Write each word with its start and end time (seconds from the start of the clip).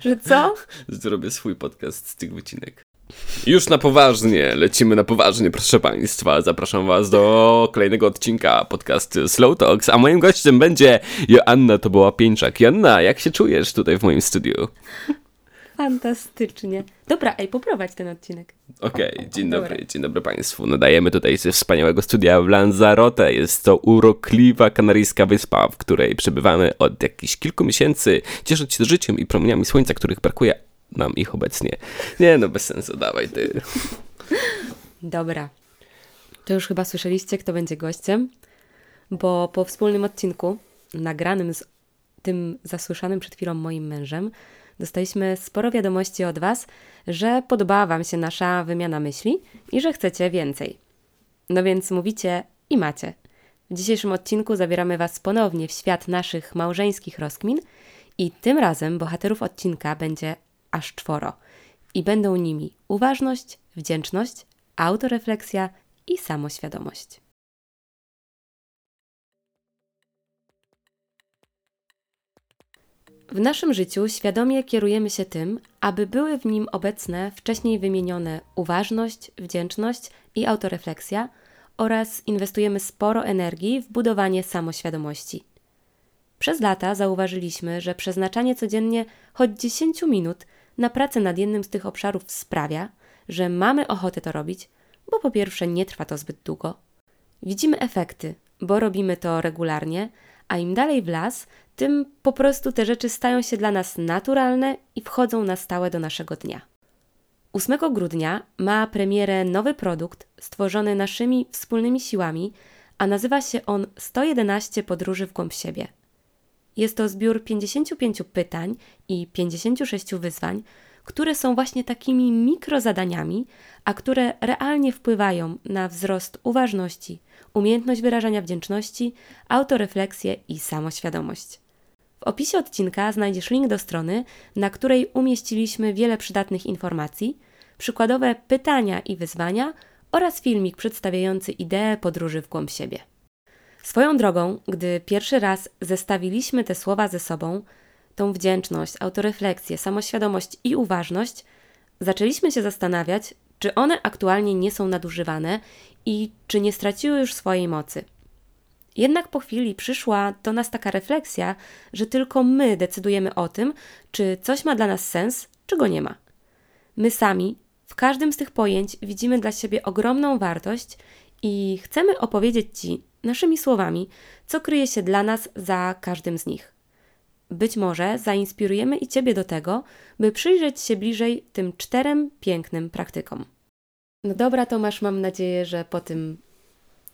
Że 0.00 0.16
co? 0.16 0.54
Zrobię 0.88 1.30
swój 1.30 1.56
podcast 1.56 2.08
z 2.08 2.16
tych 2.16 2.34
wycinek. 2.34 2.84
Już 3.46 3.68
na 3.68 3.78
poważnie, 3.78 4.54
lecimy 4.54 4.96
na 4.96 5.04
poważnie, 5.04 5.50
proszę 5.50 5.80
Państwa. 5.80 6.40
Zapraszam 6.40 6.86
Was 6.86 7.10
do 7.10 7.68
kolejnego 7.72 8.06
odcinka 8.06 8.64
podcastu 8.64 9.28
Slow 9.28 9.58
Talks, 9.58 9.88
a 9.88 9.98
moim 9.98 10.20
gościem 10.20 10.58
będzie 10.58 11.00
Joanna 11.28 11.78
Toboła-Pieńczak. 11.78 12.60
Joanna, 12.60 13.02
jak 13.02 13.20
się 13.20 13.30
czujesz 13.30 13.72
tutaj 13.72 13.98
w 13.98 14.02
moim 14.02 14.22
studiu? 14.22 14.68
Fantastycznie. 15.76 16.84
Dobra, 17.08 17.34
ej, 17.38 17.48
poprowadź 17.48 17.94
ten 17.94 18.08
odcinek. 18.08 18.54
Okej, 18.80 19.14
okay, 19.14 19.30
dzień 19.30 19.50
Dobra. 19.50 19.68
dobry, 19.68 19.86
dzień 19.86 20.02
dobry 20.02 20.20
Państwu. 20.20 20.66
Nadajemy 20.66 21.10
tutaj 21.10 21.36
ze 21.36 21.52
wspaniałego 21.52 22.02
studia 22.02 22.42
w 22.42 22.48
Lanzarote. 22.48 23.32
Jest 23.32 23.64
to 23.64 23.76
urokliwa 23.76 24.70
kanaryjska 24.70 25.26
wyspa, 25.26 25.68
w 25.68 25.76
której 25.76 26.16
przebywamy 26.16 26.78
od 26.78 27.02
jakichś 27.02 27.36
kilku 27.36 27.64
miesięcy, 27.64 28.22
ciesząc 28.44 28.74
się 28.74 28.84
życiem 28.84 29.18
i 29.18 29.26
promieniami 29.26 29.64
słońca, 29.64 29.94
których 29.94 30.20
brakuje 30.20 30.54
nam 30.92 31.12
ich 31.14 31.34
obecnie. 31.34 31.76
Nie 32.20 32.38
no, 32.38 32.48
bez 32.48 32.64
sensu, 32.64 32.96
dawaj 32.96 33.28
ty. 33.28 33.60
Dobra. 35.02 35.48
To 36.44 36.54
już 36.54 36.66
chyba 36.66 36.84
słyszeliście, 36.84 37.38
kto 37.38 37.52
będzie 37.52 37.76
gościem, 37.76 38.28
bo 39.10 39.48
po 39.48 39.64
wspólnym 39.64 40.04
odcinku, 40.04 40.58
nagranym 40.94 41.54
z 41.54 41.64
tym 42.22 42.58
zasłyszanym 42.64 43.20
przed 43.20 43.36
chwilą 43.36 43.54
moim 43.54 43.86
mężem, 43.86 44.30
dostaliśmy 44.78 45.36
sporo 45.36 45.70
wiadomości 45.70 46.24
od 46.24 46.38
Was, 46.38 46.66
że 47.06 47.42
podobała 47.48 47.86
Wam 47.86 48.04
się 48.04 48.16
nasza 48.16 48.64
wymiana 48.64 49.00
myśli 49.00 49.42
i 49.72 49.80
że 49.80 49.92
chcecie 49.92 50.30
więcej. 50.30 50.78
No 51.48 51.62
więc 51.62 51.90
mówicie 51.90 52.44
i 52.70 52.78
macie. 52.78 53.14
W 53.70 53.74
dzisiejszym 53.74 54.12
odcinku 54.12 54.56
zabieramy 54.56 54.98
Was 54.98 55.20
ponownie 55.20 55.68
w 55.68 55.72
świat 55.72 56.08
naszych 56.08 56.54
małżeńskich 56.54 57.18
rozkmin 57.18 57.58
i 58.18 58.30
tym 58.30 58.58
razem 58.58 58.98
bohaterów 58.98 59.42
odcinka 59.42 59.96
będzie 59.96 60.36
aż 60.70 60.94
czworo. 60.94 61.32
I 61.94 62.02
będą 62.02 62.36
nimi 62.36 62.74
uważność, 62.88 63.58
wdzięczność, 63.76 64.46
autorefleksja 64.76 65.70
i 66.06 66.18
samoświadomość. 66.18 67.25
W 73.28 73.40
naszym 73.40 73.74
życiu 73.74 74.08
świadomie 74.08 74.64
kierujemy 74.64 75.10
się 75.10 75.24
tym, 75.24 75.60
aby 75.80 76.06
były 76.06 76.38
w 76.38 76.44
nim 76.44 76.68
obecne 76.72 77.30
wcześniej 77.36 77.78
wymienione 77.78 78.40
uważność, 78.54 79.30
wdzięczność 79.38 80.10
i 80.34 80.46
autorefleksja 80.46 81.28
oraz 81.76 82.22
inwestujemy 82.26 82.80
sporo 82.80 83.24
energii 83.24 83.82
w 83.82 83.92
budowanie 83.92 84.42
samoświadomości. 84.42 85.44
Przez 86.38 86.60
lata 86.60 86.94
zauważyliśmy, 86.94 87.80
że 87.80 87.94
przeznaczanie 87.94 88.54
codziennie 88.54 89.04
choć 89.32 89.50
10 89.60 90.02
minut 90.02 90.46
na 90.78 90.90
pracę 90.90 91.20
nad 91.20 91.38
jednym 91.38 91.64
z 91.64 91.68
tych 91.68 91.86
obszarów 91.86 92.22
sprawia, 92.26 92.88
że 93.28 93.48
mamy 93.48 93.86
ochotę 93.86 94.20
to 94.20 94.32
robić, 94.32 94.68
bo 95.10 95.18
po 95.20 95.30
pierwsze 95.30 95.66
nie 95.66 95.86
trwa 95.86 96.04
to 96.04 96.18
zbyt 96.18 96.36
długo. 96.44 96.74
Widzimy 97.42 97.78
efekty, 97.78 98.34
bo 98.60 98.80
robimy 98.80 99.16
to 99.16 99.40
regularnie, 99.40 100.08
a 100.48 100.58
im 100.58 100.74
dalej 100.74 101.02
w 101.02 101.08
las, 101.08 101.46
tym 101.76 102.04
po 102.22 102.32
prostu 102.32 102.72
te 102.72 102.86
rzeczy 102.86 103.08
stają 103.08 103.42
się 103.42 103.56
dla 103.56 103.70
nas 103.70 103.98
naturalne 103.98 104.76
i 104.94 105.02
wchodzą 105.02 105.44
na 105.44 105.56
stałe 105.56 105.90
do 105.90 105.98
naszego 105.98 106.36
dnia. 106.36 106.60
8 107.52 107.78
grudnia 107.92 108.42
ma 108.58 108.86
premierę 108.86 109.44
nowy 109.44 109.74
produkt 109.74 110.26
stworzony 110.40 110.94
naszymi 110.94 111.46
wspólnymi 111.50 112.00
siłami, 112.00 112.52
a 112.98 113.06
nazywa 113.06 113.40
się 113.40 113.66
on 113.66 113.86
111 113.98 114.82
podróży 114.82 115.26
w 115.26 115.32
głąb 115.32 115.52
siebie. 115.52 115.88
Jest 116.76 116.96
to 116.96 117.08
zbiór 117.08 117.44
55 117.44 118.22
pytań 118.32 118.76
i 119.08 119.26
56 119.26 120.14
wyzwań, 120.14 120.62
które 121.04 121.34
są 121.34 121.54
właśnie 121.54 121.84
takimi 121.84 122.32
mikrozadaniami, 122.32 123.46
a 123.84 123.94
które 123.94 124.32
realnie 124.40 124.92
wpływają 124.92 125.58
na 125.64 125.88
wzrost 125.88 126.38
uważności, 126.42 127.20
umiejętność 127.54 128.02
wyrażania 128.02 128.42
wdzięczności, 128.42 129.14
autorefleksję 129.48 130.36
i 130.48 130.58
samoświadomość. 130.58 131.65
Opisie 132.26 132.58
odcinka 132.58 133.12
znajdziesz 133.12 133.50
link 133.50 133.68
do 133.68 133.78
strony, 133.78 134.24
na 134.56 134.70
której 134.70 135.10
umieściliśmy 135.14 135.94
wiele 135.94 136.18
przydatnych 136.18 136.66
informacji, 136.66 137.38
przykładowe 137.78 138.34
pytania 138.48 139.00
i 139.00 139.16
wyzwania 139.16 139.72
oraz 140.12 140.40
filmik 140.40 140.76
przedstawiający 140.76 141.52
ideę 141.52 141.96
podróży 141.96 142.42
w 142.42 142.48
głąb 142.48 142.70
siebie. 142.70 142.98
Swoją 143.82 144.16
drogą, 144.16 144.58
gdy 144.68 145.00
pierwszy 145.00 145.38
raz 145.38 145.68
zestawiliśmy 145.80 146.64
te 146.64 146.74
słowa 146.74 147.08
ze 147.08 147.18
sobą, 147.18 147.62
tą 148.14 148.32
wdzięczność, 148.32 148.94
autorefleksję, 149.00 149.78
samoświadomość 149.78 150.56
i 150.64 150.76
uważność, 150.76 151.44
zaczęliśmy 152.00 152.52
się 152.52 152.62
zastanawiać, 152.62 153.34
czy 153.58 153.74
one 153.74 154.02
aktualnie 154.02 154.54
nie 154.54 154.70
są 154.70 154.88
nadużywane 154.88 155.60
i 156.06 156.30
czy 156.46 156.60
nie 156.60 156.72
straciły 156.72 157.20
już 157.20 157.34
swojej 157.34 157.68
mocy. 157.68 158.04
Jednak 158.96 159.28
po 159.28 159.40
chwili 159.40 159.74
przyszła 159.74 160.34
do 160.42 160.52
nas 160.52 160.70
taka 160.70 160.90
refleksja, 160.90 161.54
że 161.92 162.06
tylko 162.06 162.42
my 162.42 162.76
decydujemy 162.76 163.34
o 163.34 163.48
tym, 163.48 163.74
czy 164.10 164.36
coś 164.42 164.64
ma 164.64 164.74
dla 164.74 164.86
nas 164.86 165.08
sens, 165.08 165.48
czy 165.66 165.76
go 165.76 165.86
nie 165.86 166.02
ma. 166.02 166.14
My 166.96 167.10
sami 167.10 167.58
w 167.86 167.94
każdym 167.94 168.32
z 168.32 168.36
tych 168.36 168.50
pojęć 168.50 168.96
widzimy 169.02 169.38
dla 169.38 169.52
siebie 169.52 169.82
ogromną 169.82 170.38
wartość 170.38 170.98
i 171.42 171.78
chcemy 171.82 172.18
opowiedzieć 172.18 172.78
Ci 172.80 173.04
naszymi 173.22 173.58
słowami, 173.58 174.08
co 174.46 174.60
kryje 174.60 174.86
się 174.86 175.02
dla 175.02 175.22
nas 175.22 175.48
za 175.56 175.94
każdym 176.00 176.38
z 176.38 176.46
nich. 176.46 176.74
Być 177.50 177.76
może 177.76 178.18
zainspirujemy 178.18 178.96
i 178.96 179.08
Ciebie 179.08 179.34
do 179.34 179.44
tego, 179.44 179.84
by 180.20 180.32
przyjrzeć 180.32 180.80
się 180.80 180.96
bliżej 180.96 181.46
tym 181.52 181.72
czterem 181.76 182.30
pięknym 182.40 182.90
praktykom. 182.90 183.44
No 184.24 184.34
dobra, 184.34 184.66
Tomasz, 184.66 185.02
mam 185.02 185.20
nadzieję, 185.20 185.64
że 185.64 185.84
po 185.84 186.00
tym 186.00 186.38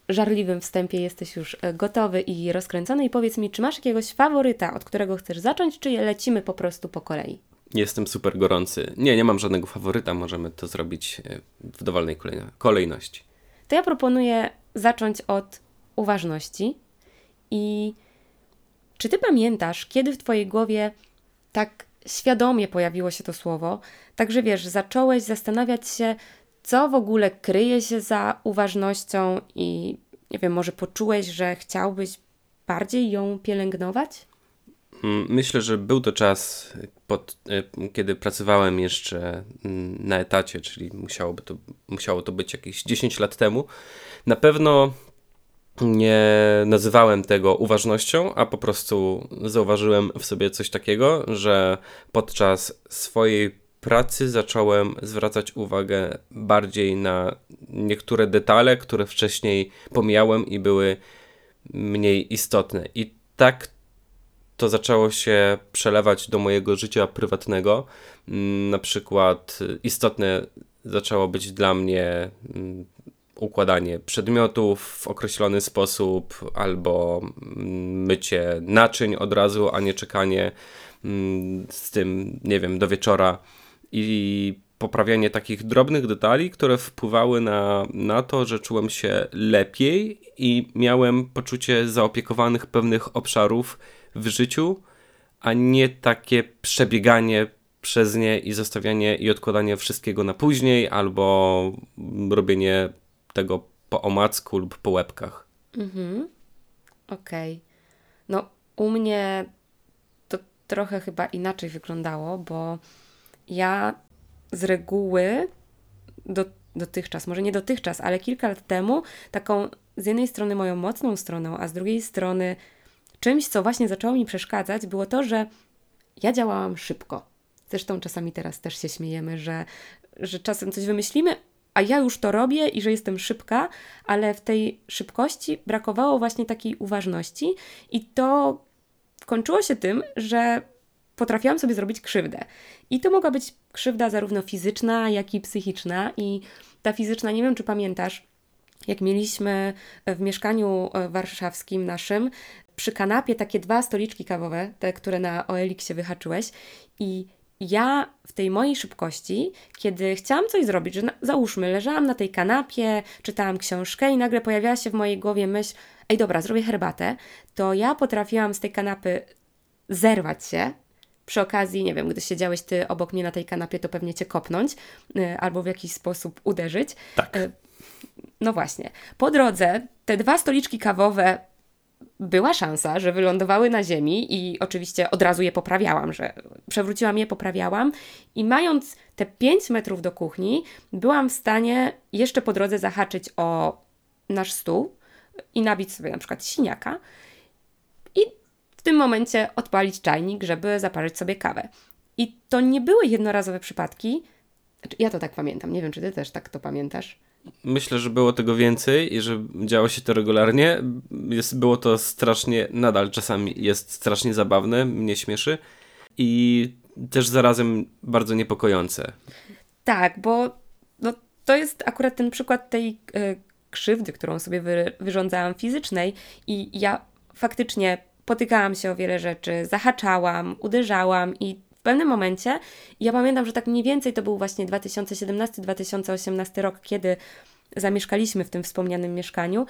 żarliwym 0.09 0.61
wstępie 0.61 1.01
jesteś 1.01 1.37
już 1.37 1.57
e, 1.63 1.75
gotowy 1.75 2.21
i 2.21 2.53
rozkręcony. 2.53 3.05
I 3.05 3.11
powiedz 3.11 3.39
mi, 3.39 3.51
czy 3.51 3.63
masz 3.63 3.77
jakiegoś 3.77 4.13
faworyta, 4.13 4.75
od 4.75 4.85
którego 4.85 5.17
chcesz 5.17 5.39
zacząć, 5.39 5.79
czy 5.79 5.91
lecimy 5.91 6.43
po 6.43 6.55
prostu 6.55 6.89
po 6.89 7.01
kolei? 7.01 7.39
Jestem 7.75 8.07
super 8.07 8.39
gorący. 8.39 8.93
Nie, 8.97 9.17
nie 9.17 9.25
mam 9.25 9.39
żadnego 9.39 9.67
faworyta. 9.67 10.15
Możemy 10.15 10.51
to 10.51 10.67
zrobić 10.67 11.23
e, 11.25 11.41
w 11.61 11.85
dowolnej 11.85 12.17
kolejności. 12.59 13.23
To 13.69 13.75
ja 13.75 13.83
proponuję 13.83 14.51
zacząć 14.75 15.21
od 15.21 15.61
uważności. 15.97 16.77
I 17.51 17.95
czy 18.99 19.09
ty 19.09 19.19
pamiętasz, 19.19 19.87
kiedy 19.87 20.13
w 20.13 20.19
twojej 20.19 20.47
głowie 20.47 20.91
tak 21.53 21.87
świadomie 22.07 22.69
pojawiło 22.69 23.11
się 23.11 23.25
to 23.25 23.33
słowo, 23.33 23.81
także 24.17 24.43
wiesz, 24.43 24.67
zacząłeś 24.67 25.23
zastanawiać 25.23 25.89
się, 25.89 26.17
co 26.63 26.89
w 26.89 26.95
ogóle 26.95 27.31
kryje 27.31 27.83
się 27.83 28.01
za 28.01 28.41
uważnością 28.45 29.41
i 29.55 29.99
nie 30.31 30.39
wiem, 30.39 30.53
może 30.53 30.73
poczułeś, 30.73 31.27
że 31.27 31.57
chciałbyś 31.57 32.21
bardziej 32.67 33.11
ją 33.11 33.39
pielęgnować? 33.43 34.27
Mm, 35.05 35.27
myślę, 35.29 35.63
że 35.63 35.79
był 35.79 36.01
to 36.01 36.13
czas, 36.13 36.73
pod, 37.07 37.37
e, 37.49 37.89
kiedy 37.89 38.17
pracowałem 38.17 38.81
jeszcze 38.81 39.45
mm, 39.65 40.09
na 40.09 40.19
etacie, 40.19 40.61
czyli 40.61 40.91
musiałoby 40.95 41.43
to, 41.43 41.57
musiało 41.89 42.23
to 42.23 42.33
być 42.33 42.53
jakieś 42.53 42.83
10 42.83 43.21
lat 43.21 43.37
temu. 43.37 43.65
Na 44.27 44.37
pewno 44.37 44.93
nie 45.81 46.23
nazywałem 46.67 47.23
tego 47.23 47.55
uważnością, 47.55 48.35
a 48.35 48.47
po 48.47 48.59
prostu 48.59 49.29
zauważyłem 49.45 50.11
w 50.19 50.25
sobie 50.25 50.51
coś 50.51 50.71
takiego, 50.71 51.25
że 51.29 51.79
podczas 52.13 52.83
swojej 52.89 53.62
pracy 53.83 54.31
zacząłem 54.31 54.95
zwracać 55.03 55.57
uwagę 55.57 56.19
bardziej 56.31 56.97
na 56.97 57.37
niektóre 57.69 58.27
detale, 58.27 58.77
które 58.77 59.07
wcześniej 59.07 59.71
pomijałem 59.95 60.47
i 60.47 60.59
były 60.59 60.97
mniej 61.75 62.35
istotne. 62.35 62.89
I 62.95 63.15
tak 63.37 63.69
to 64.57 64.69
zaczęło 64.69 65.11
się 65.11 65.59
przelewać 65.73 66.31
do 66.31 66.39
mojego 66.39 66.77
życia 66.77 67.07
prywatnego. 67.07 67.87
Mm, 68.29 68.71
na 68.71 68.79
przykład 68.79 69.59
istotne 69.83 70.47
zaczęło 70.85 71.29
być 71.29 71.53
dla 71.53 71.75
mnie 71.75 72.31
mm, 72.55 72.85
układanie 73.35 73.99
przedmiotów 73.99 74.83
w 74.83 75.09
określony 75.09 75.61
sposób, 75.61 76.51
albo 76.55 77.21
mm, 77.23 78.05
mycie 78.05 78.61
naczyń 78.61 79.15
od 79.15 79.33
razu, 79.33 79.71
a 79.75 79.81
nie 79.81 79.95
czekanie 79.95 80.53
z 81.71 81.91
tym, 81.91 82.41
nie 82.45 82.61
wiem, 82.61 82.79
do 82.79 82.89
wieczora 82.89 83.39
i 83.93 84.59
poprawianie 84.79 85.31
takich 85.31 85.63
drobnych 85.63 86.07
detali, 86.07 86.51
które 86.51 86.79
wpływały 86.79 87.41
na, 87.41 87.87
na 87.95 88.23
to, 88.23 88.45
że 88.45 88.59
czułem 88.59 88.91
się 88.91 89.27
lepiej 89.33 90.21
i 90.39 90.69
miałem 90.75 91.27
poczucie 91.27 91.89
zaopiekowanych 91.89 92.67
pewnych 92.67 93.17
obszarów 93.17 93.79
w 94.15 94.27
życiu, 94.27 94.83
a 95.41 95.53
nie 95.53 95.89
takie 95.89 96.45
przebieganie 96.45 97.47
przez 97.81 98.15
nie 98.15 98.39
i 98.39 98.53
zostawianie 98.53 99.17
i 99.17 99.31
odkładanie 99.31 99.77
wszystkiego 99.77 100.25
na 100.25 100.35
później, 100.35 100.89
albo 100.89 101.73
robienie 102.31 102.89
tego 103.33 103.65
po 103.89 104.03
omacku 104.03 104.59
lub 104.59 104.79
po 104.79 104.91
łebkach. 104.91 105.47
Mhm. 105.79 106.29
Okej. 107.09 107.53
Okay. 107.53 107.61
No, 108.29 108.49
u 108.77 108.91
mnie 108.91 109.45
trochę 110.67 111.01
chyba 111.01 111.27
inaczej 111.27 111.71
wyglądało, 111.71 112.39
bo 112.39 112.79
ja 113.55 113.95
z 114.53 114.65
reguły 114.65 115.49
do, 116.27 116.45
dotychczas, 116.77 117.27
może 117.27 117.43
nie 117.43 117.53
dotychczas, 117.53 118.01
ale 118.01 118.19
kilka 118.19 118.49
lat 118.49 118.67
temu, 118.67 119.03
taką 119.31 119.69
z 119.97 120.07
jednej 120.07 120.29
strony 120.29 120.55
moją 120.55 120.77
mocną 120.77 121.17
stroną, 121.17 121.59
a 121.59 121.69
z 121.69 121.73
drugiej 121.73 122.03
strony 122.03 122.57
czymś, 123.21 123.49
co 123.49 123.63
właśnie 123.63 123.89
zaczęło 123.89 124.15
mi 124.15 124.25
przeszkadzać, 124.25 124.87
było 124.87 125.07
to, 125.07 125.23
że 125.23 125.47
ja 126.23 126.33
działałam 126.33 126.77
szybko. 126.77 127.27
Zresztą 127.71 128.01
czasami 128.01 128.33
teraz 128.33 128.61
też 128.61 128.79
się 128.79 128.89
śmiejemy, 128.89 129.39
że, 129.39 129.65
że 130.17 130.39
czasem 130.39 130.73
coś 130.73 130.85
wymyślimy, 130.87 131.37
a 131.75 131.83
ja 131.83 131.99
już 131.99 132.19
to 132.19 132.33
robię 132.33 132.69
i 132.69 132.83
że 132.83 132.91
jestem 132.91 133.19
szybka, 133.19 133.69
ale 134.05 134.35
w 134.35 134.41
tej 134.41 134.81
szybkości 134.89 135.63
brakowało 135.67 136.19
właśnie 136.19 136.47
takiej 136.47 136.77
uważności 136.77 137.55
i 137.91 138.05
to 138.05 138.59
kończyło 139.27 139.63
się 139.63 139.77
tym, 139.77 140.03
że 140.17 140.63
potrafiłam 141.17 141.59
sobie 141.59 141.75
zrobić 141.75 142.01
krzywdę. 142.01 142.45
I 142.91 143.01
to 143.01 143.11
mogła 143.11 143.31
być 143.31 143.55
krzywda 143.73 144.11
zarówno 144.11 144.43
fizyczna, 144.43 145.11
jak 145.11 145.35
i 145.35 145.41
psychiczna. 145.41 146.13
I 146.17 146.41
ta 146.83 146.93
fizyczna, 146.93 147.31
nie 147.31 147.43
wiem 147.43 147.55
czy 147.55 147.65
pamiętasz, 147.65 148.27
jak 148.89 149.01
mieliśmy 149.01 149.73
w 150.07 150.21
mieszkaniu 150.21 150.91
e, 150.95 151.09
warszawskim 151.09 151.87
naszym 151.87 152.31
przy 152.77 152.93
kanapie 152.93 153.35
takie 153.35 153.61
dwa 153.61 153.83
stoliczki 153.83 154.25
kawowe, 154.25 154.73
te, 154.79 154.93
które 154.93 155.19
na 155.19 155.47
OLX-ie 155.47 155.95
wyhaczyłeś 155.95 156.51
i 156.99 157.27
ja 157.61 158.11
w 158.27 158.33
tej 158.33 158.51
mojej 158.51 158.77
szybkości, 158.77 159.53
kiedy 159.79 160.17
chciałam 160.17 160.45
coś 160.49 160.67
zrobić, 160.67 160.95
że 160.95 161.03
na, 161.03 161.13
załóżmy, 161.23 161.73
leżałam 161.73 162.07
na 162.07 162.15
tej 162.15 162.31
kanapie, 162.31 163.03
czytałam 163.23 163.59
książkę 163.59 164.11
i 164.11 164.17
nagle 164.17 164.41
pojawiała 164.41 164.77
się 164.77 164.91
w 164.91 164.95
mojej 164.95 165.19
głowie 165.19 165.47
myśl, 165.47 165.75
ej 166.09 166.17
dobra, 166.17 166.41
zrobię 166.41 166.63
herbatę, 166.63 167.17
to 167.55 167.75
ja 167.75 167.95
potrafiłam 167.95 168.55
z 168.55 168.61
tej 168.61 168.73
kanapy 168.73 169.23
zerwać 169.89 170.47
się, 170.47 170.73
przy 171.27 171.41
okazji, 171.41 171.85
nie 171.85 171.95
wiem, 171.95 172.09
gdy 172.09 172.21
siedziałeś 172.21 172.63
ty 172.63 172.89
obok 172.89 173.13
mnie 173.13 173.23
na 173.23 173.31
tej 173.31 173.45
kanapie, 173.45 173.79
to 173.79 173.89
pewnie 173.89 174.15
cię 174.15 174.27
kopnąć 174.27 174.73
y, 175.17 175.39
albo 175.39 175.63
w 175.63 175.67
jakiś 175.67 175.93
sposób 175.93 176.41
uderzyć. 176.45 176.97
Tak. 177.17 177.37
Y, 177.37 177.51
no 178.41 178.53
właśnie. 178.53 178.91
Po 179.19 179.31
drodze 179.31 179.87
te 180.05 180.17
dwa 180.17 180.39
stoliczki 180.39 180.79
kawowe 180.79 181.39
była 182.21 182.55
szansa, 182.55 183.01
że 183.01 183.13
wylądowały 183.13 183.71
na 183.71 183.85
ziemi 183.85 184.35
i 184.35 184.59
oczywiście 184.59 185.11
od 185.11 185.23
razu 185.23 185.43
je 185.43 185.53
poprawiałam, 185.53 186.13
że 186.13 186.33
przewróciłam 186.71 187.19
je, 187.19 187.27
poprawiałam 187.27 187.93
i 188.35 188.45
mając 188.45 188.97
te 189.17 189.27
5 189.27 189.71
metrów 189.71 190.03
do 190.03 190.13
kuchni, 190.13 190.65
byłam 190.93 191.31
w 191.31 191.33
stanie 191.33 191.93
jeszcze 192.13 192.43
po 192.43 192.53
drodze 192.53 192.79
zahaczyć 192.79 193.31
o 193.37 193.79
nasz 194.29 194.53
stół 194.53 194.97
i 195.55 195.63
nabić 195.63 195.93
sobie 195.93 196.11
na 196.11 196.19
przykład 196.19 196.45
siniaka 196.45 196.99
w 198.83 198.85
tym 198.85 198.97
momencie 198.97 199.49
odpalić 199.57 200.01
czajnik, 200.01 200.43
żeby 200.43 200.81
zaparzyć 200.81 201.19
sobie 201.19 201.37
kawę. 201.37 201.69
I 202.17 202.37
to 202.49 202.61
nie 202.61 202.81
były 202.81 203.07
jednorazowe 203.07 203.61
przypadki. 203.61 204.23
Znaczy, 204.81 204.97
ja 204.99 205.11
to 205.11 205.19
tak 205.19 205.35
pamiętam, 205.35 205.73
nie 205.73 205.83
wiem, 205.83 205.93
czy 205.93 206.01
ty 206.01 206.13
też 206.13 206.31
tak 206.31 206.49
to 206.49 206.61
pamiętasz. 206.61 207.19
Myślę, 207.65 207.99
że 207.99 208.11
było 208.11 208.33
tego 208.33 208.55
więcej 208.57 209.15
i 209.15 209.21
że 209.21 209.45
działo 209.65 209.89
się 209.89 210.01
to 210.01 210.13
regularnie. 210.13 210.83
Jest, 211.29 211.59
było 211.59 211.77
to 211.77 211.99
strasznie, 211.99 212.69
nadal 212.71 213.11
czasami 213.11 213.55
jest 213.57 213.93
strasznie 213.93 214.35
zabawne, 214.35 214.85
mnie 214.85 215.17
śmieszy 215.17 215.59
i 216.19 216.73
też 217.11 217.29
zarazem 217.29 217.87
bardzo 218.03 218.35
niepokojące. 218.35 219.13
Tak, 219.85 220.21
bo 220.21 220.57
no, 220.99 221.13
to 221.45 221.57
jest 221.57 221.83
akurat 221.87 222.17
ten 222.17 222.31
przykład 222.31 222.71
tej 222.71 222.99
y, 223.17 223.41
krzywdy, 223.71 224.13
którą 224.13 224.39
sobie 224.39 224.61
wy, 224.61 224.93
wyrządzałam 225.01 225.55
fizycznej 225.55 226.15
i 226.47 226.81
ja 226.81 227.01
faktycznie 227.35 228.12
potykałam 228.25 228.75
się 228.75 228.91
o 228.91 228.97
wiele 228.97 229.19
rzeczy, 229.19 229.67
zahaczałam, 229.67 230.57
uderzałam 230.61 231.35
i 231.41 231.61
w 231.77 231.83
pewnym 231.83 232.09
momencie, 232.09 232.59
ja 233.01 233.13
pamiętam, 233.13 233.47
że 233.47 233.53
tak 233.53 233.67
mniej 233.67 233.83
więcej 233.83 234.13
to 234.13 234.23
był 234.23 234.39
właśnie 234.39 234.67
2017-2018 234.67 236.63
rok, 236.63 236.81
kiedy 236.83 237.17
zamieszkaliśmy 237.77 238.45
w 238.45 238.51
tym 238.51 238.63
wspomnianym 238.63 239.15
mieszkaniu, 239.15 239.67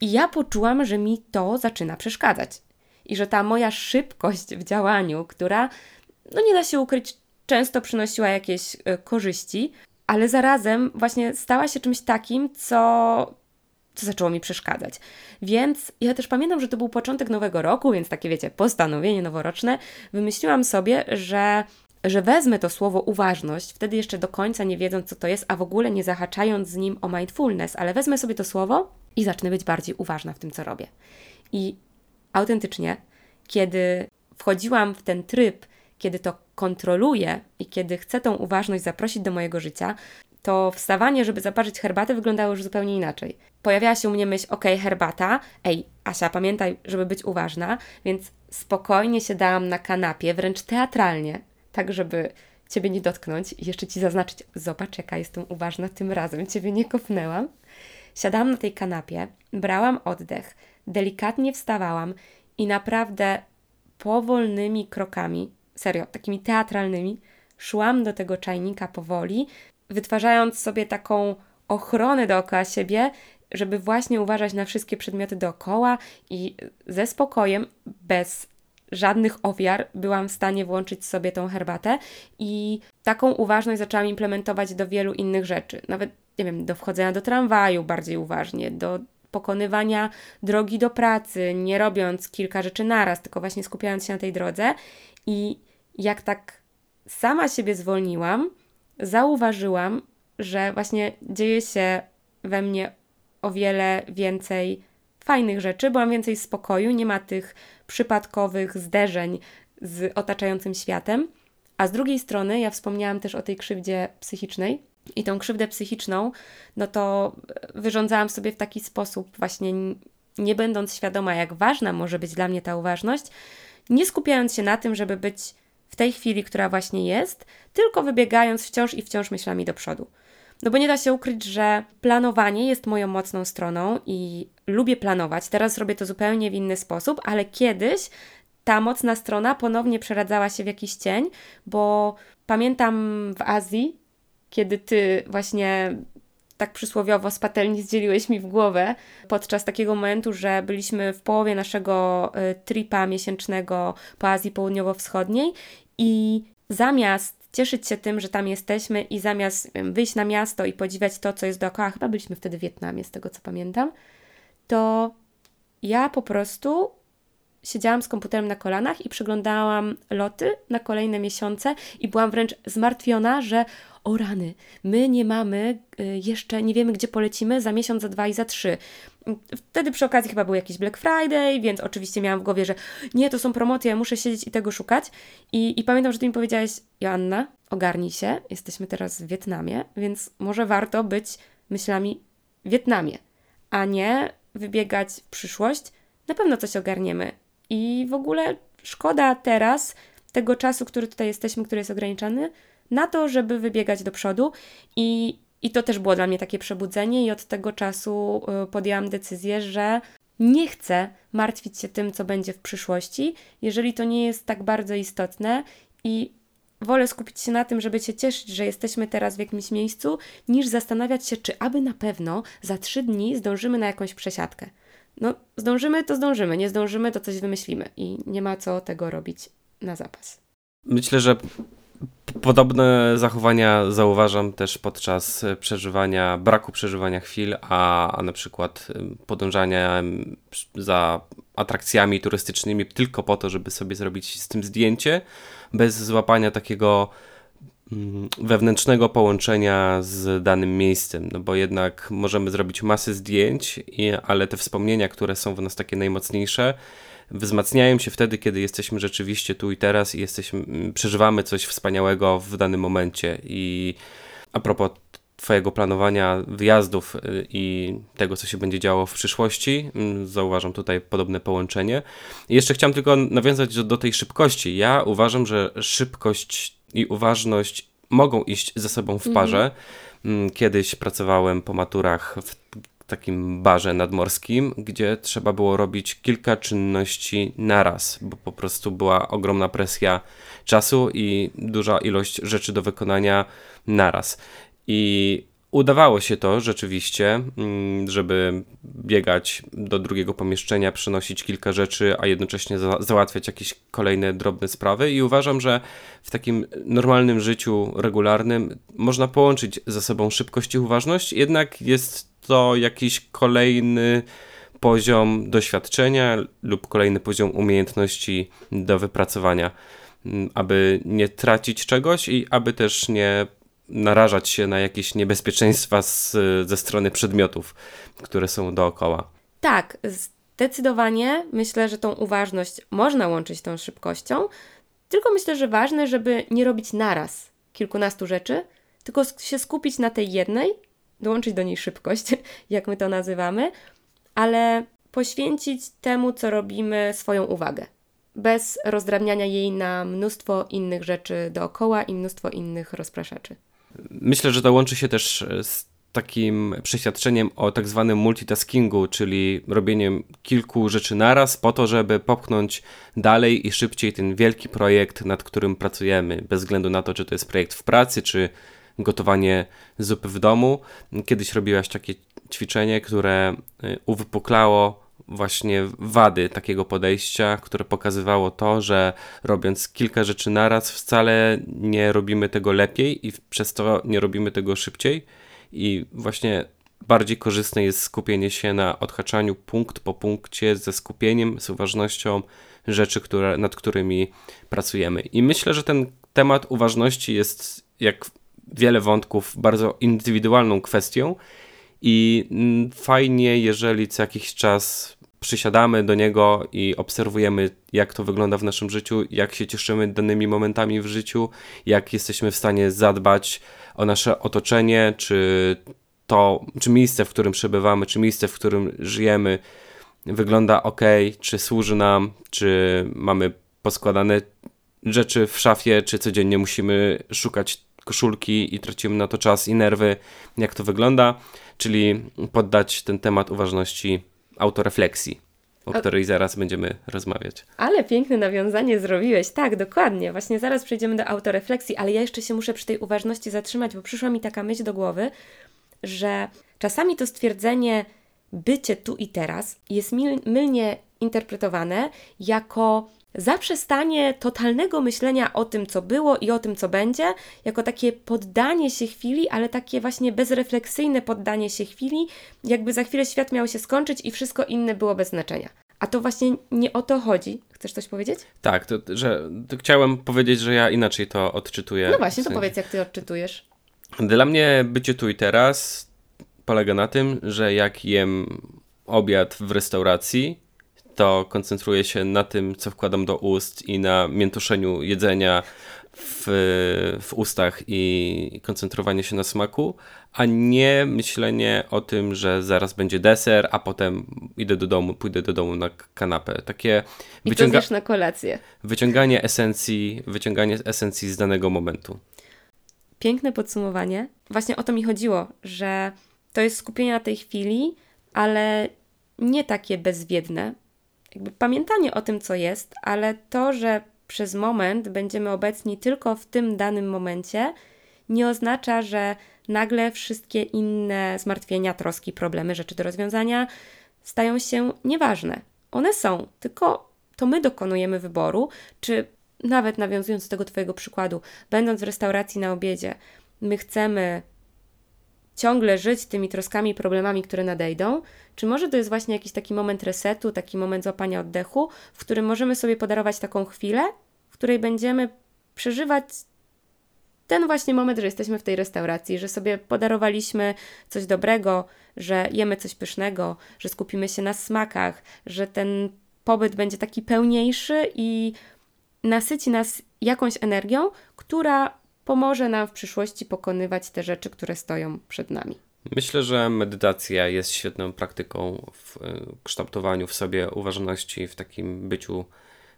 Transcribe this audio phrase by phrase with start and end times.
[0.00, 2.62] i ja poczułam, że mi to zaczyna przeszkadzać.
[3.04, 5.68] I że ta moja szybkość w działaniu, która,
[6.32, 7.16] no nie da się ukryć,
[7.46, 9.72] często przynosiła jakieś y, korzyści,
[10.06, 13.34] ale zarazem właśnie stała się czymś takim, co
[13.96, 15.00] co zaczęło mi przeszkadzać.
[15.42, 19.78] Więc ja też pamiętam, że to był początek nowego roku, więc takie wiecie, postanowienie noworoczne.
[20.12, 21.64] Wymyśliłam sobie, że
[22.04, 25.56] że wezmę to słowo uważność, wtedy jeszcze do końca nie wiedząc, co to jest, a
[25.56, 29.50] w ogóle nie zahaczając z nim o mindfulness, ale wezmę sobie to słowo i zacznę
[29.50, 30.86] być bardziej uważna w tym, co robię.
[31.52, 31.76] I
[32.32, 32.96] autentycznie,
[33.46, 34.06] kiedy
[34.36, 35.66] wchodziłam w ten tryb,
[35.98, 39.94] kiedy to kontroluję i kiedy chcę tą uważność zaprosić do mojego życia,
[40.46, 43.38] to wstawanie, żeby zaparzyć herbatę, wyglądało już zupełnie inaczej.
[43.62, 49.20] Pojawiała się u mnie myśl, ok, herbata, ej, Asia, pamiętaj, żeby być uważna, więc spokojnie
[49.20, 51.40] się dałam na kanapie, wręcz teatralnie,
[51.72, 52.32] tak żeby
[52.68, 56.84] Ciebie nie dotknąć i jeszcze Ci zaznaczyć, zobacz jaka jestem uważna, tym razem Ciebie nie
[56.84, 57.48] kopnęłam.
[58.14, 60.56] Siadałam na tej kanapie, brałam oddech,
[60.86, 62.14] delikatnie wstawałam
[62.58, 63.42] i naprawdę
[63.98, 67.20] powolnymi krokami, serio, takimi teatralnymi,
[67.58, 69.46] szłam do tego czajnika powoli,
[69.90, 71.34] wytwarzając sobie taką
[71.68, 73.10] ochronę dookoła siebie,
[73.52, 75.98] żeby właśnie uważać na wszystkie przedmioty dookoła
[76.30, 76.56] i
[76.86, 78.46] ze spokojem, bez
[78.92, 81.98] żadnych ofiar, byłam w stanie włączyć sobie tą herbatę
[82.38, 85.82] i taką uważność zaczęłam implementować do wielu innych rzeczy.
[85.88, 88.98] Nawet, nie wiem, do wchodzenia do tramwaju bardziej uważnie, do
[89.30, 90.10] pokonywania
[90.42, 94.74] drogi do pracy, nie robiąc kilka rzeczy naraz, tylko właśnie skupiając się na tej drodze.
[95.26, 95.58] I
[95.98, 96.52] jak tak
[97.08, 98.50] sama siebie zwolniłam,
[99.00, 100.02] zauważyłam,
[100.38, 102.02] że właśnie dzieje się
[102.44, 102.92] we mnie
[103.42, 104.82] o wiele więcej
[105.24, 107.54] fajnych rzeczy, bo mam więcej spokoju, nie ma tych
[107.86, 109.38] przypadkowych zderzeń
[109.82, 111.28] z otaczającym światem.
[111.76, 114.82] A z drugiej strony, ja wspomniałam też o tej krzywdzie psychicznej,
[115.16, 116.32] i tą krzywdę psychiczną,
[116.76, 117.32] no to
[117.74, 119.72] wyrządzałam sobie w taki sposób, właśnie
[120.38, 123.24] nie będąc świadoma, jak ważna może być dla mnie ta uważność,
[123.90, 125.54] nie skupiając się na tym, żeby być
[125.88, 130.06] w tej chwili, która właśnie jest, tylko wybiegając wciąż i wciąż myślami do przodu.
[130.62, 135.48] No bo nie da się ukryć, że planowanie jest moją mocną stroną i lubię planować.
[135.48, 138.10] Teraz robię to zupełnie w inny sposób, ale kiedyś
[138.64, 141.30] ta mocna strona ponownie przeradzała się w jakiś cień,
[141.66, 142.14] bo
[142.46, 143.96] pamiętam w Azji,
[144.50, 145.96] kiedy ty właśnie
[146.56, 148.94] tak przysłowiowo z patelni zdzieliłeś mi w głowę
[149.28, 155.52] podczas takiego momentu, że byliśmy w połowie naszego y, tripa miesięcznego po Azji Południowo-Wschodniej
[155.98, 161.18] i zamiast cieszyć się tym, że tam jesteśmy i zamiast wyjść na miasto i podziwiać
[161.18, 163.92] to, co jest dookoła, chyba byliśmy wtedy w Wietnamie, z tego co pamiętam,
[164.66, 165.10] to
[165.82, 166.90] ja po prostu
[167.66, 173.42] siedziałam z komputerem na kolanach i przyglądałam loty na kolejne miesiące i byłam wręcz zmartwiona,
[173.42, 173.64] że
[174.04, 174.54] o rany,
[174.84, 178.44] my nie mamy y, jeszcze, nie wiemy gdzie polecimy za miesiąc, za dwa i za
[178.44, 178.78] trzy.
[179.56, 182.74] Wtedy przy okazji chyba był jakiś Black Friday, więc oczywiście miałam w głowie, że
[183.14, 185.04] nie, to są promocje, ja muszę siedzieć i tego szukać.
[185.52, 186.70] I, i pamiętam, że ty mi powiedziałeś,
[187.00, 191.38] Joanna, ogarnij się, jesteśmy teraz w Wietnamie, więc może warto być
[191.70, 192.20] myślami
[192.64, 193.18] w Wietnamie,
[193.70, 195.82] a nie wybiegać w przyszłość.
[196.28, 197.45] Na pewno coś ogarniemy.
[197.70, 199.94] I w ogóle szkoda teraz
[200.32, 202.50] tego czasu, który tutaj jesteśmy, który jest ograniczony,
[202.90, 204.52] na to, żeby wybiegać do przodu.
[204.96, 209.08] I, i to też było dla mnie takie przebudzenie, i od tego czasu y, podjęłam
[209.08, 210.00] decyzję, że
[210.38, 214.94] nie chcę martwić się tym, co będzie w przyszłości, jeżeli to nie jest tak bardzo
[214.94, 215.64] istotne
[216.04, 216.32] i
[216.80, 220.18] wolę skupić się na tym, żeby się cieszyć, że jesteśmy teraz w jakimś miejscu,
[220.48, 224.70] niż zastanawiać się, czy aby na pewno za trzy dni zdążymy na jakąś przesiadkę.
[225.20, 229.48] No, zdążymy, to zdążymy, nie zdążymy, to coś wymyślimy i nie ma co tego robić
[229.80, 230.40] na zapas.
[230.84, 231.36] Myślę, że
[232.42, 238.88] Podobne zachowania zauważam też podczas przeżywania, braku przeżywania chwil, a, a na przykład
[239.26, 240.02] podążania
[240.74, 241.20] za
[241.56, 245.20] atrakcjami turystycznymi tylko po to, żeby sobie zrobić z tym zdjęcie,
[245.72, 247.08] bez złapania takiego
[248.38, 253.80] wewnętrznego połączenia z danym miejscem, no bo jednak możemy zrobić masę zdjęć,
[254.22, 256.74] ale te wspomnienia, które są w nas takie najmocniejsze,
[257.30, 262.40] wzmacniają się wtedy, kiedy jesteśmy rzeczywiście tu i teraz i jesteśmy, mm, przeżywamy coś wspaniałego
[262.40, 263.38] w danym momencie.
[263.44, 263.94] I
[264.52, 264.90] a propos
[265.36, 269.90] Twojego planowania wyjazdów y, i tego, co się będzie działo w przyszłości.
[269.94, 272.02] Mm, zauważam tutaj podobne połączenie.
[272.48, 274.76] I jeszcze chciałem tylko nawiązać do, do tej szybkości.
[274.76, 279.70] Ja uważam, że szybkość i uważność mogą iść ze sobą w parze.
[280.24, 280.50] Mhm.
[280.50, 282.56] Kiedyś pracowałem po maturach w
[283.06, 289.68] takim barze nadmorskim, gdzie trzeba było robić kilka czynności naraz, bo po prostu była ogromna
[289.68, 290.20] presja
[290.64, 293.44] czasu i duża ilość rzeczy do wykonania
[293.86, 294.38] naraz.
[294.86, 302.26] I udawało się to rzeczywiście, mm, żeby biegać do drugiego pomieszczenia, przynosić kilka rzeczy, a
[302.26, 305.12] jednocześnie za załatwiać jakieś kolejne drobne sprawy.
[305.12, 305.80] I uważam, że
[306.22, 312.76] w takim normalnym życiu regularnym można połączyć ze sobą szybkość i uważność, jednak jest to
[312.76, 314.22] jakiś kolejny
[314.80, 319.70] poziom doświadczenia lub kolejny poziom umiejętności do wypracowania,
[320.26, 323.46] mm, aby nie tracić czegoś i aby też nie
[323.88, 327.74] narażać się na jakieś niebezpieczeństwa z, ze strony przedmiotów,
[328.22, 329.30] które są dookoła.
[329.60, 334.48] Tak, zdecydowanie myślę, że tą uważność można łączyć tą szybkością,
[335.08, 338.64] tylko myślę, że ważne, żeby nie robić naraz kilkunastu rzeczy,
[339.04, 340.70] tylko się skupić na tej jednej
[341.20, 342.26] dołączyć do niej szybkość,
[342.70, 343.72] jak my to nazywamy,
[344.34, 347.86] ale poświęcić temu, co robimy, swoją uwagę.
[348.36, 353.56] Bez rozdrabniania jej na mnóstwo innych rzeczy dookoła i mnóstwo innych rozpraszaczy.
[354.10, 355.86] Myślę, że to łączy się też z
[356.16, 362.82] takim przeświadczeniem o tak zwanym multitaskingu, czyli robieniem kilku rzeczy naraz po to, żeby popchnąć
[363.16, 367.34] dalej i szybciej ten wielki projekt, nad którym pracujemy, bez względu na to, czy to
[367.34, 368.48] jest projekt w pracy, czy
[368.98, 369.66] gotowanie
[369.98, 370.80] zupy w domu.
[371.26, 372.14] Kiedyś robiłaś takie
[372.52, 379.12] ćwiczenie, które y, uwypuklało właśnie wady takiego podejścia, które pokazywało to, że
[379.44, 384.76] robiąc kilka rzeczy naraz, wcale nie robimy tego lepiej i przez to nie robimy tego
[384.76, 385.26] szybciej.
[385.72, 386.64] I właśnie
[387.08, 392.42] bardziej korzystne jest skupienie się na odhaczaniu punkt po punkcie ze skupieniem, z uważnością
[392.86, 394.30] rzeczy, które, nad którymi
[394.68, 395.20] pracujemy.
[395.20, 398.30] I myślę, że ten temat uważności jest jak
[398.72, 401.36] wiele wątków bardzo indywidualną kwestią
[402.02, 402.44] i
[402.94, 408.90] fajnie, jeżeli co jakiś czas przysiadamy do niego i obserwujemy, jak to wygląda w naszym
[408.90, 411.48] życiu, jak się cieszymy danymi momentami w życiu,
[411.86, 413.60] jak jesteśmy w stanie zadbać
[413.94, 415.76] o nasze otoczenie, czy
[416.26, 419.58] to, czy miejsce, w którym przebywamy, czy miejsce, w którym żyjemy,
[420.26, 421.00] wygląda ok,
[421.40, 423.52] czy służy nam, czy mamy
[423.82, 424.40] poskładane
[425.02, 430.16] rzeczy w szafie, czy codziennie musimy szukać koszulki i tracimy na to czas i nerwy,
[430.58, 431.34] jak to wygląda,
[431.78, 434.22] czyli poddać ten temat uważności
[434.56, 435.40] autorefleksji,
[435.86, 437.66] o której zaraz będziemy rozmawiać.
[437.76, 440.32] Ale piękne nawiązanie zrobiłeś, tak, dokładnie.
[440.32, 444.02] Właśnie zaraz przejdziemy do autorefleksji, ale ja jeszcze się muszę przy tej uważności zatrzymać, bo
[444.02, 445.30] przyszła mi taka myśl do głowy,
[446.02, 446.48] że
[446.78, 448.04] czasami to stwierdzenie
[448.52, 450.12] bycie tu i teraz jest
[450.46, 452.10] mylnie interpretowane
[452.40, 458.12] jako zaprzestanie totalnego myślenia o tym, co było i o tym, co będzie, jako takie
[458.12, 462.26] poddanie się chwili, ale takie właśnie bezrefleksyjne poddanie się chwili,
[462.64, 465.68] jakby za chwilę świat miał się skończyć i wszystko inne było bez znaczenia.
[465.98, 467.60] A to właśnie nie o to chodzi.
[467.72, 468.38] Chcesz coś powiedzieć?
[468.62, 472.08] Tak, to, że to chciałem powiedzieć, że ja inaczej to odczytuję.
[472.10, 473.66] No właśnie, to powiedz, jak ty odczytujesz.
[474.18, 476.08] Dla mnie bycie tu i teraz
[476.64, 478.60] polega na tym, że jak jem
[479.06, 480.60] obiad w restauracji,
[481.16, 485.62] to koncentruję się na tym, co wkładam do ust i na miętoszeniu jedzenia
[486.16, 486.44] w,
[487.22, 489.94] w ustach i koncentrowanie się na smaku,
[490.32, 495.42] a nie myślenie o tym, że zaraz będzie deser, a potem idę do domu, pójdę
[495.42, 496.62] do domu na kanapę.
[496.62, 497.02] Takie
[497.44, 498.58] I wyciąga na kolację.
[498.84, 502.18] Wyciąganie esencji, wyciąganie esencji z danego momentu.
[503.18, 504.28] Piękne podsumowanie.
[504.50, 506.12] Właśnie o to mi chodziło, że
[506.52, 507.96] to jest skupienie na tej chwili,
[508.32, 508.88] ale
[509.38, 510.74] nie takie bezwiedne.
[511.36, 516.46] Jakby pamiętanie o tym, co jest, ale to, że przez moment będziemy obecni tylko w
[516.46, 517.74] tym danym momencie,
[518.28, 519.36] nie oznacza, że
[519.68, 523.66] nagle wszystkie inne zmartwienia, troski, problemy, rzeczy do rozwiązania
[524.22, 525.60] stają się nieważne.
[525.92, 528.68] One są, tylko to my dokonujemy wyboru,
[529.00, 529.26] czy
[529.64, 531.40] nawet nawiązując do tego Twojego przykładu,
[531.70, 533.14] będąc w restauracji na obiedzie,
[533.60, 534.42] my chcemy
[535.56, 538.22] ciągle żyć tymi troskami i problemami, które nadejdą,
[538.56, 542.44] czy może to jest właśnie jakiś taki moment resetu, taki moment złapania oddechu, w którym
[542.44, 544.02] możemy sobie podarować taką chwilę,
[544.48, 545.28] w której będziemy
[545.74, 546.24] przeżywać
[547.46, 550.74] ten właśnie moment, że jesteśmy w tej restauracji, że sobie podarowaliśmy
[551.08, 551.84] coś dobrego,
[552.16, 556.08] że jemy coś pysznego, że skupimy się na smakach, że ten
[556.44, 558.52] pobyt będzie taki pełniejszy i
[559.24, 565.50] nasyci nas jakąś energią, która pomoże nam w przyszłości pokonywać te rzeczy, które stoją przed
[565.50, 565.78] nami.
[566.16, 572.44] Myślę, że medytacja jest świetną praktyką w e, kształtowaniu w sobie uważności, w takim byciu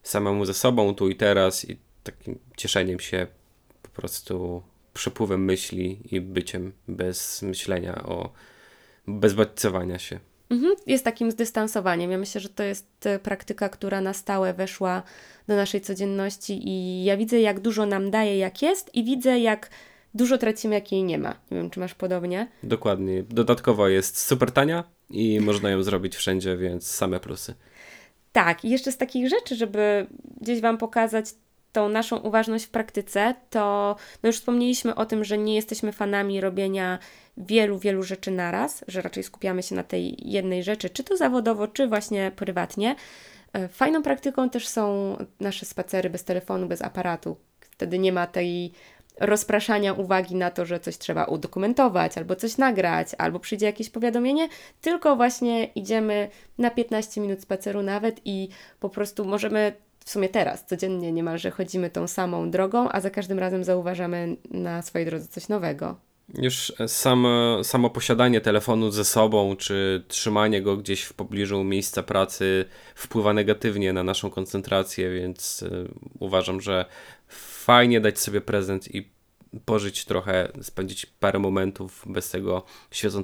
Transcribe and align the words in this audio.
samemu 0.03 0.45
ze 0.45 0.55
sobą 0.55 0.95
tu 0.95 1.09
i 1.09 1.17
teraz 1.17 1.71
i 1.71 1.77
takim 2.05 2.39
cieszeniem 2.57 3.01
się 3.01 3.27
po 3.83 3.89
prostu 3.89 4.63
przepływem 4.95 5.45
myśli 5.45 6.01
i 6.11 6.21
byciem 6.21 6.73
bez 6.89 7.43
myślenia 7.43 8.03
o 8.05 8.33
bez 9.07 9.35
bodźcowania 9.35 9.99
się. 9.99 10.21
Mhm, 10.51 10.75
jest 10.87 11.05
takim 11.05 11.31
zdystansowaniem. 11.31 12.11
Ja 12.11 12.19
myślę, 12.19 12.41
że 12.41 12.49
to 12.49 12.63
jest 12.63 13.07
e, 13.07 13.19
praktyka, 13.19 13.69
która 13.69 14.01
na 14.01 14.13
stałe 14.13 14.55
weszła 14.55 15.03
do 15.49 15.57
naszej 15.57 15.81
codzienności 15.81 16.69
i 16.69 17.05
ja 17.05 17.17
widzę, 17.17 17.41
jak 17.41 17.61
dużo 17.61 17.87
nam 17.87 18.11
daje, 18.11 18.39
jak 18.39 18.63
jest 18.63 18.95
i 18.95 19.05
widzę, 19.05 19.39
jak 19.39 19.71
dużo 20.15 20.39
tracimy, 20.39 20.75
jak 20.75 20.93
jej 20.93 21.05
nie 21.05 21.19
ma. 21.19 21.35
Nie 21.51 21.57
wiem, 21.57 21.71
czy 21.71 21.81
masz 21.81 21.95
podobnie? 21.95 22.49
Dokładnie. 22.63 23.23
Dodatkowo 23.23 23.89
jest 23.89 24.19
super 24.19 24.53
tania 24.53 24.85
i 25.11 25.41
można 25.41 25.71
ją 25.71 25.83
zrobić 25.83 26.17
wszędzie, 26.17 26.57
więc 26.57 26.87
same 26.87 27.21
plusy. 27.21 27.55
Tak, 28.33 28.65
i 28.65 28.71
jeszcze 28.71 28.93
z 28.93 28.97
takich 28.97 29.29
rzeczy, 29.29 29.57
żeby 29.57 30.07
gdzieś 30.41 30.61
Wam 30.61 30.79
pokazać 30.79 31.27
tą 31.73 31.89
naszą 31.89 32.17
uważność 32.17 32.65
w 32.65 32.71
praktyce, 32.71 33.35
to 33.51 33.97
no 34.23 34.27
już 34.27 34.37
wspomnieliśmy 34.37 34.95
o 34.95 35.07
tym, 35.07 35.25
że 35.25 35.39
nie 35.39 35.55
jesteśmy 35.55 35.93
fanami 35.93 36.41
robienia 36.41 36.99
wielu, 37.37 37.79
wielu 37.79 38.03
rzeczy 38.03 38.31
naraz, 38.31 38.85
że 38.89 39.03
raczej 39.03 39.23
skupiamy 39.23 39.63
się 39.63 39.75
na 39.75 39.83
tej 39.83 40.31
jednej 40.31 40.63
rzeczy, 40.63 40.91
czy 40.91 41.05
to 41.05 41.17
zawodowo, 41.17 41.69
czy 41.69 41.87
właśnie 41.87 42.33
prywatnie. 42.37 42.97
E, 43.53 43.69
fajną 43.69 44.03
praktyką 44.03 44.51
też 44.51 44.69
są 44.69 45.17
nasze 45.41 45.67
spacery 45.67 46.11
bez 46.11 46.25
telefonu, 46.25 46.67
bez 46.67 46.83
aparatu. 46.83 47.37
Wtedy 47.61 47.99
nie 47.99 48.13
ma 48.13 48.27
tej 48.27 48.73
rozpraszania 49.21 49.93
uwagi 49.93 50.35
na 50.35 50.51
to, 50.51 50.67
że 50.67 50.81
coś 50.81 50.99
trzeba 50.99 51.25
udokumentować, 51.25 52.19
albo 52.19 52.37
coś 52.37 52.57
nagrać, 52.57 53.09
albo 53.19 53.41
przyjdzie 53.41 53.67
jakieś 53.67 53.91
powiadomienie, 53.91 54.49
tylko 54.81 55.17
właśnie 55.17 55.65
idziemy 55.65 56.29
na 56.59 56.71
15 56.71 57.21
minut 57.21 57.43
spaceru 57.43 57.83
nawet 57.83 58.21
i 58.25 58.49
po 58.81 58.89
prostu 58.89 59.25
możemy 59.25 59.73
w 60.09 60.11
sumie 60.11 60.29
teraz, 60.29 60.67
codziennie 60.67 61.13
niemalże 61.13 61.51
chodzimy 61.51 61.91
tą 61.91 62.07
samą 62.07 62.51
drogą, 62.51 62.89
a 62.89 63.01
za 63.01 63.11
każdym 63.11 63.39
razem 63.39 63.65
zauważamy 63.65 64.37
na 64.51 64.83
swojej 64.83 65.07
drodze 65.07 65.29
coś 65.29 65.49
nowego. 65.49 65.97
Już 66.35 66.73
samo, 66.87 67.65
samo 67.65 67.91
posiadanie 67.91 68.41
telefonu 68.41 68.91
ze 68.91 69.05
sobą, 69.05 69.57
czy 69.57 70.05
trzymanie 70.09 70.63
go 70.63 70.77
gdzieś 70.77 71.03
w 71.03 71.13
pobliżu 71.13 71.65
miejsca 71.65 72.03
pracy 72.03 72.65
wpływa 72.95 73.33
negatywnie 73.33 73.93
na 73.93 74.03
naszą 74.03 74.31
koncentrację, 74.31 75.11
więc 75.11 75.63
y, 75.63 75.89
uważam, 76.19 76.61
że 76.61 76.85
fajnie 77.65 78.01
dać 78.01 78.19
sobie 78.19 78.41
prezent 78.41 78.95
i 78.95 79.11
pożyć 79.65 80.05
trochę, 80.05 80.49
spędzić 80.63 81.07
parę 81.07 81.39
momentów 81.39 82.05
bez 82.07 82.31
tego 82.31 82.65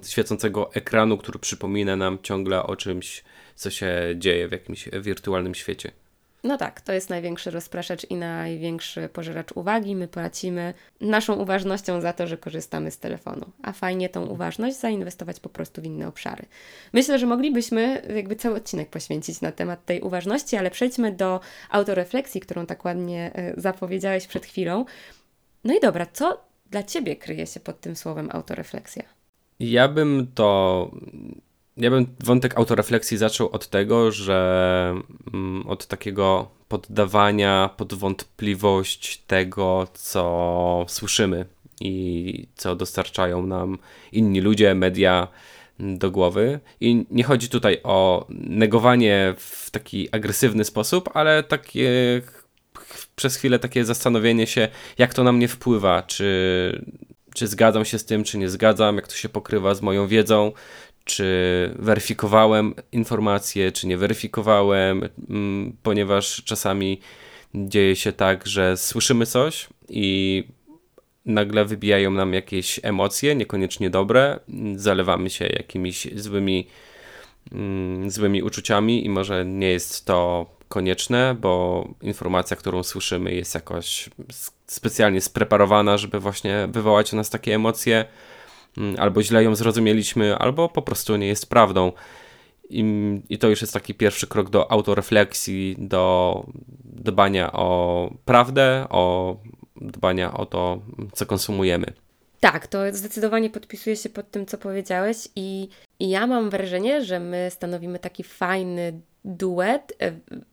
świecącego 0.06 0.74
ekranu, 0.74 1.18
który 1.18 1.38
przypomina 1.38 1.96
nam 1.96 2.18
ciągle 2.22 2.62
o 2.62 2.76
czymś, 2.76 3.24
co 3.54 3.70
się 3.70 4.14
dzieje 4.16 4.48
w 4.48 4.52
jakimś 4.52 4.88
wirtualnym 4.92 5.54
świecie. 5.54 5.92
No 6.44 6.56
tak, 6.58 6.80
to 6.80 6.92
jest 6.92 7.10
największy 7.10 7.50
rozpraszacz 7.50 8.04
i 8.10 8.16
największy 8.16 9.08
pożeracz 9.08 9.52
uwagi. 9.52 9.96
My 9.96 10.08
płacimy 10.08 10.74
naszą 11.00 11.34
uważnością 11.34 12.00
za 12.00 12.12
to, 12.12 12.26
że 12.26 12.36
korzystamy 12.36 12.90
z 12.90 12.98
telefonu. 12.98 13.46
A 13.62 13.72
fajnie 13.72 14.08
tą 14.08 14.26
uważność 14.26 14.76
zainwestować 14.76 15.40
po 15.40 15.48
prostu 15.48 15.82
w 15.82 15.84
inne 15.84 16.08
obszary. 16.08 16.46
Myślę, 16.92 17.18
że 17.18 17.26
moglibyśmy 17.26 18.02
jakby 18.14 18.36
cały 18.36 18.56
odcinek 18.56 18.90
poświęcić 18.90 19.40
na 19.40 19.52
temat 19.52 19.84
tej 19.84 20.00
uważności, 20.00 20.56
ale 20.56 20.70
przejdźmy 20.70 21.12
do 21.12 21.40
autorefleksji, 21.70 22.40
którą 22.40 22.66
tak 22.66 22.84
ładnie 22.84 23.30
e, 23.34 23.60
zapowiedziałeś 23.60 24.26
przed 24.26 24.46
chwilą. 24.46 24.84
No 25.64 25.74
i 25.74 25.80
dobra, 25.80 26.06
co 26.12 26.44
dla 26.70 26.82
Ciebie 26.82 27.16
kryje 27.16 27.46
się 27.46 27.60
pod 27.60 27.80
tym 27.80 27.96
słowem 27.96 28.28
autorefleksja? 28.32 29.02
Ja 29.60 29.88
bym 29.88 30.26
to 30.34 30.90
ja 31.76 31.90
bym 31.90 32.06
wątek 32.24 32.58
autorefleksji 32.58 33.16
zaczął 33.16 33.48
od 33.48 33.68
tego, 33.68 34.12
że 34.12 34.94
mm, 35.34 35.66
od 35.66 35.86
takiego 35.86 36.48
poddawania 36.68 37.70
pod 37.76 37.94
wątpliwość 37.94 39.18
tego, 39.26 39.88
co 39.94 40.84
słyszymy 40.88 41.46
i 41.80 42.46
co 42.56 42.76
dostarczają 42.76 43.46
nam 43.46 43.78
inni 44.12 44.40
ludzie, 44.40 44.74
media 44.74 45.28
do 45.78 46.10
głowy. 46.10 46.60
I 46.80 47.06
nie 47.10 47.24
chodzi 47.24 47.48
tutaj 47.48 47.80
o 47.82 48.26
negowanie 48.28 49.34
w 49.38 49.70
taki 49.70 50.08
agresywny 50.12 50.64
sposób, 50.64 51.10
ale 51.14 51.42
takie 51.42 52.22
przez 53.16 53.36
chwilę 53.36 53.58
takie 53.58 53.84
zastanowienie 53.84 54.46
się, 54.46 54.68
jak 54.98 55.14
to 55.14 55.24
na 55.24 55.32
mnie 55.32 55.48
wpływa, 55.48 56.02
czy, 56.02 56.84
czy 57.34 57.46
zgadzam 57.46 57.84
się 57.84 57.98
z 57.98 58.04
tym, 58.04 58.24
czy 58.24 58.38
nie 58.38 58.48
zgadzam, 58.48 58.96
jak 58.96 59.08
to 59.08 59.14
się 59.14 59.28
pokrywa 59.28 59.74
z 59.74 59.82
moją 59.82 60.08
wiedzą, 60.08 60.52
czy 61.04 61.70
weryfikowałem 61.78 62.74
informacje, 62.92 63.72
czy 63.72 63.86
nie 63.86 63.96
weryfikowałem, 63.96 65.08
mm, 65.30 65.76
ponieważ 65.82 66.42
czasami 66.44 67.00
dzieje 67.54 67.96
się 67.96 68.12
tak, 68.12 68.46
że 68.46 68.76
słyszymy 68.76 69.26
coś 69.26 69.68
i 69.88 70.44
nagle 71.26 71.64
wybijają 71.64 72.10
nam 72.10 72.34
jakieś 72.34 72.80
emocje, 72.82 73.34
niekoniecznie 73.34 73.90
dobre, 73.90 74.40
zalewamy 74.76 75.30
się 75.30 75.46
jakimiś 75.46 76.08
złymi, 76.14 76.66
mm, 77.52 78.10
złymi 78.10 78.42
uczuciami 78.42 79.04
i 79.04 79.08
może 79.08 79.44
nie 79.44 79.70
jest 79.70 80.04
to 80.04 80.46
konieczne, 80.68 81.36
bo 81.40 81.84
informacja, 82.02 82.56
którą 82.56 82.82
słyszymy 82.82 83.34
jest 83.34 83.54
jakoś 83.54 84.10
specjalnie 84.66 85.20
spreparowana, 85.20 85.96
żeby 85.96 86.20
właśnie 86.20 86.68
wywołać 86.70 87.12
u 87.12 87.16
nas 87.16 87.30
takie 87.30 87.54
emocje 87.54 88.04
albo 88.98 89.22
źle 89.22 89.44
ją 89.44 89.54
zrozumieliśmy, 89.54 90.36
albo 90.36 90.68
po 90.68 90.82
prostu 90.82 91.16
nie 91.16 91.26
jest 91.26 91.50
prawdą. 91.50 91.92
I, 92.70 92.84
I, 93.28 93.38
to 93.38 93.48
już 93.48 93.60
jest 93.60 93.72
taki 93.72 93.94
pierwszy 93.94 94.26
krok 94.26 94.50
do 94.50 94.72
autorefleksji, 94.72 95.76
do 95.78 96.44
dbania 96.84 97.52
o 97.52 98.10
prawdę, 98.24 98.86
o 98.90 99.36
dbania 99.76 100.34
o 100.34 100.46
to, 100.46 100.82
co 101.12 101.26
konsumujemy. 101.26 101.86
Tak, 102.40 102.66
to 102.66 102.78
zdecydowanie 102.92 103.50
podpisuję 103.50 103.96
się 103.96 104.08
pod 104.08 104.30
tym, 104.30 104.46
co 104.46 104.58
powiedziałeś, 104.58 105.16
i, 105.36 105.68
i 106.00 106.08
ja 106.10 106.26
mam 106.26 106.50
wrażenie, 106.50 107.04
że 107.04 107.20
my 107.20 107.48
stanowimy 107.50 107.98
taki 107.98 108.24
fajny 108.24 109.00
duet 109.24 109.92
e, 110.00 110.12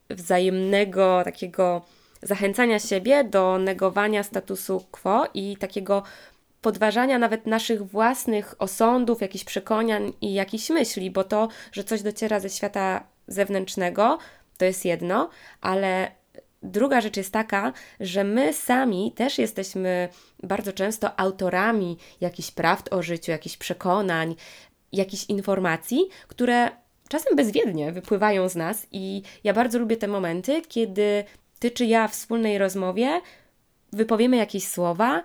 wzajemnego 0.09 1.21
takiego 1.23 1.81
zachęcania 2.21 2.79
siebie 2.79 3.23
do 3.23 3.57
negowania 3.57 4.23
statusu 4.23 4.83
quo 4.91 5.27
i 5.33 5.57
takiego 5.57 6.03
podważania 6.61 7.19
nawet 7.19 7.47
naszych 7.47 7.87
własnych 7.87 8.55
osądów, 8.59 9.21
jakichś 9.21 9.43
przekonań 9.43 10.13
i 10.21 10.33
jakichś 10.33 10.69
myśli, 10.69 11.11
bo 11.11 11.23
to, 11.23 11.47
że 11.71 11.83
coś 11.83 12.01
dociera 12.01 12.39
ze 12.39 12.49
świata 12.49 13.03
zewnętrznego, 13.27 14.17
to 14.57 14.65
jest 14.65 14.85
jedno, 14.85 15.29
ale 15.61 16.11
druga 16.63 17.01
rzecz 17.01 17.17
jest 17.17 17.33
taka, 17.33 17.73
że 17.99 18.23
my 18.23 18.53
sami 18.53 19.11
też 19.11 19.37
jesteśmy 19.37 20.09
bardzo 20.43 20.73
często 20.73 21.19
autorami 21.19 21.97
jakichś 22.21 22.51
prawd 22.51 22.93
o 22.93 23.03
życiu, 23.03 23.31
jakichś 23.31 23.57
przekonań, 23.57 24.35
jakichś 24.91 25.25
informacji, 25.25 26.09
które 26.27 26.69
czasem 27.09 27.35
bezwiednie 27.35 27.91
wypływają 27.91 28.49
z 28.49 28.55
nas 28.55 28.87
i 28.91 29.21
ja 29.43 29.53
bardzo 29.53 29.79
lubię 29.79 29.97
te 29.97 30.07
momenty, 30.07 30.61
kiedy 30.61 31.23
ty 31.59 31.71
czy 31.71 31.85
ja 31.85 32.07
w 32.07 32.11
wspólnej 32.11 32.57
rozmowie 32.57 33.21
wypowiemy 33.93 34.37
jakieś 34.37 34.67
słowa 34.67 35.23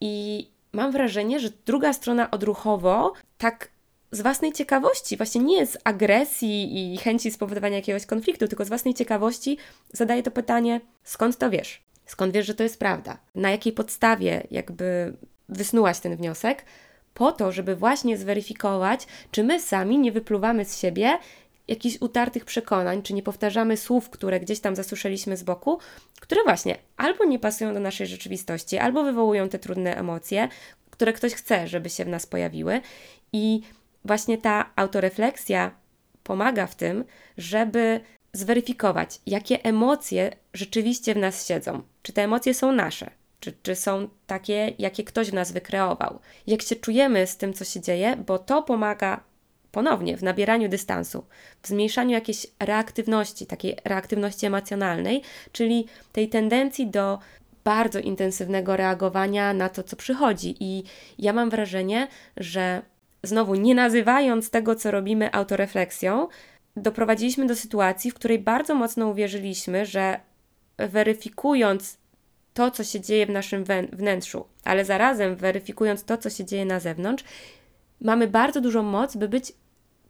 i 0.00 0.48
mam 0.72 0.92
wrażenie, 0.92 1.40
że 1.40 1.48
druga 1.66 1.92
strona 1.92 2.30
odruchowo 2.30 3.12
tak 3.38 3.68
z 4.12 4.20
własnej 4.20 4.52
ciekawości, 4.52 5.16
właśnie 5.16 5.40
nie 5.40 5.66
z 5.66 5.78
agresji 5.84 6.94
i 6.94 6.98
chęci 6.98 7.30
spowodowania 7.30 7.76
jakiegoś 7.76 8.06
konfliktu, 8.06 8.48
tylko 8.48 8.64
z 8.64 8.68
własnej 8.68 8.94
ciekawości 8.94 9.58
zadaje 9.92 10.22
to 10.22 10.30
pytanie: 10.30 10.80
skąd 11.04 11.38
to 11.38 11.50
wiesz? 11.50 11.82
Skąd 12.06 12.34
wiesz, 12.34 12.46
że 12.46 12.54
to 12.54 12.62
jest 12.62 12.78
prawda? 12.78 13.18
Na 13.34 13.50
jakiej 13.50 13.72
podstawie 13.72 14.46
jakby 14.50 15.16
wysnułaś 15.48 16.00
ten 16.00 16.16
wniosek? 16.16 16.64
Po 17.14 17.32
to, 17.32 17.52
żeby 17.52 17.76
właśnie 17.76 18.18
zweryfikować, 18.18 19.06
czy 19.30 19.44
my 19.44 19.60
sami 19.60 19.98
nie 19.98 20.12
wypluwamy 20.12 20.64
z 20.64 20.78
siebie 20.78 21.18
jakichś 21.72 21.96
utartych 22.00 22.44
przekonań, 22.44 23.02
czy 23.02 23.14
nie 23.14 23.22
powtarzamy 23.22 23.76
słów, 23.76 24.10
które 24.10 24.40
gdzieś 24.40 24.60
tam 24.60 24.76
zasłyszeliśmy 24.76 25.36
z 25.36 25.42
boku, 25.42 25.78
które 26.20 26.44
właśnie 26.44 26.76
albo 26.96 27.24
nie 27.24 27.38
pasują 27.38 27.74
do 27.74 27.80
naszej 27.80 28.06
rzeczywistości, 28.06 28.78
albo 28.78 29.04
wywołują 29.04 29.48
te 29.48 29.58
trudne 29.58 29.96
emocje, 29.96 30.48
które 30.90 31.12
ktoś 31.12 31.34
chce, 31.34 31.68
żeby 31.68 31.90
się 31.90 32.04
w 32.04 32.08
nas 32.08 32.26
pojawiły. 32.26 32.80
I 33.32 33.60
właśnie 34.04 34.38
ta 34.38 34.70
autorefleksja 34.76 35.70
pomaga 36.22 36.66
w 36.66 36.74
tym, 36.74 37.04
żeby 37.38 38.00
zweryfikować, 38.32 39.20
jakie 39.26 39.64
emocje 39.64 40.36
rzeczywiście 40.54 41.14
w 41.14 41.18
nas 41.18 41.46
siedzą. 41.46 41.82
Czy 42.02 42.12
te 42.12 42.22
emocje 42.22 42.54
są 42.54 42.72
nasze, 42.72 43.10
czy, 43.40 43.52
czy 43.62 43.76
są 43.76 44.08
takie, 44.26 44.72
jakie 44.78 45.04
ktoś 45.04 45.30
w 45.30 45.34
nas 45.34 45.52
wykreował. 45.52 46.18
Jak 46.46 46.62
się 46.62 46.76
czujemy 46.76 47.26
z 47.26 47.36
tym, 47.36 47.52
co 47.54 47.64
się 47.64 47.80
dzieje, 47.80 48.16
bo 48.26 48.38
to 48.38 48.62
pomaga 48.62 49.20
ponownie 49.72 50.16
w 50.16 50.22
nabieraniu 50.22 50.68
dystansu, 50.68 51.24
w 51.62 51.68
zmniejszaniu 51.68 52.10
jakiejś 52.10 52.46
reaktywności, 52.60 53.46
takiej 53.46 53.76
reaktywności 53.84 54.46
emocjonalnej, 54.46 55.22
czyli 55.52 55.86
tej 56.12 56.28
tendencji 56.28 56.86
do 56.86 57.18
bardzo 57.64 57.98
intensywnego 57.98 58.76
reagowania 58.76 59.54
na 59.54 59.68
to, 59.68 59.82
co 59.82 59.96
przychodzi. 59.96 60.56
I 60.60 60.84
ja 61.18 61.32
mam 61.32 61.50
wrażenie, 61.50 62.08
że 62.36 62.82
znowu 63.22 63.54
nie 63.54 63.74
nazywając 63.74 64.50
tego, 64.50 64.74
co 64.74 64.90
robimy 64.90 65.32
autorefleksją, 65.32 66.28
doprowadziliśmy 66.76 67.46
do 67.46 67.56
sytuacji, 67.56 68.10
w 68.10 68.14
której 68.14 68.38
bardzo 68.38 68.74
mocno 68.74 69.08
uwierzyliśmy, 69.08 69.86
że 69.86 70.20
weryfikując 70.78 71.98
to, 72.54 72.70
co 72.70 72.84
się 72.84 73.00
dzieje 73.00 73.26
w 73.26 73.30
naszym 73.30 73.64
wnętrzu, 73.92 74.44
ale 74.64 74.84
zarazem 74.84 75.36
weryfikując 75.36 76.04
to, 76.04 76.18
co 76.18 76.30
się 76.30 76.44
dzieje 76.44 76.64
na 76.64 76.80
zewnątrz, 76.80 77.24
mamy 78.00 78.28
bardzo 78.28 78.60
dużą 78.60 78.82
moc, 78.82 79.16
by 79.16 79.28
być 79.28 79.52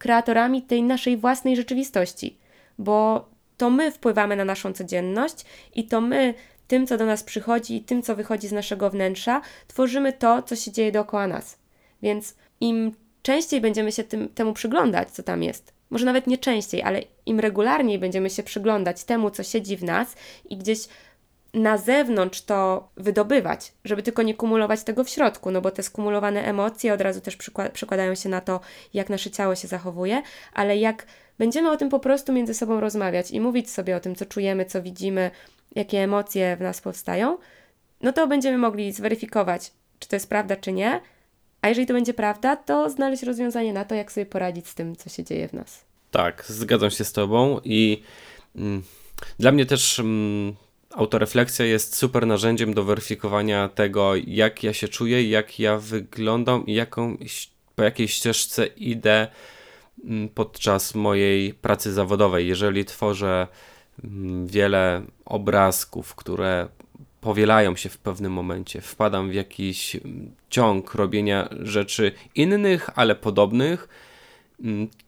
kreatorami 0.02 0.62
tej 0.62 0.82
naszej 0.82 1.16
własnej 1.16 1.56
rzeczywistości, 1.56 2.38
bo 2.78 3.28
to 3.56 3.70
my 3.70 3.92
wpływamy 3.92 4.36
na 4.36 4.44
naszą 4.44 4.72
codzienność 4.72 5.44
i 5.74 5.84
to 5.84 6.00
my 6.00 6.34
tym, 6.68 6.86
co 6.86 6.96
do 6.96 7.06
nas 7.06 7.22
przychodzi 7.22 7.76
i 7.76 7.80
tym, 7.80 8.02
co 8.02 8.16
wychodzi 8.16 8.48
z 8.48 8.52
naszego 8.52 8.90
wnętrza, 8.90 9.40
tworzymy 9.68 10.12
to, 10.12 10.42
co 10.42 10.56
się 10.56 10.72
dzieje 10.72 10.92
dookoła 10.92 11.26
nas. 11.26 11.58
Więc 12.02 12.34
im 12.60 12.92
częściej 13.22 13.60
będziemy 13.60 13.92
się 13.92 14.04
tym, 14.04 14.28
temu 14.28 14.52
przyglądać, 14.52 15.10
co 15.10 15.22
tam 15.22 15.42
jest, 15.42 15.72
może 15.90 16.04
nawet 16.04 16.26
nie 16.26 16.38
częściej, 16.38 16.82
ale 16.82 17.02
im 17.26 17.40
regularniej 17.40 17.98
będziemy 17.98 18.30
się 18.30 18.42
przyglądać 18.42 19.04
temu, 19.04 19.30
co 19.30 19.42
siedzi 19.42 19.76
w 19.76 19.84
nas 19.84 20.16
i 20.50 20.56
gdzieś 20.56 20.88
na 21.54 21.78
zewnątrz 21.78 22.42
to 22.42 22.88
wydobywać, 22.96 23.72
żeby 23.84 24.02
tylko 24.02 24.22
nie 24.22 24.34
kumulować 24.34 24.82
tego 24.82 25.04
w 25.04 25.08
środku, 25.08 25.50
no 25.50 25.60
bo 25.60 25.70
te 25.70 25.82
skumulowane 25.82 26.44
emocje 26.44 26.92
od 26.92 27.00
razu 27.00 27.20
też 27.20 27.36
przekładają 27.72 28.14
się 28.14 28.28
na 28.28 28.40
to, 28.40 28.60
jak 28.94 29.10
nasze 29.10 29.30
ciało 29.30 29.54
się 29.54 29.68
zachowuje, 29.68 30.22
ale 30.52 30.76
jak 30.76 31.06
będziemy 31.38 31.70
o 31.70 31.76
tym 31.76 31.88
po 31.88 32.00
prostu 32.00 32.32
między 32.32 32.54
sobą 32.54 32.80
rozmawiać 32.80 33.30
i 33.30 33.40
mówić 33.40 33.70
sobie 33.70 33.96
o 33.96 34.00
tym, 34.00 34.14
co 34.14 34.26
czujemy, 34.26 34.64
co 34.64 34.82
widzimy, 34.82 35.30
jakie 35.74 35.98
emocje 35.98 36.56
w 36.56 36.60
nas 36.60 36.80
powstają, 36.80 37.38
no 38.00 38.12
to 38.12 38.26
będziemy 38.26 38.58
mogli 38.58 38.92
zweryfikować, 38.92 39.72
czy 39.98 40.08
to 40.08 40.16
jest 40.16 40.28
prawda, 40.28 40.56
czy 40.56 40.72
nie, 40.72 41.00
a 41.62 41.68
jeżeli 41.68 41.86
to 41.86 41.94
będzie 41.94 42.14
prawda, 42.14 42.56
to 42.56 42.90
znaleźć 42.90 43.22
rozwiązanie 43.22 43.72
na 43.72 43.84
to, 43.84 43.94
jak 43.94 44.12
sobie 44.12 44.26
poradzić 44.26 44.68
z 44.68 44.74
tym, 44.74 44.96
co 44.96 45.10
się 45.10 45.24
dzieje 45.24 45.48
w 45.48 45.52
nas. 45.52 45.84
Tak, 46.10 46.44
zgadzam 46.48 46.90
się 46.90 47.04
z 47.04 47.12
Tobą 47.12 47.60
i 47.64 48.02
mm, 48.56 48.82
dla 49.38 49.52
mnie 49.52 49.66
też 49.66 49.98
mm, 49.98 50.56
autorefleksja 50.94 51.66
jest 51.66 51.96
super 51.96 52.26
narzędziem 52.26 52.74
do 52.74 52.84
weryfikowania 52.84 53.68
tego, 53.68 54.12
jak 54.26 54.62
ja 54.62 54.72
się 54.72 54.88
czuję, 54.88 55.28
jak 55.28 55.58
ja 55.58 55.78
wyglądam 55.78 56.66
i 56.66 56.74
jaką, 56.74 57.16
po 57.74 57.82
jakiej 57.82 58.08
ścieżce 58.08 58.66
idę 58.66 59.28
mm, 60.04 60.28
podczas 60.28 60.94
mojej 60.94 61.54
pracy 61.54 61.92
zawodowej. 61.92 62.48
Jeżeli 62.48 62.84
tworzę 62.84 63.48
mm, 64.04 64.46
wiele 64.46 65.02
obrazków, 65.24 66.14
które 66.14 66.68
powielają 67.20 67.76
się 67.76 67.88
w 67.88 67.98
pewnym 67.98 68.32
momencie, 68.32 68.80
wpadam 68.80 69.30
w 69.30 69.34
jakiś 69.34 69.96
mm, 69.96 70.34
ciąg 70.50 70.94
robienia 70.94 71.48
rzeczy 71.62 72.12
innych, 72.34 72.90
ale 72.94 73.14
podobnych, 73.14 73.88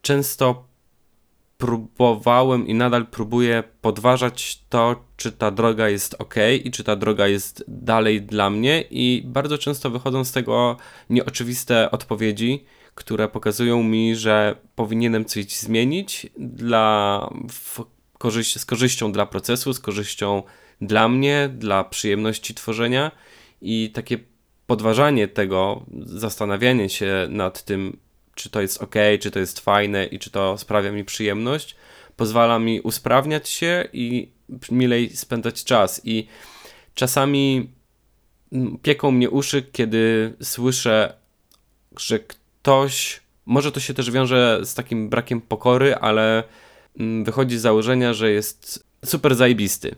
często 0.02 0.64
próbowałem 1.64 2.66
i 2.66 2.74
nadal 2.74 3.06
próbuję 3.06 3.62
podważać 3.80 4.62
to, 4.68 5.04
czy 5.16 5.32
ta 5.32 5.50
droga 5.50 5.88
jest 5.88 6.16
ok 6.18 6.34
i 6.64 6.70
czy 6.70 6.84
ta 6.84 6.96
droga 6.96 7.26
jest 7.28 7.64
dalej 7.68 8.22
dla 8.22 8.50
mnie, 8.50 8.84
i 8.90 9.22
bardzo 9.26 9.58
często 9.58 9.90
wychodzą 9.90 10.24
z 10.24 10.32
tego 10.32 10.76
nieoczywiste 11.10 11.90
odpowiedzi, 11.90 12.64
które 12.94 13.28
pokazują 13.28 13.82
mi, 13.82 14.16
że 14.16 14.56
powinienem 14.74 15.24
coś 15.24 15.46
zmienić 15.46 16.26
dla, 16.38 17.20
korzyść, 18.18 18.60
z 18.60 18.64
korzyścią 18.64 19.12
dla 19.12 19.26
procesu, 19.26 19.72
z 19.72 19.80
korzyścią 19.80 20.42
dla 20.80 21.08
mnie, 21.08 21.50
dla 21.58 21.84
przyjemności 21.84 22.54
tworzenia 22.54 23.10
i 23.62 23.90
takie 23.94 24.18
podważanie 24.66 25.28
tego, 25.28 25.84
zastanawianie 26.02 26.88
się 26.88 27.26
nad 27.28 27.64
tym, 27.64 27.96
czy 28.34 28.50
to 28.50 28.60
jest 28.60 28.82
ok, 28.82 28.94
czy 29.20 29.30
to 29.30 29.38
jest 29.38 29.60
fajne 29.60 30.06
i 30.06 30.18
czy 30.18 30.30
to 30.30 30.58
sprawia 30.58 30.92
mi 30.92 31.04
przyjemność, 31.04 31.76
pozwala 32.16 32.58
mi 32.58 32.80
usprawniać 32.80 33.48
się 33.48 33.88
i 33.92 34.28
milej 34.70 35.16
spędzać 35.16 35.64
czas. 35.64 36.00
I 36.04 36.26
czasami 36.94 37.70
pieką 38.82 39.10
mnie 39.10 39.30
uszy, 39.30 39.62
kiedy 39.62 40.34
słyszę, 40.42 41.14
że 41.96 42.18
ktoś, 42.18 43.20
może 43.46 43.72
to 43.72 43.80
się 43.80 43.94
też 43.94 44.10
wiąże 44.10 44.60
z 44.62 44.74
takim 44.74 45.08
brakiem 45.08 45.40
pokory, 45.40 45.94
ale 45.94 46.44
mm, 46.98 47.24
wychodzi 47.24 47.58
z 47.58 47.62
założenia, 47.62 48.14
że 48.14 48.30
jest 48.30 48.84
super 49.04 49.34
zajebisty. 49.34 49.94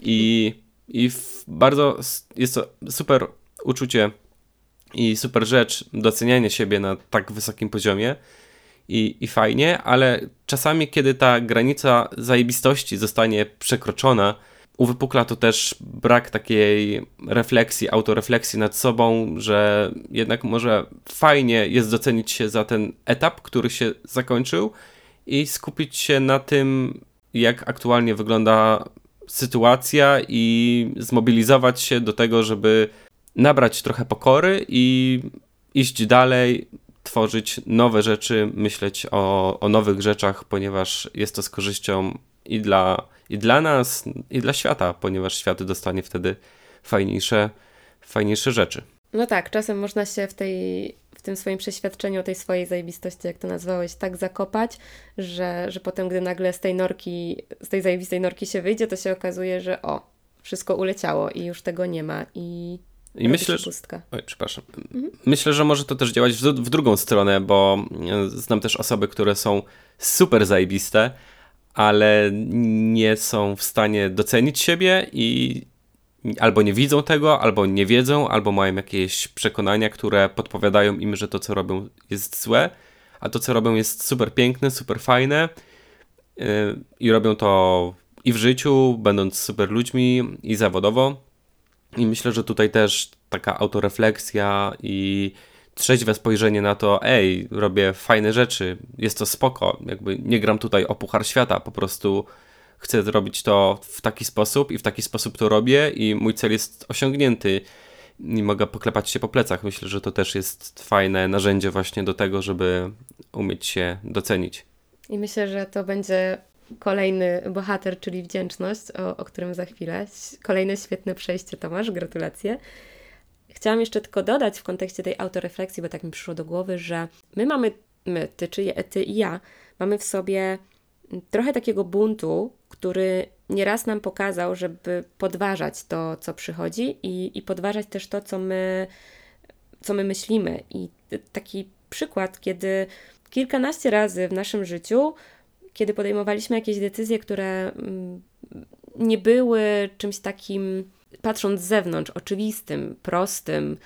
I, 0.00 0.54
i 0.88 1.10
bardzo 1.48 1.98
jest 2.36 2.54
to 2.54 2.68
super 2.90 3.26
uczucie 3.64 4.10
i 4.94 5.16
super 5.16 5.46
rzecz, 5.46 5.84
docenianie 5.92 6.50
siebie 6.50 6.80
na 6.80 6.96
tak 7.10 7.32
wysokim 7.32 7.68
poziomie. 7.68 8.16
I, 8.88 9.16
i 9.20 9.26
fajnie, 9.26 9.82
ale 9.82 10.20
czasami, 10.46 10.88
kiedy 10.88 11.14
ta 11.14 11.40
granica 11.40 12.08
zajebistości 12.18 12.96
zostanie 12.96 13.46
przekroczona, 13.58 14.34
uwypukla 14.76 15.24
to 15.24 15.36
też 15.36 15.74
brak 15.80 16.30
takiej 16.30 17.06
refleksji, 17.28 17.90
autorefleksji 17.90 18.58
nad 18.58 18.76
sobą, 18.76 19.34
że 19.36 19.90
jednak 20.10 20.44
może 20.44 20.86
fajnie 21.08 21.66
jest 21.66 21.90
docenić 21.90 22.30
się 22.30 22.48
za 22.48 22.64
ten 22.64 22.92
etap, 23.04 23.40
który 23.40 23.70
się 23.70 23.92
zakończył 24.04 24.72
i 25.26 25.46
skupić 25.46 25.96
się 25.96 26.20
na 26.20 26.38
tym, 26.38 27.00
jak 27.34 27.68
aktualnie 27.68 28.14
wygląda 28.14 28.84
sytuacja 29.28 30.20
i 30.28 30.92
zmobilizować 30.96 31.80
się 31.80 32.00
do 32.00 32.12
tego, 32.12 32.42
żeby 32.42 32.88
nabrać 33.36 33.82
trochę 33.82 34.04
pokory 34.04 34.64
i 34.68 35.20
iść 35.74 36.06
dalej, 36.06 36.68
tworzyć 37.02 37.60
nowe 37.66 38.02
rzeczy, 38.02 38.50
myśleć 38.54 39.06
o, 39.10 39.60
o 39.60 39.68
nowych 39.68 40.00
rzeczach, 40.00 40.44
ponieważ 40.44 41.10
jest 41.14 41.34
to 41.34 41.42
z 41.42 41.50
korzyścią 41.50 42.18
i 42.44 42.60
dla, 42.60 43.08
i 43.28 43.38
dla 43.38 43.60
nas, 43.60 44.04
i 44.30 44.40
dla 44.40 44.52
świata, 44.52 44.94
ponieważ 44.94 45.34
świat 45.34 45.62
dostanie 45.62 46.02
wtedy 46.02 46.36
fajniejsze, 46.82 47.50
fajniejsze 48.00 48.52
rzeczy. 48.52 48.82
No 49.12 49.26
tak, 49.26 49.50
czasem 49.50 49.78
można 49.78 50.06
się 50.06 50.26
w 50.26 50.34
tej, 50.34 50.94
w 51.14 51.22
tym 51.22 51.36
swoim 51.36 51.58
przeświadczeniu 51.58 52.22
tej 52.22 52.34
swojej 52.34 52.66
zajebistości, 52.66 53.26
jak 53.26 53.38
to 53.38 53.48
nazwałeś, 53.48 53.94
tak 53.94 54.16
zakopać, 54.16 54.78
że, 55.18 55.66
że 55.68 55.80
potem, 55.80 56.08
gdy 56.08 56.20
nagle 56.20 56.52
z 56.52 56.60
tej 56.60 56.74
norki, 56.74 57.36
z 57.60 57.68
tej 57.68 57.82
zajebistej 57.82 58.20
norki 58.20 58.46
się 58.46 58.62
wyjdzie, 58.62 58.86
to 58.86 58.96
się 58.96 59.12
okazuje, 59.12 59.60
że 59.60 59.82
o, 59.82 60.10
wszystko 60.42 60.76
uleciało 60.76 61.30
i 61.30 61.44
już 61.44 61.62
tego 61.62 61.86
nie 61.86 62.02
ma 62.02 62.26
i 62.34 62.78
i 63.14 63.28
myślę, 63.28 63.58
że... 63.58 63.70
Oj, 64.10 64.22
przepraszam. 64.26 64.64
Mhm. 64.94 65.12
Myślę, 65.26 65.52
że 65.52 65.64
może 65.64 65.84
to 65.84 65.94
też 65.94 66.12
działać 66.12 66.32
w, 66.32 66.42
w, 66.42 66.70
drugą 66.70 66.96
stronę, 66.96 67.40
bo 67.40 67.84
znam 68.26 68.60
też 68.60 68.76
osoby, 68.76 69.08
które 69.08 69.34
są 69.34 69.62
super 69.98 70.46
zajebiste, 70.46 71.10
ale 71.74 72.30
nie 72.32 73.16
są 73.16 73.56
w 73.56 73.62
stanie 73.62 74.10
docenić 74.10 74.60
siebie 74.60 75.06
i 75.12 75.62
albo 76.40 76.62
nie 76.62 76.72
widzą 76.72 77.02
tego, 77.02 77.40
albo 77.40 77.66
nie 77.66 77.86
wiedzą, 77.86 78.28
albo 78.28 78.52
mają 78.52 78.74
jakieś 78.74 79.28
przekonania, 79.28 79.90
które 79.90 80.28
podpowiadają 80.28 80.98
im, 80.98 81.16
że 81.16 81.28
to, 81.28 81.38
co 81.38 81.54
robią, 81.54 81.88
jest 82.10 82.42
złe, 82.42 82.70
a 83.20 83.28
to, 83.28 83.38
co 83.38 83.52
robią, 83.52 83.74
jest 83.74 84.06
super 84.06 84.34
piękne, 84.34 84.70
super 84.70 85.00
fajne 85.00 85.48
yy, 86.36 86.44
i 87.00 87.12
robią 87.12 87.36
to 87.36 87.94
i 88.24 88.32
w 88.32 88.36
życiu, 88.36 88.98
będąc 88.98 89.38
super 89.38 89.70
ludźmi, 89.70 90.22
i 90.42 90.56
zawodowo. 90.56 91.29
I 91.96 92.06
myślę, 92.06 92.32
że 92.32 92.44
tutaj 92.44 92.70
też 92.70 93.10
taka 93.28 93.58
autorefleksja 93.58 94.72
i 94.82 95.32
trzeźwe 95.74 96.14
spojrzenie 96.14 96.62
na 96.62 96.74
to, 96.74 97.02
ej, 97.02 97.48
robię 97.50 97.92
fajne 97.92 98.32
rzeczy, 98.32 98.76
jest 98.98 99.18
to 99.18 99.26
spoko, 99.26 99.78
jakby 99.86 100.18
nie 100.18 100.40
gram 100.40 100.58
tutaj 100.58 100.84
o 100.84 100.94
puchar 100.94 101.26
świata, 101.26 101.60
po 101.60 101.70
prostu 101.70 102.24
chcę 102.78 103.02
zrobić 103.02 103.42
to 103.42 103.78
w 103.82 104.00
taki 104.00 104.24
sposób 104.24 104.72
i 104.72 104.78
w 104.78 104.82
taki 104.82 105.02
sposób 105.02 105.38
to 105.38 105.48
robię 105.48 105.90
i 105.90 106.14
mój 106.14 106.34
cel 106.34 106.52
jest 106.52 106.86
osiągnięty 106.88 107.60
i 108.20 108.42
mogę 108.42 108.66
poklepać 108.66 109.10
się 109.10 109.20
po 109.20 109.28
plecach. 109.28 109.64
Myślę, 109.64 109.88
że 109.88 110.00
to 110.00 110.12
też 110.12 110.34
jest 110.34 110.82
fajne 110.82 111.28
narzędzie 111.28 111.70
właśnie 111.70 112.02
do 112.02 112.14
tego, 112.14 112.42
żeby 112.42 112.90
umieć 113.32 113.66
się 113.66 113.98
docenić. 114.04 114.66
I 115.08 115.18
myślę, 115.18 115.48
że 115.48 115.66
to 115.66 115.84
będzie 115.84 116.38
kolejny 116.78 117.42
bohater, 117.50 118.00
czyli 118.00 118.22
wdzięczność, 118.22 118.90
o, 118.90 119.16
o 119.16 119.24
którym 119.24 119.54
za 119.54 119.64
chwilę. 119.64 120.06
Kolejne 120.42 120.76
świetne 120.76 121.14
przejście, 121.14 121.56
Tomasz, 121.56 121.90
gratulacje. 121.90 122.58
Chciałam 123.48 123.80
jeszcze 123.80 124.00
tylko 124.00 124.22
dodać 124.22 124.58
w 124.58 124.62
kontekście 124.62 125.02
tej 125.02 125.14
autorefleksji, 125.18 125.82
bo 125.82 125.88
tak 125.88 126.02
mi 126.02 126.10
przyszło 126.10 126.34
do 126.34 126.44
głowy, 126.44 126.78
że 126.78 127.08
my 127.36 127.46
mamy, 127.46 127.72
my, 128.06 128.28
ty, 128.36 128.48
czy 128.48 128.74
ty 128.90 129.02
i 129.02 129.16
ja, 129.16 129.40
mamy 129.78 129.98
w 129.98 130.02
sobie 130.02 130.58
trochę 131.30 131.52
takiego 131.52 131.84
buntu, 131.84 132.52
który 132.68 133.26
nieraz 133.48 133.86
nam 133.86 134.00
pokazał, 134.00 134.54
żeby 134.54 135.04
podważać 135.18 135.84
to, 135.84 136.16
co 136.16 136.34
przychodzi 136.34 136.96
i, 137.02 137.38
i 137.38 137.42
podważać 137.42 137.86
też 137.86 138.06
to, 138.06 138.20
co 138.20 138.38
my, 138.38 138.86
co 139.80 139.94
my 139.94 140.04
myślimy. 140.04 140.62
I 140.70 140.88
taki 141.32 141.68
przykład, 141.90 142.40
kiedy 142.40 142.86
kilkanaście 143.30 143.90
razy 143.90 144.28
w 144.28 144.32
naszym 144.32 144.64
życiu, 144.64 145.14
kiedy 145.80 145.94
podejmowaliśmy 145.94 146.56
jakieś 146.56 146.78
decyzje, 146.78 147.18
które 147.18 147.72
mm, 147.72 148.22
nie 148.96 149.18
były 149.18 149.90
czymś 149.98 150.18
takim, 150.18 150.90
patrząc 151.22 151.60
z 151.60 151.64
zewnątrz, 151.64 152.10
oczywistym, 152.10 152.96
prostym, 153.02 153.76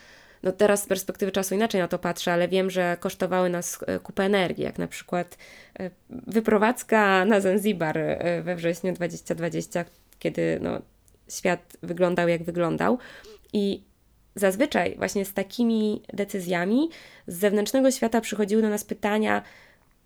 no 0.42 0.52
teraz 0.52 0.82
z 0.82 0.86
perspektywy 0.86 1.32
czasu 1.32 1.54
inaczej 1.54 1.80
na 1.80 1.88
to 1.88 1.98
patrzę, 1.98 2.32
ale 2.32 2.48
wiem, 2.48 2.70
że 2.70 2.96
kosztowały 3.00 3.50
nas 3.50 3.78
e, 3.86 3.98
kupę 3.98 4.22
energii, 4.22 4.64
jak 4.64 4.78
na 4.78 4.86
przykład 4.86 5.38
e, 5.78 5.90
wyprowadzka 6.10 7.24
na 7.24 7.40
Zanzibar 7.40 7.98
e, 7.98 8.42
we 8.42 8.56
wrześniu 8.56 8.92
2020, 8.92 9.84
kiedy 10.18 10.58
no, 10.62 10.80
świat 11.28 11.76
wyglądał 11.82 12.28
jak 12.28 12.42
wyglądał. 12.42 12.98
I 13.52 13.82
zazwyczaj 14.34 14.94
właśnie 14.96 15.24
z 15.24 15.32
takimi 15.32 16.02
decyzjami 16.12 16.90
z 17.26 17.38
zewnętrznego 17.38 17.90
świata 17.90 18.20
przychodziły 18.20 18.62
do 18.62 18.68
nas 18.68 18.84
pytania: 18.84 19.42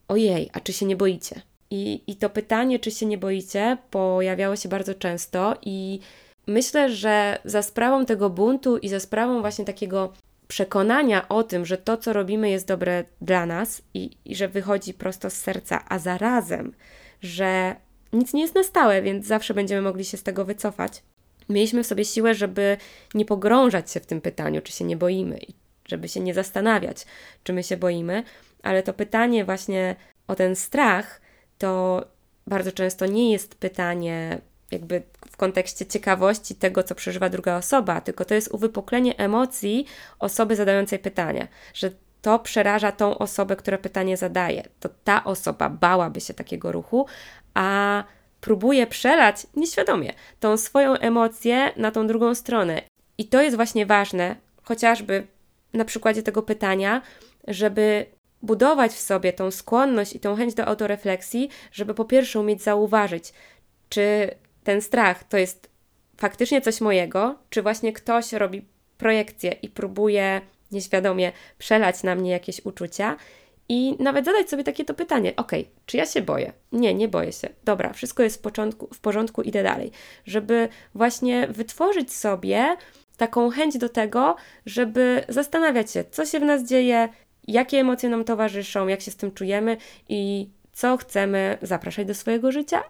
Ojej, 0.08 0.50
a 0.52 0.60
czy 0.60 0.72
się 0.72 0.86
nie 0.86 0.96
boicie? 0.96 1.42
I, 1.70 2.02
I 2.06 2.16
to 2.16 2.30
pytanie, 2.30 2.78
czy 2.78 2.90
się 2.90 3.06
nie 3.06 3.18
boicie, 3.18 3.78
pojawiało 3.90 4.56
się 4.56 4.68
bardzo 4.68 4.94
często, 4.94 5.56
i 5.62 6.00
myślę, 6.46 6.90
że 6.90 7.38
za 7.44 7.62
sprawą 7.62 8.06
tego 8.06 8.30
buntu 8.30 8.76
i 8.78 8.88
za 8.88 9.00
sprawą 9.00 9.40
właśnie 9.40 9.64
takiego 9.64 10.12
przekonania 10.48 11.28
o 11.28 11.42
tym, 11.42 11.66
że 11.66 11.78
to, 11.78 11.96
co 11.96 12.12
robimy, 12.12 12.50
jest 12.50 12.66
dobre 12.66 13.04
dla 13.20 13.46
nas 13.46 13.82
i, 13.94 14.10
i 14.24 14.36
że 14.36 14.48
wychodzi 14.48 14.94
prosto 14.94 15.30
z 15.30 15.34
serca, 15.34 15.84
a 15.88 15.98
zarazem, 15.98 16.74
że 17.22 17.76
nic 18.12 18.34
nie 18.34 18.42
jest 18.42 18.54
na 18.54 18.62
stałe, 18.62 19.02
więc 19.02 19.26
zawsze 19.26 19.54
będziemy 19.54 19.82
mogli 19.82 20.04
się 20.04 20.16
z 20.16 20.22
tego 20.22 20.44
wycofać. 20.44 21.02
Mieliśmy 21.48 21.84
w 21.84 21.86
sobie 21.86 22.04
siłę, 22.04 22.34
żeby 22.34 22.76
nie 23.14 23.24
pogrążać 23.24 23.90
się 23.90 24.00
w 24.00 24.06
tym 24.06 24.20
pytaniu, 24.20 24.62
czy 24.62 24.72
się 24.72 24.84
nie 24.84 24.96
boimy, 24.96 25.38
żeby 25.88 26.08
się 26.08 26.20
nie 26.20 26.34
zastanawiać, 26.34 27.06
czy 27.44 27.52
my 27.52 27.62
się 27.62 27.76
boimy, 27.76 28.22
ale 28.62 28.82
to 28.82 28.92
pytanie 28.94 29.44
właśnie 29.44 29.96
o 30.26 30.34
ten 30.34 30.56
strach 30.56 31.20
to 31.58 32.04
bardzo 32.46 32.72
często 32.72 33.06
nie 33.06 33.32
jest 33.32 33.54
pytanie 33.54 34.40
jakby 34.70 35.02
w 35.30 35.36
kontekście 35.36 35.86
ciekawości 35.86 36.54
tego, 36.54 36.82
co 36.82 36.94
przeżywa 36.94 37.28
druga 37.28 37.56
osoba, 37.56 38.00
tylko 38.00 38.24
to 38.24 38.34
jest 38.34 38.48
uwypuklenie 38.48 39.18
emocji 39.18 39.86
osoby 40.18 40.56
zadającej 40.56 40.98
pytania, 40.98 41.48
że 41.74 41.90
to 42.22 42.38
przeraża 42.38 42.92
tą 42.92 43.18
osobę, 43.18 43.56
która 43.56 43.78
pytanie 43.78 44.16
zadaje. 44.16 44.62
To 44.80 44.88
ta 45.04 45.24
osoba 45.24 45.70
bałaby 45.70 46.20
się 46.20 46.34
takiego 46.34 46.72
ruchu, 46.72 47.06
a 47.54 48.04
próbuje 48.40 48.86
przelać 48.86 49.46
nieświadomie 49.56 50.12
tą 50.40 50.56
swoją 50.56 50.94
emocję 50.94 51.72
na 51.76 51.90
tą 51.90 52.06
drugą 52.06 52.34
stronę. 52.34 52.82
I 53.18 53.28
to 53.28 53.42
jest 53.42 53.56
właśnie 53.56 53.86
ważne, 53.86 54.36
chociażby 54.62 55.26
na 55.72 55.84
przykładzie 55.84 56.22
tego 56.22 56.42
pytania, 56.42 57.02
żeby 57.48 58.06
budować 58.42 58.92
w 58.92 59.00
sobie 59.00 59.32
tą 59.32 59.50
skłonność 59.50 60.12
i 60.12 60.20
tą 60.20 60.36
chęć 60.36 60.54
do 60.54 60.64
autorefleksji, 60.64 61.48
żeby 61.72 61.94
po 61.94 62.04
pierwsze 62.04 62.40
umieć 62.40 62.62
zauważyć, 62.62 63.32
czy 63.88 64.30
ten 64.64 64.82
strach 64.82 65.24
to 65.24 65.36
jest 65.36 65.70
faktycznie 66.16 66.60
coś 66.60 66.80
mojego, 66.80 67.38
czy 67.50 67.62
właśnie 67.62 67.92
ktoś 67.92 68.32
robi 68.32 68.64
projekcję 68.98 69.52
i 69.62 69.68
próbuje 69.68 70.40
nieświadomie 70.72 71.32
przelać 71.58 72.02
na 72.02 72.14
mnie 72.14 72.30
jakieś 72.30 72.66
uczucia. 72.66 73.16
I 73.68 73.96
nawet 73.98 74.24
zadać 74.24 74.50
sobie 74.50 74.64
takie 74.64 74.84
to 74.84 74.94
pytanie: 74.94 75.36
OK, 75.36 75.52
czy 75.86 75.96
ja 75.96 76.06
się 76.06 76.22
boję? 76.22 76.52
Nie, 76.72 76.94
nie 76.94 77.08
boję 77.08 77.32
się. 77.32 77.48
Dobra, 77.64 77.92
wszystko 77.92 78.22
jest 78.22 78.36
w, 78.36 78.40
początku, 78.40 78.88
w 78.94 79.00
porządku, 79.00 79.42
idę 79.42 79.62
dalej. 79.62 79.90
Żeby 80.26 80.68
właśnie 80.94 81.48
wytworzyć 81.48 82.12
sobie 82.14 82.76
taką 83.16 83.50
chęć 83.50 83.78
do 83.78 83.88
tego, 83.88 84.36
żeby 84.66 85.24
zastanawiać 85.28 85.90
się, 85.90 86.04
co 86.10 86.26
się 86.26 86.40
w 86.40 86.44
nas 86.44 86.64
dzieje, 86.64 87.08
jakie 87.48 87.78
emocje 87.78 88.08
nam 88.08 88.24
towarzyszą, 88.24 88.88
jak 88.88 89.00
się 89.00 89.10
z 89.10 89.16
tym 89.16 89.32
czujemy 89.32 89.76
i 90.08 90.48
co 90.72 90.96
chcemy 90.96 91.58
zapraszać 91.62 92.06
do 92.06 92.14
swojego 92.14 92.52
życia, 92.52 92.82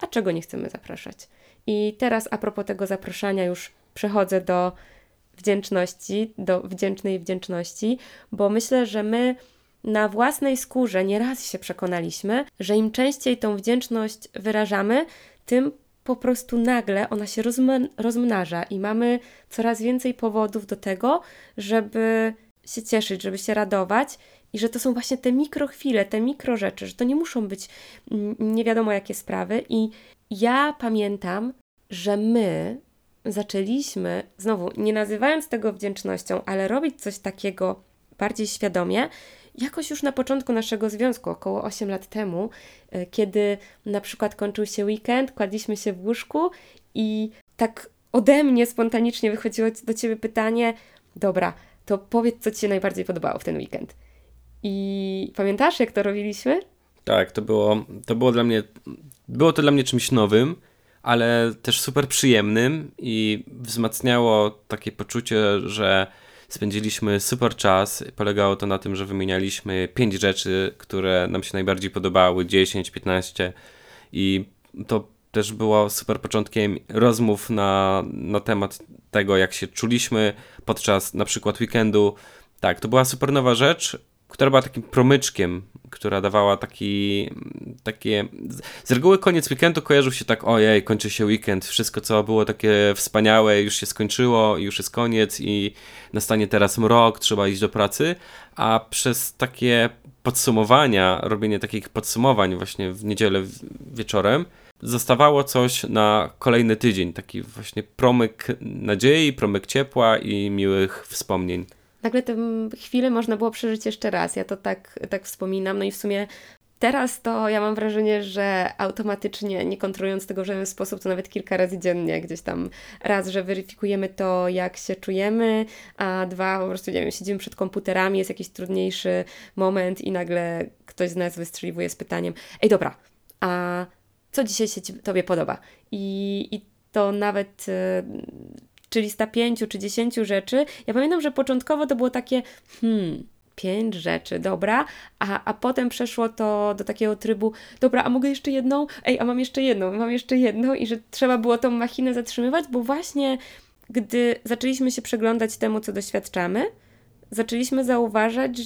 a 0.00 0.06
czego 0.06 0.30
nie 0.32 0.40
chcemy 0.40 0.70
zapraszać. 0.70 1.28
I 1.66 1.96
teraz 1.98 2.28
a 2.30 2.38
propos 2.38 2.64
tego 2.64 2.86
zapraszania 2.86 3.44
już 3.44 3.72
przechodzę 3.94 4.40
do 4.40 4.72
wdzięczności, 5.36 6.34
do 6.38 6.60
wdzięcznej 6.60 7.20
wdzięczności, 7.20 7.98
bo 8.32 8.48
myślę, 8.48 8.86
że 8.86 9.02
my 9.02 9.36
na 9.84 10.08
własnej 10.08 10.56
skórze 10.56 11.04
nieraz 11.04 11.46
się 11.46 11.58
przekonaliśmy, 11.58 12.44
że 12.60 12.76
im 12.76 12.90
częściej 12.90 13.38
tą 13.38 13.56
wdzięczność 13.56 14.28
wyrażamy, 14.34 15.06
tym 15.46 15.72
po 16.04 16.16
prostu 16.16 16.58
nagle 16.58 17.10
ona 17.10 17.26
się 17.26 17.42
rozmnaża 17.96 18.62
i 18.62 18.78
mamy 18.78 19.18
coraz 19.50 19.82
więcej 19.82 20.14
powodów 20.14 20.66
do 20.66 20.76
tego, 20.76 21.20
żeby 21.56 22.34
się 22.66 22.82
cieszyć, 22.82 23.22
żeby 23.22 23.38
się 23.38 23.54
radować 23.54 24.18
i 24.52 24.58
że 24.58 24.68
to 24.68 24.78
są 24.78 24.92
właśnie 24.92 25.18
te 25.18 25.32
mikrochwile, 25.32 26.04
te 26.04 26.20
mikro 26.20 26.56
rzeczy, 26.56 26.86
że 26.86 26.94
to 26.94 27.04
nie 27.04 27.16
muszą 27.16 27.48
być 27.48 27.68
nie 28.38 28.64
wiadomo 28.64 28.92
jakie 28.92 29.14
sprawy. 29.14 29.64
I 29.68 29.90
ja 30.30 30.74
pamiętam, 30.78 31.52
że 31.90 32.16
my 32.16 32.80
zaczęliśmy, 33.24 34.22
znowu 34.38 34.70
nie 34.76 34.92
nazywając 34.92 35.48
tego 35.48 35.72
wdzięcznością, 35.72 36.44
ale 36.46 36.68
robić 36.68 37.00
coś 37.00 37.18
takiego 37.18 37.82
bardziej 38.18 38.46
świadomie, 38.46 39.08
jakoś 39.58 39.90
już 39.90 40.02
na 40.02 40.12
początku 40.12 40.52
naszego 40.52 40.90
związku, 40.90 41.30
około 41.30 41.62
8 41.62 41.88
lat 41.88 42.06
temu, 42.06 42.50
e, 42.90 43.06
kiedy 43.06 43.58
na 43.86 44.00
przykład 44.00 44.34
kończył 44.34 44.66
się 44.66 44.84
weekend, 44.84 45.32
kładliśmy 45.32 45.76
się 45.76 45.92
w 45.92 46.06
łóżku 46.06 46.50
i 46.94 47.30
tak 47.56 47.90
ode 48.12 48.44
mnie 48.44 48.66
spontanicznie 48.66 49.30
wychodziło 49.30 49.68
do 49.84 49.94
ciebie 49.94 50.16
pytanie: 50.16 50.74
Dobra, 51.16 51.52
to 51.86 51.98
powiedz, 51.98 52.36
co 52.40 52.50
ci 52.50 52.60
się 52.60 52.68
najbardziej 52.68 53.04
podobało 53.04 53.38
w 53.38 53.44
ten 53.44 53.56
weekend. 53.56 53.96
I 54.62 55.32
pamiętasz, 55.36 55.80
jak 55.80 55.92
to 55.92 56.02
robiliśmy? 56.02 56.60
Tak, 57.04 57.32
to 57.32 57.42
było, 57.42 57.84
to 58.06 58.14
było 58.14 58.32
dla 58.32 58.44
mnie, 58.44 58.62
było 59.28 59.52
to 59.52 59.62
dla 59.62 59.70
mnie 59.70 59.84
czymś 59.84 60.12
nowym, 60.12 60.56
ale 61.02 61.52
też 61.62 61.80
super 61.80 62.08
przyjemnym 62.08 62.90
i 62.98 63.44
wzmacniało 63.46 64.50
takie 64.50 64.92
poczucie, 64.92 65.60
że 65.60 66.06
spędziliśmy 66.48 67.20
super 67.20 67.56
czas. 67.56 68.04
Polegało 68.16 68.56
to 68.56 68.66
na 68.66 68.78
tym, 68.78 68.96
że 68.96 69.06
wymienialiśmy 69.06 69.88
pięć 69.94 70.14
rzeczy, 70.14 70.74
które 70.78 71.28
nam 71.30 71.42
się 71.42 71.50
najbardziej 71.52 71.90
podobały, 71.90 72.46
10, 72.46 72.90
15 72.90 73.52
i 74.12 74.44
to 74.86 75.08
też 75.36 75.52
było 75.52 75.90
super 75.90 76.20
początkiem 76.20 76.78
rozmów 76.88 77.50
na, 77.50 78.02
na 78.12 78.40
temat 78.40 78.78
tego, 79.10 79.36
jak 79.36 79.52
się 79.52 79.66
czuliśmy 79.66 80.32
podczas 80.64 81.14
na 81.14 81.24
przykład 81.24 81.60
weekendu, 81.60 82.14
Tak, 82.60 82.80
to 82.80 82.88
była 82.88 83.04
super 83.04 83.32
nowa 83.32 83.54
rzecz, 83.54 83.98
która 84.28 84.50
była 84.50 84.62
takim 84.62 84.82
promyczkiem, 84.82 85.62
która 85.90 86.20
dawała 86.20 86.56
taki, 86.56 87.30
takie... 87.82 88.28
Z 88.84 88.90
reguły 88.90 89.18
koniec 89.18 89.50
weekendu 89.50 89.82
kojarzył 89.82 90.12
się 90.12 90.24
tak, 90.24 90.44
ojej, 90.44 90.82
kończy 90.82 91.10
się 91.10 91.26
weekend, 91.26 91.64
wszystko 91.64 92.00
co 92.00 92.22
było 92.22 92.44
takie 92.44 92.92
wspaniałe 92.96 93.62
już 93.62 93.74
się 93.74 93.86
skończyło, 93.86 94.58
już 94.58 94.78
jest 94.78 94.90
koniec 94.90 95.40
i 95.40 95.72
nastanie 96.12 96.46
teraz 96.46 96.78
mrok, 96.78 97.18
trzeba 97.18 97.48
iść 97.48 97.60
do 97.60 97.68
pracy, 97.68 98.14
a 98.56 98.80
przez 98.90 99.34
takie 99.34 99.90
podsumowania, 100.22 101.20
robienie 101.22 101.58
takich 101.58 101.88
podsumowań 101.88 102.56
właśnie 102.56 102.92
w 102.92 103.04
niedzielę 103.04 103.42
wieczorem, 103.92 104.44
zostawało 104.82 105.44
coś 105.44 105.82
na 105.84 106.30
kolejny 106.38 106.76
tydzień, 106.76 107.12
taki 107.12 107.42
właśnie 107.42 107.82
promyk 107.82 108.46
nadziei, 108.60 109.32
promyk 109.32 109.66
ciepła 109.66 110.18
i 110.18 110.50
miłych 110.50 111.06
wspomnień 111.08 111.66
nagle 112.02 112.22
tę 112.22 112.36
chwilę 112.76 113.10
można 113.10 113.36
było 113.36 113.50
przeżyć 113.50 113.86
jeszcze 113.86 114.10
raz. 114.10 114.36
Ja 114.36 114.44
to 114.44 114.56
tak, 114.56 114.98
tak 115.10 115.24
wspominam. 115.24 115.78
No 115.78 115.84
i 115.84 115.90
w 115.90 115.96
sumie 115.96 116.26
Teraz 116.78 117.22
to 117.22 117.48
ja 117.48 117.60
mam 117.60 117.74
wrażenie, 117.74 118.22
że 118.22 118.70
automatycznie, 118.78 119.64
nie 119.64 119.76
kontrolując 119.76 120.26
tego 120.26 120.42
w 120.42 120.46
żaden 120.46 120.66
sposób, 120.66 121.00
to 121.00 121.08
nawet 121.08 121.28
kilka 121.28 121.56
razy 121.56 121.78
dziennie 121.78 122.20
gdzieś 122.20 122.40
tam 122.40 122.70
raz, 123.04 123.28
że 123.28 123.42
weryfikujemy 123.42 124.08
to, 124.08 124.48
jak 124.48 124.76
się 124.76 124.96
czujemy, 124.96 125.66
a 125.96 126.26
dwa, 126.26 126.60
po 126.60 126.66
prostu, 126.66 126.90
nie 126.90 127.00
wiem, 127.00 127.10
siedzimy 127.10 127.38
przed 127.38 127.56
komputerami, 127.56 128.18
jest 128.18 128.30
jakiś 128.30 128.48
trudniejszy 128.48 129.24
moment 129.56 130.00
i 130.00 130.12
nagle 130.12 130.66
ktoś 130.86 131.10
z 131.10 131.16
nas 131.16 131.36
wystrzeliwuje 131.36 131.88
z 131.88 131.96
pytaniem: 131.96 132.34
Ej, 132.62 132.68
dobra, 132.68 132.96
a 133.40 133.86
co 134.36 134.44
dzisiaj 134.44 134.68
się 134.68 134.80
Tobie 134.80 135.24
podoba? 135.24 135.58
I, 135.92 136.48
i 136.50 136.60
to 136.92 137.12
nawet 137.12 137.66
e, 137.68 138.02
czy 138.88 139.00
lista 139.00 139.26
pięciu 139.26 139.66
czy 139.66 139.78
dziesięciu 139.78 140.24
rzeczy. 140.24 140.64
Ja 140.86 140.94
pamiętam, 140.94 141.20
że 141.20 141.32
początkowo 141.32 141.86
to 141.86 141.96
było 141.96 142.10
takie, 142.10 142.42
hmm, 142.80 143.26
pięć 143.54 143.94
rzeczy, 143.94 144.38
dobra, 144.38 144.84
a, 145.18 145.44
a 145.44 145.54
potem 145.54 145.88
przeszło 145.88 146.28
to 146.28 146.74
do 146.78 146.84
takiego 146.84 147.16
trybu, 147.16 147.52
dobra, 147.80 148.02
a 148.02 148.08
mogę 148.08 148.28
jeszcze 148.28 148.50
jedną? 148.50 148.86
Ej, 149.04 149.18
a 149.18 149.24
mam 149.24 149.38
jeszcze 149.38 149.62
jedną, 149.62 149.92
mam 149.92 150.12
jeszcze 150.12 150.36
jedną 150.36 150.74
i 150.74 150.86
że 150.86 150.98
trzeba 151.10 151.38
było 151.38 151.58
tą 151.58 151.70
machinę 151.70 152.14
zatrzymywać, 152.14 152.64
bo 152.70 152.82
właśnie 152.82 153.38
gdy 153.90 154.36
zaczęliśmy 154.44 154.90
się 154.90 155.02
przeglądać 155.02 155.56
temu, 155.56 155.80
co 155.80 155.92
doświadczamy, 155.92 156.64
zaczęliśmy 157.30 157.84
zauważać 157.84 158.62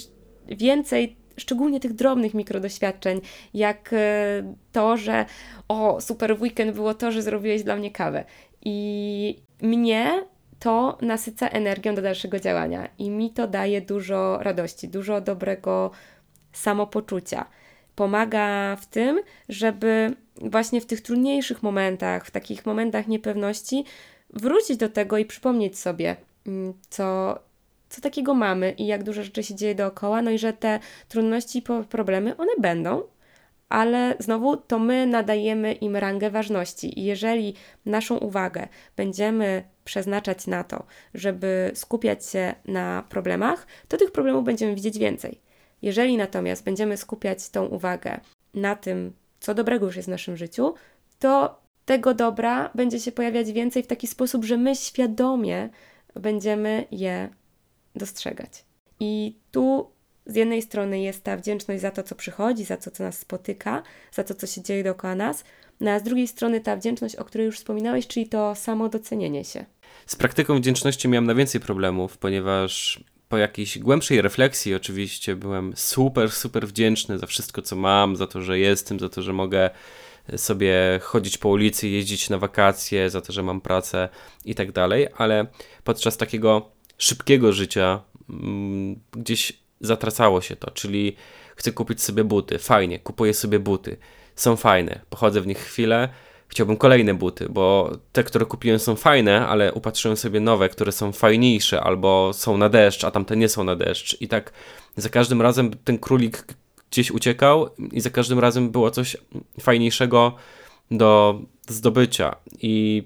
więcej 0.49 1.17
szczególnie 1.41 1.81
tych 1.81 1.93
drobnych 1.93 2.35
mikrodoświadczeń, 2.35 3.21
jak 3.55 3.91
e, 3.93 4.55
to, 4.73 4.97
że 4.97 5.27
o, 5.69 6.01
super 6.01 6.37
weekend 6.41 6.75
było 6.75 6.95
to, 6.95 7.13
że 7.13 7.23
zrobiłeś 7.23 7.63
dla 7.63 7.77
mnie 7.77 7.91
kawę. 7.91 8.25
I 8.65 9.43
mnie 9.63 10.25
to 10.59 10.99
nasyca 11.01 11.49
energią 11.49 11.95
do 11.95 12.03
dalszego 12.03 12.41
działania 12.41 12.89
i 12.99 13.11
mi 13.11 13.31
to 13.31 13.49
daje 13.49 13.81
dużo 13.81 14.39
radości, 14.43 14.89
dużo 14.89 15.21
dobrego 15.21 15.91
samopoczucia. 16.53 17.47
Pomaga 17.95 18.77
w 18.77 18.87
tym, 18.87 19.21
żeby 19.49 20.15
właśnie 20.37 20.81
w 20.81 20.87
tych 20.87 21.01
trudniejszych 21.01 21.63
momentach, 21.63 22.27
w 22.27 22.31
takich 22.31 22.67
momentach 22.67 23.09
niepewności, 23.09 23.85
wrócić 24.31 24.77
do 24.77 24.89
tego 24.89 25.19
i 25.19 25.25
przypomnieć 25.25 25.79
sobie, 25.79 26.17
mm, 26.47 26.75
co, 26.91 27.39
co 27.91 28.01
takiego 28.01 28.35
mamy 28.35 28.71
i 28.79 28.87
jak 28.87 29.03
dużo 29.03 29.23
rzeczy 29.23 29.43
się 29.43 29.55
dzieje 29.55 29.75
dookoła, 29.75 30.23
no 30.23 30.31
i 30.31 30.39
że 30.39 30.53
te 30.53 30.81
trudności 31.09 31.63
problemy, 31.89 32.37
one 32.37 32.53
będą, 32.59 33.03
ale 33.69 34.15
znowu 34.19 34.57
to 34.57 34.79
my 34.79 35.07
nadajemy 35.07 35.73
im 35.73 35.97
rangę 35.97 36.31
ważności 36.31 37.01
i 37.01 37.05
jeżeli 37.05 37.55
naszą 37.87 38.17
uwagę 38.17 38.69
będziemy 38.97 39.65
przeznaczać 39.85 40.47
na 40.47 40.65
to, 40.65 40.87
żeby 41.15 41.71
skupiać 41.75 42.27
się 42.27 42.55
na 42.65 43.05
problemach, 43.09 43.67
to 43.89 43.97
tych 43.97 44.13
problemów 44.13 44.45
będziemy 44.45 44.75
widzieć 44.75 44.99
więcej. 44.99 45.41
Jeżeli 45.83 46.17
natomiast 46.17 46.65
będziemy 46.65 46.97
skupiać 46.97 47.49
tą 47.49 47.67
uwagę 47.67 48.21
na 48.55 48.77
tym, 48.77 49.13
co 49.41 49.55
dobrego 49.55 49.87
już 49.87 49.97
jest 49.97 50.09
w 50.09 50.11
naszym 50.11 50.37
życiu, 50.37 50.75
to 51.19 51.61
tego 51.85 52.15
dobra 52.15 52.71
będzie 52.75 53.01
się 53.01 53.13
pojawiać 53.13 53.53
więcej 53.53 53.83
w 53.83 53.87
taki 53.87 54.07
sposób, 54.07 54.45
że 54.45 54.57
my 54.57 54.77
świadomie 54.77 55.69
będziemy 56.15 56.85
je 56.91 57.29
dostrzegać. 57.97 58.65
I 59.01 59.37
tu 59.51 59.91
z 60.27 60.35
jednej 60.35 60.63
strony 60.63 61.01
jest 61.01 61.25
ta 61.25 61.37
wdzięczność 61.37 61.83
za 61.83 61.91
to, 61.91 62.03
co 62.03 62.15
przychodzi, 62.15 62.65
za 62.65 62.77
to, 62.77 62.91
co 62.91 63.05
nas 63.05 63.19
spotyka, 63.19 63.83
za 64.13 64.25
to, 64.25 64.35
co 64.35 64.47
się 64.47 64.63
dzieje 64.63 64.85
dookoła 64.85 65.15
nas, 65.15 65.45
no 65.81 65.91
a 65.91 65.99
z 65.99 66.03
drugiej 66.03 66.29
strony 66.29 66.61
ta 66.61 66.77
wdzięczność, 66.77 67.17
o 67.17 67.25
której 67.25 67.47
już 67.47 67.57
wspominałeś, 67.57 68.07
czyli 68.07 68.29
to 68.29 68.55
samo 68.55 68.89
docenienie 68.89 69.45
się. 69.45 69.65
Z 70.07 70.17
praktyką 70.17 70.57
wdzięczności 70.57 71.09
miałem 71.09 71.27
na 71.27 71.35
więcej 71.35 71.61
problemów, 71.61 72.19
ponieważ 72.19 73.05
po 73.29 73.39
jakiejś 73.39 73.79
głębszej 73.79 74.23
refleksji 74.23 74.75
oczywiście 74.75 75.37
byłem 75.37 75.73
super, 75.77 76.33
super 76.33 76.69
wdzięczny 76.69 77.19
za 77.19 77.27
wszystko, 77.27 77.63
co 77.63 77.77
mam, 77.77 78.17
za 78.17 78.27
to, 78.27 78.43
że 78.43 78.59
jestem, 78.59 79.01
za 79.01 79.09
to, 79.09 79.23
że 79.23 79.33
mogę 79.33 79.71
sobie 80.37 81.01
chodzić 81.03 81.39
po 81.39 81.49
ulicy, 81.49 81.89
jeździć 81.89 82.31
na 82.31 82.39
wakacje, 82.39 83.11
za 83.11 83.21
to, 83.21 83.33
że 83.33 83.43
mam 83.43 83.61
pracę 83.61 84.09
i 84.45 84.55
tak 84.55 84.73
dalej, 84.73 85.09
ale 85.17 85.47
podczas 85.85 86.17
takiego 86.17 86.71
szybkiego 87.01 87.53
życia 87.53 88.01
mm, 88.31 89.01
gdzieś 89.13 89.53
zatracało 89.81 90.41
się 90.41 90.57
to, 90.57 90.71
czyli 90.71 91.17
chcę 91.57 91.73
kupić 91.73 92.03
sobie 92.03 92.25
buty, 92.25 92.59
fajnie, 92.59 92.99
kupuję 92.99 93.35
sobie 93.35 93.59
buty, 93.59 93.97
są 94.37 94.57
fajne, 94.57 95.01
pochodzę 95.11 95.41
w 95.41 95.47
nich 95.47 95.59
chwilę, 95.59 96.09
chciałbym 96.49 96.77
kolejne 96.77 97.15
buty, 97.15 97.49
bo 97.49 97.91
te, 98.13 98.25
które 98.25 98.47
kupiłem 98.47 98.79
są 98.79 98.97
fajne, 98.97 99.47
ale 99.47 99.73
upatrzyłem 99.73 100.17
sobie 100.17 100.41
nowe, 100.41 100.69
które 100.69 100.93
są 100.93 101.13
fajniejsze 101.13 101.81
albo 101.81 102.33
są 102.33 102.57
na 102.57 102.69
deszcz, 102.69 103.05
a 103.05 103.11
tamte 103.11 103.37
nie 103.37 103.49
są 103.49 103.65
na 103.65 103.77
deszcz. 103.77 104.17
I 104.21 104.29
tak 104.29 104.53
za 104.97 105.09
każdym 105.09 105.43
razem 105.43 105.71
ten 105.85 105.99
królik 105.99 106.45
gdzieś 106.91 107.11
uciekał 107.11 107.71
i 107.93 108.01
za 108.01 108.11
każdym 108.11 108.39
razem 108.39 108.71
było 108.71 108.91
coś 108.91 109.17
fajniejszego 109.61 110.35
do 110.91 111.41
zdobycia. 111.69 112.37
I 112.63 113.05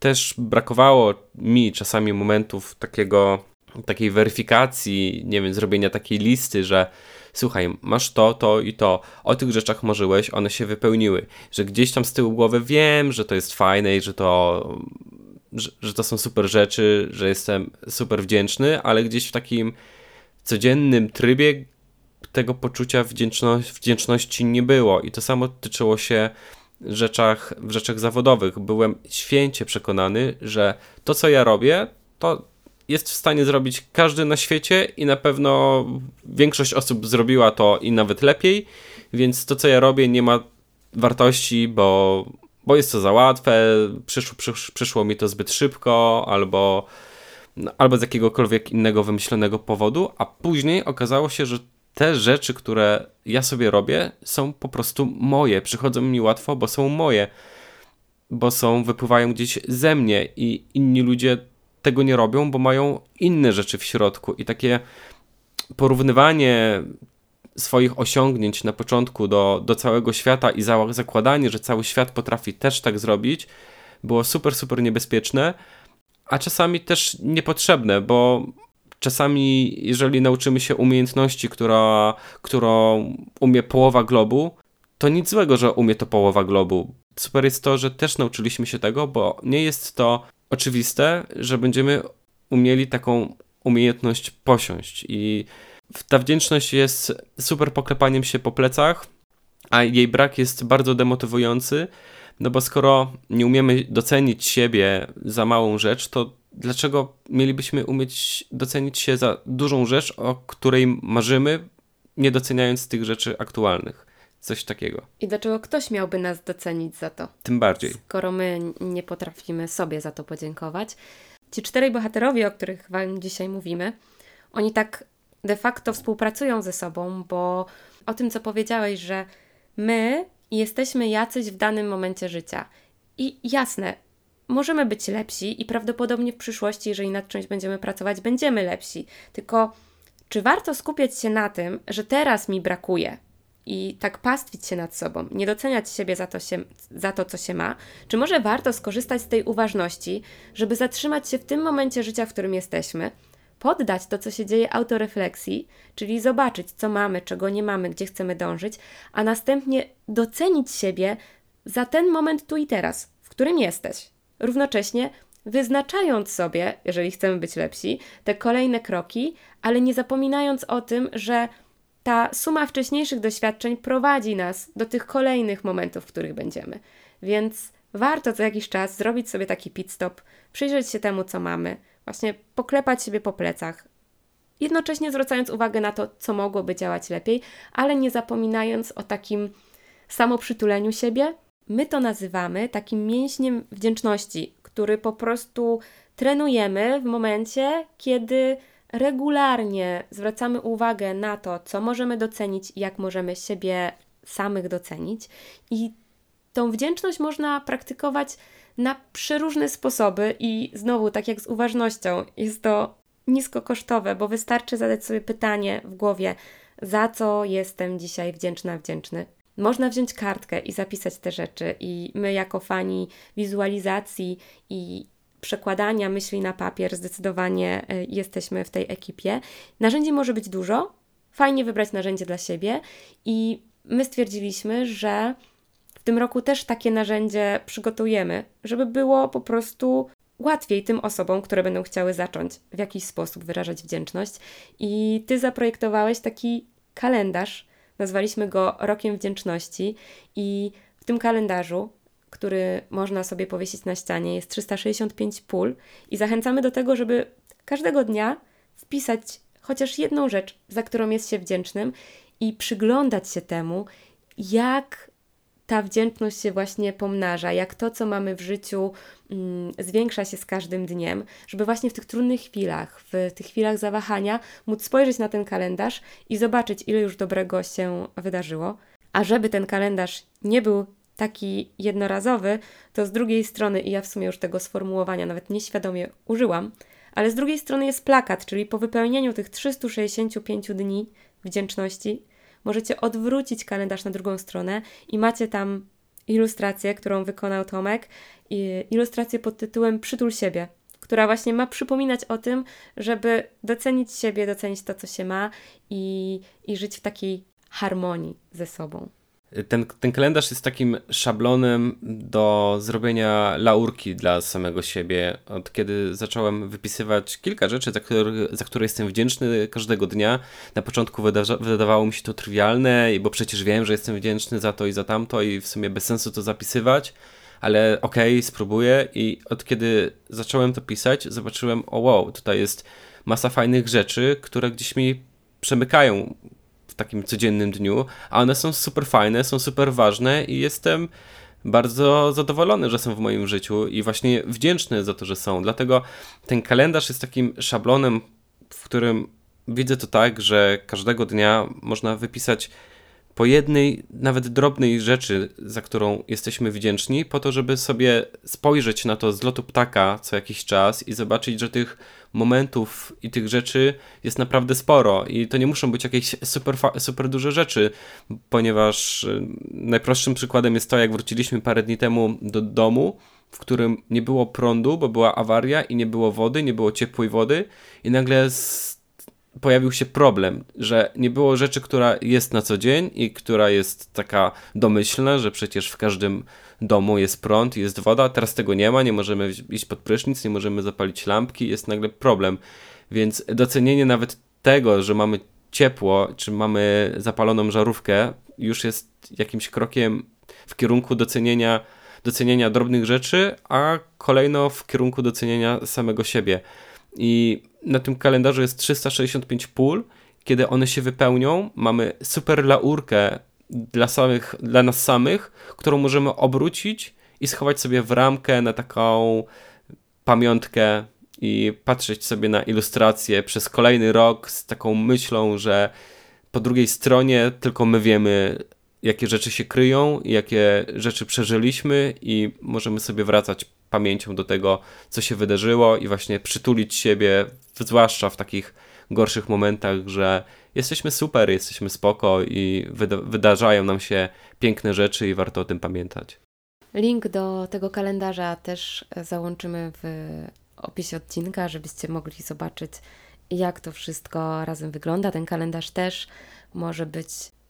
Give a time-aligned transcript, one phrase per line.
[0.00, 3.44] też brakowało mi czasami momentów takiego
[3.86, 6.86] takiej weryfikacji, nie wiem, zrobienia takiej listy, że
[7.32, 11.92] słuchaj, masz to, to i to, o tych rzeczach marzyłeś, one się wypełniły, że gdzieś
[11.92, 14.78] tam z tyłu głowy wiem, że to jest fajne i że to,
[15.52, 19.72] że, że to są super rzeczy, że jestem super wdzięczny, ale gdzieś w takim
[20.44, 21.64] codziennym trybie
[22.32, 23.04] tego poczucia
[23.80, 25.00] wdzięczności, nie było.
[25.00, 26.30] I to samo tyczyło się
[26.86, 28.58] rzeczach, w rzeczach zawodowych.
[28.58, 31.86] Byłem święcie przekonany, że to, co ja robię,
[32.18, 32.42] to
[32.88, 35.84] jest w stanie zrobić każdy na świecie i na pewno
[36.24, 38.66] większość osób zrobiła to i nawet lepiej,
[39.12, 40.40] więc to, co ja robię, nie ma
[40.92, 42.24] wartości, bo,
[42.66, 43.66] bo jest to za łatwe,
[44.06, 46.86] przyszło, przysz, przyszło mi to zbyt szybko, albo,
[47.78, 51.58] albo z jakiegokolwiek innego wymyślonego powodu, a później okazało się, że
[51.94, 56.88] te rzeczy, które ja sobie robię, są po prostu moje, przychodzą mi łatwo, bo są
[56.88, 57.28] moje,
[58.30, 61.38] bo są, wypływają gdzieś ze mnie i inni ludzie
[61.82, 64.34] tego nie robią, bo mają inne rzeczy w środku.
[64.34, 64.80] I takie
[65.76, 66.82] porównywanie
[67.56, 72.54] swoich osiągnięć na początku do, do całego świata i za, zakładanie, że cały świat potrafi
[72.54, 73.46] też tak zrobić,
[74.04, 75.54] było super, super niebezpieczne,
[76.26, 78.46] a czasami też niepotrzebne, bo
[79.00, 83.04] czasami, jeżeli nauczymy się umiejętności, która, którą
[83.40, 84.56] umie połowa globu,
[84.98, 86.94] to nic złego, że umie to połowa globu.
[87.16, 92.02] Super jest to, że też nauczyliśmy się tego, bo nie jest to oczywiste, że będziemy
[92.50, 93.34] umieli taką
[93.64, 95.44] umiejętność posiąść i
[96.08, 99.06] ta wdzięczność jest super poklepaniem się po plecach,
[99.70, 101.88] a jej brak jest bardzo demotywujący,
[102.40, 108.98] no bo skoro nie umiemy docenić siebie za małą rzecz, to dlaczego mielibyśmy umieć docenić
[108.98, 111.68] się za dużą rzecz, o której marzymy,
[112.16, 114.06] nie doceniając tych rzeczy aktualnych.
[114.40, 115.06] Coś takiego.
[115.20, 117.28] I dlaczego ktoś miałby nas docenić za to?
[117.42, 117.92] Tym bardziej.
[117.92, 120.96] Skoro my nie potrafimy sobie za to podziękować.
[121.50, 123.92] Ci czterej bohaterowie, o których Wam dzisiaj mówimy,
[124.52, 125.04] oni tak
[125.44, 127.66] de facto współpracują ze sobą, bo
[128.06, 129.26] o tym, co powiedziałeś, że
[129.76, 132.68] my jesteśmy jacyś w danym momencie życia.
[133.18, 133.94] I jasne,
[134.50, 139.06] możemy być lepsi i prawdopodobnie w przyszłości, jeżeli nad czymś będziemy pracować, będziemy lepsi.
[139.32, 139.72] Tylko
[140.28, 143.18] czy warto skupiać się na tym, że teraz mi brakuje
[143.66, 147.36] i tak pastwić się nad sobą, nie doceniać siebie za to, się, za to, co
[147.36, 147.76] się ma?
[148.08, 150.22] Czy może warto skorzystać z tej uważności,
[150.54, 153.10] żeby zatrzymać się w tym momencie życia, w którym jesteśmy,
[153.58, 158.36] poddać to, co się dzieje, autorefleksji, czyli zobaczyć, co mamy, czego nie mamy, gdzie chcemy
[158.36, 158.78] dążyć,
[159.12, 161.16] a następnie docenić siebie
[161.64, 164.10] za ten moment tu i teraz, w którym jesteś.
[164.40, 165.10] Równocześnie
[165.46, 171.48] wyznaczając sobie, jeżeli chcemy być lepsi, te kolejne kroki, ale nie zapominając o tym, że
[172.02, 176.80] ta suma wcześniejszych doświadczeń prowadzi nas do tych kolejnych momentów, w których będziemy.
[177.22, 180.22] Więc warto co jakiś czas zrobić sobie taki pit stop,
[180.52, 183.88] przyjrzeć się temu, co mamy, właśnie poklepać siebie po plecach,
[184.60, 189.50] jednocześnie zwracając uwagę na to, co mogłoby działać lepiej, ale nie zapominając o takim
[190.08, 191.34] samoprzytuleniu siebie.
[191.70, 195.80] My to nazywamy takim mięśniem wdzięczności, który po prostu
[196.16, 198.56] trenujemy w momencie, kiedy
[198.92, 203.92] regularnie zwracamy uwagę na to, co możemy docenić jak możemy siebie
[204.24, 205.28] samych docenić.
[205.70, 205.94] I
[206.52, 208.36] tą wdzięczność można praktykować
[208.78, 212.94] na przeróżne sposoby i znowu, tak jak z uważnością, jest to
[213.26, 216.34] niskokosztowe, bo wystarczy zadać sobie pytanie w głowie,
[216.82, 219.26] za co jestem dzisiaj wdzięczna, wdzięczny.
[219.60, 224.38] Można wziąć kartkę i zapisać te rzeczy, i my, jako fani wizualizacji
[224.70, 225.06] i
[225.40, 229.40] przekładania myśli na papier, zdecydowanie e, jesteśmy w tej ekipie.
[229.80, 230.92] Narzędzi może być dużo,
[231.30, 232.80] fajnie wybrać narzędzie dla siebie,
[233.24, 235.34] i my stwierdziliśmy, że
[235.94, 240.06] w tym roku też takie narzędzie przygotujemy, żeby było po prostu
[240.38, 244.32] łatwiej tym osobom, które będą chciały zacząć w jakiś sposób wyrażać wdzięczność.
[244.78, 247.69] I ty zaprojektowałeś taki kalendarz,
[248.00, 249.94] nazwaliśmy go Rokiem Wdzięczności,
[250.36, 251.88] i w tym kalendarzu,
[252.30, 255.76] który można sobie powiesić na ścianie, jest 365 pól,
[256.10, 257.26] i zachęcamy do tego, żeby
[257.64, 258.40] każdego dnia
[258.76, 261.92] wpisać chociaż jedną rzecz, za którą jest się wdzięcznym,
[262.40, 263.86] i przyglądać się temu,
[264.38, 265.09] jak
[265.70, 268.92] ta wdzięczność się właśnie pomnaża, jak to, co mamy w życiu,
[269.30, 273.78] mm, zwiększa się z każdym dniem, żeby właśnie w tych trudnych chwilach, w tych chwilach
[273.78, 278.76] zawahania, móc spojrzeć na ten kalendarz i zobaczyć, ile już dobrego się wydarzyło.
[279.12, 282.58] A żeby ten kalendarz nie był taki jednorazowy,
[282.92, 286.70] to z drugiej strony, i ja w sumie już tego sformułowania nawet nieświadomie użyłam,
[287.12, 291.10] ale z drugiej strony jest plakat, czyli po wypełnieniu tych 365 dni
[291.44, 292.22] wdzięczności,
[292.64, 295.86] możecie odwrócić kalendarz na drugą stronę i macie tam
[296.28, 298.08] ilustrację, którą wykonał Tomek,
[298.90, 300.68] ilustrację pod tytułem Przytul siebie,
[301.00, 302.64] która właśnie ma przypominać o tym,
[302.96, 305.50] żeby docenić siebie, docenić to, co się ma
[305.90, 309.08] i, i żyć w takiej harmonii ze sobą.
[309.68, 315.38] Ten, ten kalendarz jest takim szablonem do zrobienia laurki dla samego siebie.
[315.46, 320.38] Od kiedy zacząłem wypisywać kilka rzeczy, za które, za które jestem wdzięczny każdego dnia.
[320.74, 324.72] Na początku wyda wydawało mi się to trywialne, bo przecież wiem, że jestem wdzięczny za
[324.72, 327.14] to i za tamto, i w sumie bez sensu to zapisywać,
[327.60, 329.08] ale okej, okay, spróbuję.
[329.14, 332.84] I od kiedy zacząłem to pisać, zobaczyłem, o wow, tutaj jest
[333.24, 335.22] masa fajnych rzeczy, które gdzieś mi
[335.60, 336.34] przemykają
[337.04, 341.08] takim codziennym dniu, a one są super fajne, są super ważne i jestem
[341.64, 345.62] bardzo zadowolony, że są w moim życiu i właśnie wdzięczny za to, że są.
[345.62, 346.02] Dlatego
[346.46, 348.20] ten kalendarz jest takim szablonem,
[348.70, 349.28] w którym
[349.68, 352.70] widzę to tak, że każdego dnia można wypisać
[353.34, 359.16] po jednej, nawet drobnej rzeczy, za którą jesteśmy wdzięczni, po to, żeby sobie spojrzeć na
[359.16, 361.98] to z lotu ptaka co jakiś czas i zobaczyć, że tych
[362.32, 365.24] momentów i tych rzeczy jest naprawdę sporo.
[365.24, 367.90] I to nie muszą być jakieś super, super duże rzeczy,
[368.50, 373.16] ponieważ y, najprostszym przykładem jest to, jak wróciliśmy parę dni temu do domu,
[373.50, 377.28] w którym nie było prądu, bo była awaria i nie było wody, nie było ciepłej
[377.28, 377.64] wody,
[378.04, 378.89] i nagle z
[379.60, 384.12] pojawił się problem, że nie było rzeczy, która jest na co dzień i która jest
[384.12, 386.44] taka domyślna, że przecież w każdym
[386.82, 390.50] domu jest prąd, jest woda, teraz tego nie ma, nie możemy iść pod prysznic, nie
[390.50, 392.58] możemy zapalić lampki, jest nagle problem.
[393.10, 395.40] Więc docenienie nawet tego, że mamy
[395.70, 399.08] ciepło, czy mamy zapaloną żarówkę, już jest
[399.38, 400.26] jakimś krokiem
[400.66, 401.80] w kierunku docenienia
[402.24, 406.60] docenienia drobnych rzeczy, a kolejno w kierunku docenienia samego siebie.
[407.16, 410.04] I na tym kalendarzu jest 365 pól.
[410.44, 413.38] Kiedy one się wypełnią, mamy super laurkę
[413.70, 419.42] dla, samych, dla nas samych, którą możemy obrócić i schować sobie w ramkę na taką
[420.24, 421.04] pamiątkę
[421.40, 425.90] i patrzeć sobie na ilustrację przez kolejny rok z taką myślą, że
[426.50, 428.58] po drugiej stronie tylko my wiemy,
[429.02, 435.20] jakie rzeczy się kryją, jakie rzeczy przeżyliśmy i możemy sobie wracać pamięcią do tego, co
[435.20, 438.74] się wydarzyło i właśnie przytulić siebie, zwłaszcza w takich
[439.10, 444.28] gorszych momentach, że jesteśmy super, jesteśmy spoko i wyda wydarzają nam się
[444.58, 446.40] piękne rzeczy i warto o tym pamiętać.
[446.94, 450.04] Link do tego kalendarza też załączymy w
[450.76, 452.92] opisie odcinka, żebyście mogli zobaczyć,
[453.50, 455.30] jak to wszystko razem wygląda.
[455.30, 456.26] Ten kalendarz też
[456.74, 457.28] może być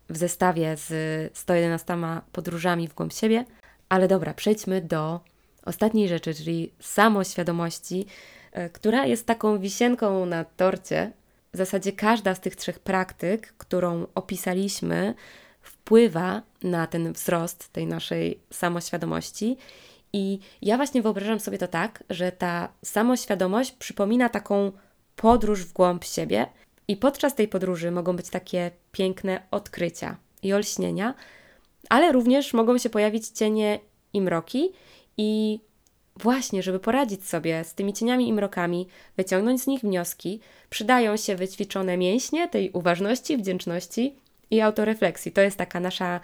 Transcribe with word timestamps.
w 0.08 0.16
zestawie 0.16 0.76
z 0.76 0.92
111 1.38 1.96
podróżami 2.32 2.88
w 2.88 2.94
głąb 2.94 3.12
siebie. 3.12 3.44
Ale 3.88 4.08
dobra, 4.08 4.34
przejdźmy 4.34 4.80
do 4.80 5.20
ostatniej 5.64 6.08
rzeczy, 6.08 6.34
czyli 6.34 6.72
samoświadomości, 6.80 8.06
e, 8.52 8.70
która 8.70 9.06
jest 9.06 9.26
taką 9.26 9.58
wisienką 9.58 10.26
na 10.26 10.44
torcie. 10.44 11.12
W 11.52 11.56
zasadzie 11.56 11.92
każda 11.92 12.34
z 12.34 12.40
tych 12.40 12.56
trzech 12.56 12.78
praktyk, 12.78 13.54
którą 13.58 14.06
opisaliśmy, 14.14 15.14
wpływa 15.62 16.42
na 16.62 16.86
ten 16.86 17.12
wzrost 17.12 17.72
tej 17.72 17.86
naszej 17.86 18.40
samoświadomości. 18.52 19.56
I 20.12 20.38
ja 20.62 20.76
właśnie 20.76 21.02
wyobrażam 21.02 21.40
sobie 21.40 21.58
to 21.58 21.68
tak, 21.68 22.04
że 22.10 22.32
ta 22.32 22.68
samoświadomość 22.84 23.72
przypomina 23.72 24.28
taką 24.28 24.72
podróż 25.16 25.64
w 25.64 25.72
głąb 25.72 26.04
siebie, 26.04 26.46
i 26.90 26.96
podczas 26.96 27.34
tej 27.34 27.48
podróży 27.48 27.90
mogą 27.90 28.16
być 28.16 28.30
takie 28.30 28.70
piękne 28.92 29.42
odkrycia 29.50 30.16
i 30.42 30.52
olśnienia, 30.52 31.14
ale 31.88 32.12
również 32.12 32.52
mogą 32.52 32.78
się 32.78 32.90
pojawić 32.90 33.28
cienie 33.28 33.80
i 34.12 34.20
mroki. 34.20 34.72
I 35.22 35.60
właśnie, 36.16 36.62
żeby 36.62 36.78
poradzić 36.78 37.28
sobie 37.28 37.64
z 37.64 37.74
tymi 37.74 37.92
cieniami 37.92 38.28
i 38.28 38.32
mrokami, 38.32 38.86
wyciągnąć 39.16 39.62
z 39.62 39.66
nich 39.66 39.80
wnioski, 39.80 40.40
przydają 40.70 41.16
się 41.16 41.36
wyćwiczone 41.36 41.96
mięśnie 41.96 42.48
tej 42.48 42.70
uważności, 42.70 43.36
wdzięczności 43.36 44.16
i 44.50 44.60
autorefleksji. 44.60 45.32
To 45.32 45.40
jest 45.40 45.56
taka 45.56 45.80
nasza 45.80 46.20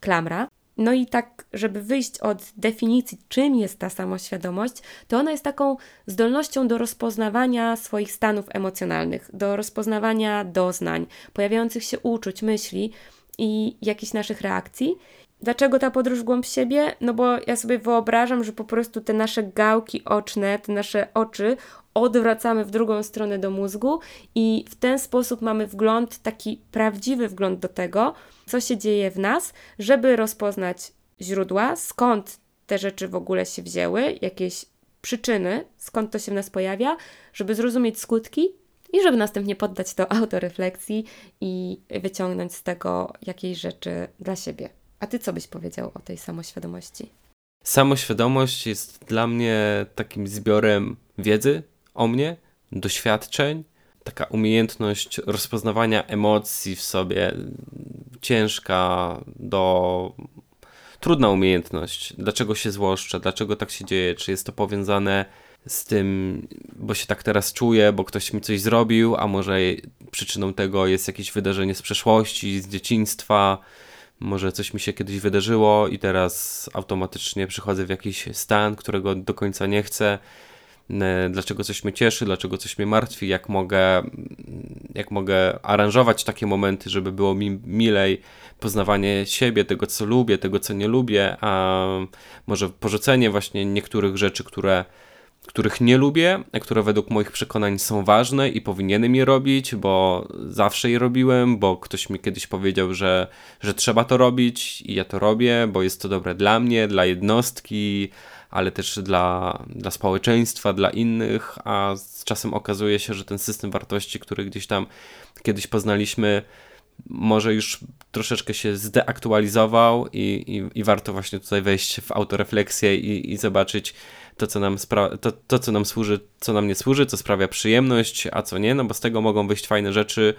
klamra. 0.00 0.48
No 0.76 0.92
i 0.92 1.06
tak, 1.06 1.44
żeby 1.52 1.82
wyjść 1.82 2.18
od 2.18 2.52
definicji, 2.56 3.18
czym 3.28 3.54
jest 3.54 3.78
ta 3.78 3.90
samoświadomość, 3.90 4.74
to 5.08 5.18
ona 5.18 5.30
jest 5.30 5.44
taką 5.44 5.76
zdolnością 6.06 6.68
do 6.68 6.78
rozpoznawania 6.78 7.76
swoich 7.76 8.12
stanów 8.12 8.46
emocjonalnych, 8.48 9.30
do 9.32 9.56
rozpoznawania 9.56 10.44
doznań, 10.44 11.06
pojawiających 11.32 11.84
się 11.84 11.98
uczuć, 11.98 12.42
myśli 12.42 12.92
i 13.38 13.76
jakichś 13.82 14.12
naszych 14.12 14.40
reakcji. 14.40 14.96
Dlaczego 15.40 15.78
ta 15.78 15.90
podróż 15.90 16.22
głąb 16.22 16.46
siebie? 16.46 16.94
No 17.00 17.14
bo 17.14 17.26
ja 17.46 17.56
sobie 17.56 17.78
wyobrażam, 17.78 18.44
że 18.44 18.52
po 18.52 18.64
prostu 18.64 19.00
te 19.00 19.12
nasze 19.12 19.42
gałki 19.42 20.04
oczne, 20.04 20.58
te 20.58 20.72
nasze 20.72 21.08
oczy 21.14 21.56
odwracamy 21.94 22.64
w 22.64 22.70
drugą 22.70 23.02
stronę 23.02 23.38
do 23.38 23.50
mózgu 23.50 24.00
i 24.34 24.64
w 24.70 24.74
ten 24.74 24.98
sposób 24.98 25.42
mamy 25.42 25.66
wgląd, 25.66 26.18
taki 26.18 26.60
prawdziwy 26.72 27.28
wgląd 27.28 27.60
do 27.60 27.68
tego, 27.68 28.14
co 28.46 28.60
się 28.60 28.76
dzieje 28.76 29.10
w 29.10 29.18
nas, 29.18 29.52
żeby 29.78 30.16
rozpoznać 30.16 30.92
źródła, 31.20 31.76
skąd 31.76 32.40
te 32.66 32.78
rzeczy 32.78 33.08
w 33.08 33.14
ogóle 33.14 33.46
się 33.46 33.62
wzięły, 33.62 34.18
jakieś 34.22 34.64
przyczyny, 35.02 35.64
skąd 35.76 36.10
to 36.10 36.18
się 36.18 36.32
w 36.32 36.34
nas 36.34 36.50
pojawia, 36.50 36.96
żeby 37.32 37.54
zrozumieć 37.54 38.00
skutki 38.00 38.48
i 38.92 39.02
żeby 39.02 39.16
następnie 39.16 39.56
poddać 39.56 39.94
to 39.94 40.12
autorefleksji 40.18 41.04
i 41.40 41.80
wyciągnąć 42.02 42.54
z 42.54 42.62
tego 42.62 43.12
jakieś 43.22 43.58
rzeczy 43.58 44.08
dla 44.20 44.36
siebie. 44.36 44.77
A 45.00 45.06
ty 45.06 45.18
co 45.18 45.32
byś 45.32 45.46
powiedział 45.46 45.90
o 45.94 45.98
tej 45.98 46.18
samoświadomości? 46.18 47.10
Samoświadomość 47.64 48.66
jest 48.66 49.04
dla 49.04 49.26
mnie 49.26 49.86
takim 49.94 50.28
zbiorem 50.28 50.96
wiedzy 51.18 51.62
o 51.94 52.06
mnie, 52.08 52.36
doświadczeń, 52.72 53.64
taka 54.04 54.24
umiejętność 54.24 55.20
rozpoznawania 55.26 56.06
emocji 56.06 56.76
w 56.76 56.82
sobie, 56.82 57.32
ciężka 58.20 59.20
do. 59.36 60.12
trudna 61.00 61.28
umiejętność. 61.28 62.14
Dlaczego 62.18 62.54
się 62.54 62.72
złoszczę, 62.72 63.20
dlaczego 63.20 63.56
tak 63.56 63.70
się 63.70 63.84
dzieje, 63.84 64.14
czy 64.14 64.30
jest 64.30 64.46
to 64.46 64.52
powiązane 64.52 65.24
z 65.66 65.84
tym, 65.84 66.48
bo 66.76 66.94
się 66.94 67.06
tak 67.06 67.22
teraz 67.22 67.52
czuję, 67.52 67.92
bo 67.92 68.04
ktoś 68.04 68.32
mi 68.32 68.40
coś 68.40 68.60
zrobił, 68.60 69.16
a 69.16 69.26
może 69.26 69.58
przyczyną 70.10 70.54
tego 70.54 70.86
jest 70.86 71.08
jakieś 71.08 71.32
wydarzenie 71.32 71.74
z 71.74 71.82
przeszłości, 71.82 72.60
z 72.60 72.68
dzieciństwa, 72.68 73.58
może 74.20 74.52
coś 74.52 74.74
mi 74.74 74.80
się 74.80 74.92
kiedyś 74.92 75.20
wydarzyło 75.20 75.88
i 75.88 75.98
teraz 75.98 76.70
automatycznie 76.72 77.46
przychodzę 77.46 77.86
w 77.86 77.88
jakiś 77.88 78.28
stan, 78.32 78.76
którego 78.76 79.14
do 79.14 79.34
końca 79.34 79.66
nie 79.66 79.82
chcę. 79.82 80.18
Dlaczego 81.30 81.64
coś 81.64 81.84
mnie 81.84 81.92
cieszy, 81.92 82.24
dlaczego 82.24 82.58
coś 82.58 82.78
mnie 82.78 82.86
martwi, 82.86 83.28
jak 83.28 83.48
mogę, 83.48 84.02
jak 84.94 85.10
mogę 85.10 85.58
aranżować 85.62 86.24
takie 86.24 86.46
momenty, 86.46 86.90
żeby 86.90 87.12
było 87.12 87.34
mi 87.34 87.50
milej 87.50 88.20
poznawanie 88.60 89.26
siebie, 89.26 89.64
tego 89.64 89.86
co 89.86 90.04
lubię, 90.04 90.38
tego 90.38 90.60
co 90.60 90.72
nie 90.72 90.88
lubię, 90.88 91.36
a 91.40 91.86
może 92.46 92.68
porzucenie 92.68 93.30
właśnie 93.30 93.64
niektórych 93.64 94.16
rzeczy, 94.16 94.44
które 94.44 94.84
których 95.46 95.80
nie 95.80 95.98
lubię, 95.98 96.44
które 96.60 96.82
według 96.82 97.10
moich 97.10 97.32
przekonań 97.32 97.78
są 97.78 98.04
ważne 98.04 98.48
i 98.48 98.60
powinienem 98.60 99.14
je 99.14 99.24
robić, 99.24 99.74
bo 99.74 100.28
zawsze 100.48 100.90
je 100.90 100.98
robiłem, 100.98 101.58
bo 101.58 101.76
ktoś 101.76 102.10
mi 102.10 102.18
kiedyś 102.18 102.46
powiedział, 102.46 102.94
że, 102.94 103.26
że 103.60 103.74
trzeba 103.74 104.04
to 104.04 104.16
robić 104.16 104.82
i 104.82 104.94
ja 104.94 105.04
to 105.04 105.18
robię, 105.18 105.68
bo 105.72 105.82
jest 105.82 106.02
to 106.02 106.08
dobre 106.08 106.34
dla 106.34 106.60
mnie, 106.60 106.88
dla 106.88 107.04
jednostki, 107.04 108.08
ale 108.50 108.70
też 108.70 108.98
dla, 108.98 109.58
dla 109.66 109.90
społeczeństwa, 109.90 110.72
dla 110.72 110.90
innych, 110.90 111.58
a 111.64 111.94
z 111.96 112.24
czasem 112.24 112.54
okazuje 112.54 112.98
się, 112.98 113.14
że 113.14 113.24
ten 113.24 113.38
system 113.38 113.70
wartości, 113.70 114.20
który 114.20 114.44
gdzieś 114.44 114.66
tam 114.66 114.86
kiedyś 115.42 115.66
poznaliśmy, 115.66 116.42
może 117.06 117.54
już 117.54 117.80
troszeczkę 118.12 118.54
się 118.54 118.76
zdeaktualizował 118.76 120.08
i, 120.12 120.44
i, 120.46 120.78
i 120.78 120.84
warto 120.84 121.12
właśnie 121.12 121.40
tutaj 121.40 121.62
wejść 121.62 122.00
w 122.00 122.12
autorefleksję 122.12 122.96
i, 122.96 123.32
i 123.32 123.36
zobaczyć, 123.36 123.94
to, 124.38 124.46
co 124.46 124.60
nam 124.60 124.76
to, 125.20 125.32
to, 125.32 125.58
co 125.58 125.72
nam 125.72 125.84
służy, 125.84 126.20
co 126.40 126.52
nam 126.52 126.68
nie 126.68 126.74
służy, 126.74 127.06
co 127.06 127.16
sprawia 127.16 127.48
przyjemność, 127.48 128.28
a 128.32 128.42
co 128.42 128.58
nie, 128.58 128.74
no 128.74 128.84
bo 128.84 128.94
z 128.94 129.00
tego 129.00 129.20
mogą 129.20 129.48
wyjść 129.48 129.66
fajne 129.66 129.92
rzeczy 129.92 130.34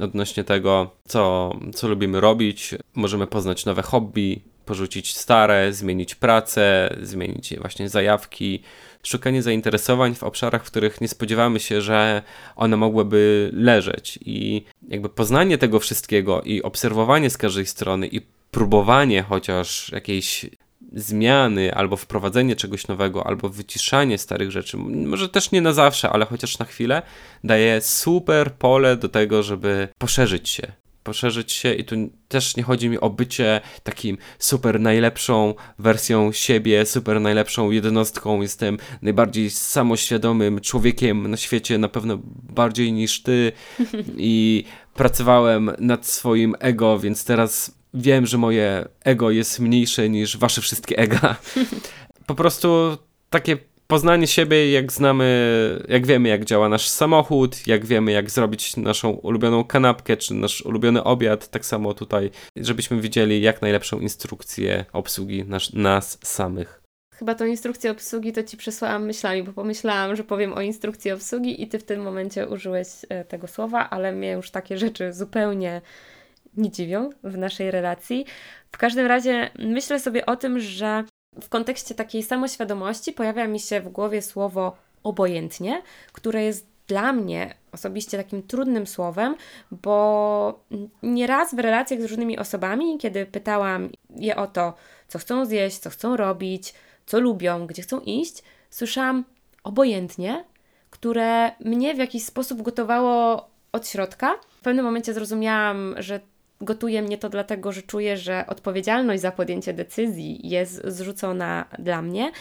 odnośnie 0.00 0.44
tego, 0.44 0.90
co, 1.08 1.52
co 1.74 1.88
lubimy 1.88 2.20
robić. 2.20 2.74
Możemy 2.94 3.26
poznać 3.26 3.64
nowe 3.64 3.82
hobby, 3.82 4.40
porzucić 4.64 5.16
stare, 5.16 5.72
zmienić 5.72 6.14
pracę, 6.14 6.96
zmienić 7.02 7.54
właśnie 7.58 7.88
zajawki, 7.88 8.62
szukanie 9.02 9.42
zainteresowań 9.42 10.14
w 10.14 10.22
obszarach, 10.22 10.64
w 10.64 10.70
których 10.70 11.00
nie 11.00 11.08
spodziewamy 11.08 11.60
się, 11.60 11.80
że 11.80 12.22
one 12.56 12.76
mogłyby 12.76 13.50
leżeć. 13.52 14.18
I 14.24 14.64
jakby 14.88 15.08
poznanie 15.08 15.58
tego 15.58 15.80
wszystkiego 15.80 16.42
i 16.42 16.62
obserwowanie 16.62 17.30
z 17.30 17.36
każdej 17.36 17.66
strony 17.66 18.06
i 18.06 18.20
próbowanie 18.50 19.22
chociaż 19.22 19.92
jakiejś 19.92 20.46
zmiany, 20.94 21.74
albo 21.74 21.96
wprowadzenie 21.96 22.56
czegoś 22.56 22.88
nowego, 22.88 23.26
albo 23.26 23.48
wyciszanie 23.48 24.18
starych 24.18 24.50
rzeczy, 24.50 24.76
może 24.76 25.28
też 25.28 25.50
nie 25.50 25.60
na 25.60 25.72
zawsze, 25.72 26.10
ale 26.10 26.26
chociaż 26.26 26.58
na 26.58 26.64
chwilę, 26.64 27.02
daje 27.44 27.80
super 27.80 28.52
pole 28.52 28.96
do 28.96 29.08
tego, 29.08 29.42
żeby 29.42 29.88
poszerzyć 29.98 30.48
się. 30.48 30.72
Poszerzyć 31.02 31.52
się, 31.52 31.74
i 31.74 31.84
tu 31.84 31.96
też 32.28 32.56
nie 32.56 32.62
chodzi 32.62 32.88
mi 32.88 33.00
o 33.00 33.10
bycie 33.10 33.60
takim 33.82 34.18
super 34.38 34.80
najlepszą 34.80 35.54
wersją 35.78 36.32
siebie, 36.32 36.86
super 36.86 37.20
najlepszą 37.20 37.70
jednostką. 37.70 38.42
Jestem 38.42 38.78
najbardziej 39.02 39.50
samoświadomym 39.50 40.60
człowiekiem 40.60 41.30
na 41.30 41.36
świecie, 41.36 41.78
na 41.78 41.88
pewno 41.88 42.18
bardziej 42.54 42.92
niż 42.92 43.22
ty. 43.22 43.52
I 44.16 44.64
pracowałem 44.94 45.70
nad 45.78 46.06
swoim 46.06 46.54
ego, 46.60 46.98
więc 46.98 47.24
teraz 47.24 47.81
wiem, 47.94 48.26
że 48.26 48.38
moje 48.38 48.88
ego 49.04 49.30
jest 49.30 49.60
mniejsze 49.60 50.08
niż 50.08 50.36
wasze 50.36 50.60
wszystkie 50.60 50.98
ega. 50.98 51.36
Po 52.26 52.34
prostu 52.34 52.98
takie 53.30 53.56
poznanie 53.86 54.26
siebie, 54.26 54.70
jak 54.70 54.92
znamy, 54.92 55.26
jak 55.88 56.06
wiemy, 56.06 56.28
jak 56.28 56.44
działa 56.44 56.68
nasz 56.68 56.88
samochód, 56.88 57.66
jak 57.66 57.86
wiemy, 57.86 58.12
jak 58.12 58.30
zrobić 58.30 58.76
naszą 58.76 59.10
ulubioną 59.10 59.64
kanapkę, 59.64 60.16
czy 60.16 60.34
nasz 60.34 60.62
ulubiony 60.62 61.04
obiad, 61.04 61.48
tak 61.48 61.66
samo 61.66 61.94
tutaj, 61.94 62.30
żebyśmy 62.56 63.00
widzieli 63.00 63.42
jak 63.42 63.62
najlepszą 63.62 64.00
instrukcję 64.00 64.84
obsługi 64.92 65.44
nas, 65.44 65.72
nas 65.72 66.18
samych. 66.22 66.82
chyba 67.14 67.34
tą 67.34 67.44
instrukcję 67.44 67.90
obsługi 67.90 68.32
to 68.32 68.42
ci 68.42 68.56
przesłałam 68.56 69.04
myślami, 69.06 69.42
bo 69.42 69.52
pomyślałam, 69.52 70.16
że 70.16 70.24
powiem 70.24 70.52
o 70.52 70.60
instrukcji 70.60 71.10
obsługi 71.10 71.62
i 71.62 71.68
ty 71.68 71.78
w 71.78 71.84
tym 71.84 72.02
momencie 72.02 72.48
użyłeś 72.48 72.88
e, 73.08 73.24
tego 73.24 73.46
słowa, 73.46 73.90
ale 73.90 74.12
mnie 74.12 74.30
już 74.30 74.50
takie 74.50 74.78
rzeczy 74.78 75.12
zupełnie 75.12 75.80
nie 76.56 76.70
dziwią 76.70 77.10
w 77.24 77.38
naszej 77.38 77.70
relacji. 77.70 78.26
W 78.72 78.78
każdym 78.78 79.06
razie 79.06 79.50
myślę 79.58 80.00
sobie 80.00 80.26
o 80.26 80.36
tym, 80.36 80.60
że 80.60 81.04
w 81.42 81.48
kontekście 81.48 81.94
takiej 81.94 82.22
samoświadomości 82.22 83.12
pojawia 83.12 83.46
mi 83.46 83.60
się 83.60 83.80
w 83.80 83.88
głowie 83.88 84.22
słowo 84.22 84.76
obojętnie, 85.02 85.82
które 86.12 86.44
jest 86.44 86.72
dla 86.86 87.12
mnie 87.12 87.54
osobiście 87.72 88.18
takim 88.18 88.42
trudnym 88.42 88.86
słowem, 88.86 89.36
bo 89.70 90.64
nieraz 91.02 91.54
w 91.54 91.58
relacjach 91.58 92.00
z 92.00 92.04
różnymi 92.04 92.38
osobami, 92.38 92.98
kiedy 92.98 93.26
pytałam 93.26 93.90
je 94.16 94.36
o 94.36 94.46
to, 94.46 94.74
co 95.08 95.18
chcą 95.18 95.44
zjeść, 95.44 95.78
co 95.78 95.90
chcą 95.90 96.16
robić, 96.16 96.74
co 97.06 97.20
lubią, 97.20 97.66
gdzie 97.66 97.82
chcą 97.82 98.00
iść, 98.00 98.42
słyszałam 98.70 99.24
obojętnie, 99.64 100.44
które 100.90 101.52
mnie 101.60 101.94
w 101.94 101.98
jakiś 101.98 102.24
sposób 102.24 102.62
gotowało 102.62 103.48
od 103.72 103.88
środka. 103.88 104.34
W 104.48 104.60
pewnym 104.60 104.84
momencie 104.84 105.14
zrozumiałam, 105.14 105.94
że 105.98 106.20
gotuje 106.62 107.02
mnie 107.02 107.18
to 107.18 107.28
dlatego, 107.28 107.72
że 107.72 107.82
czuję, 107.82 108.16
że 108.16 108.44
odpowiedzialność 108.46 109.22
za 109.22 109.32
podjęcie 109.32 109.72
decyzji 109.72 110.48
jest 110.48 110.82
zrzucona 110.84 111.64
dla 111.78 112.02
mnie. 112.02 112.32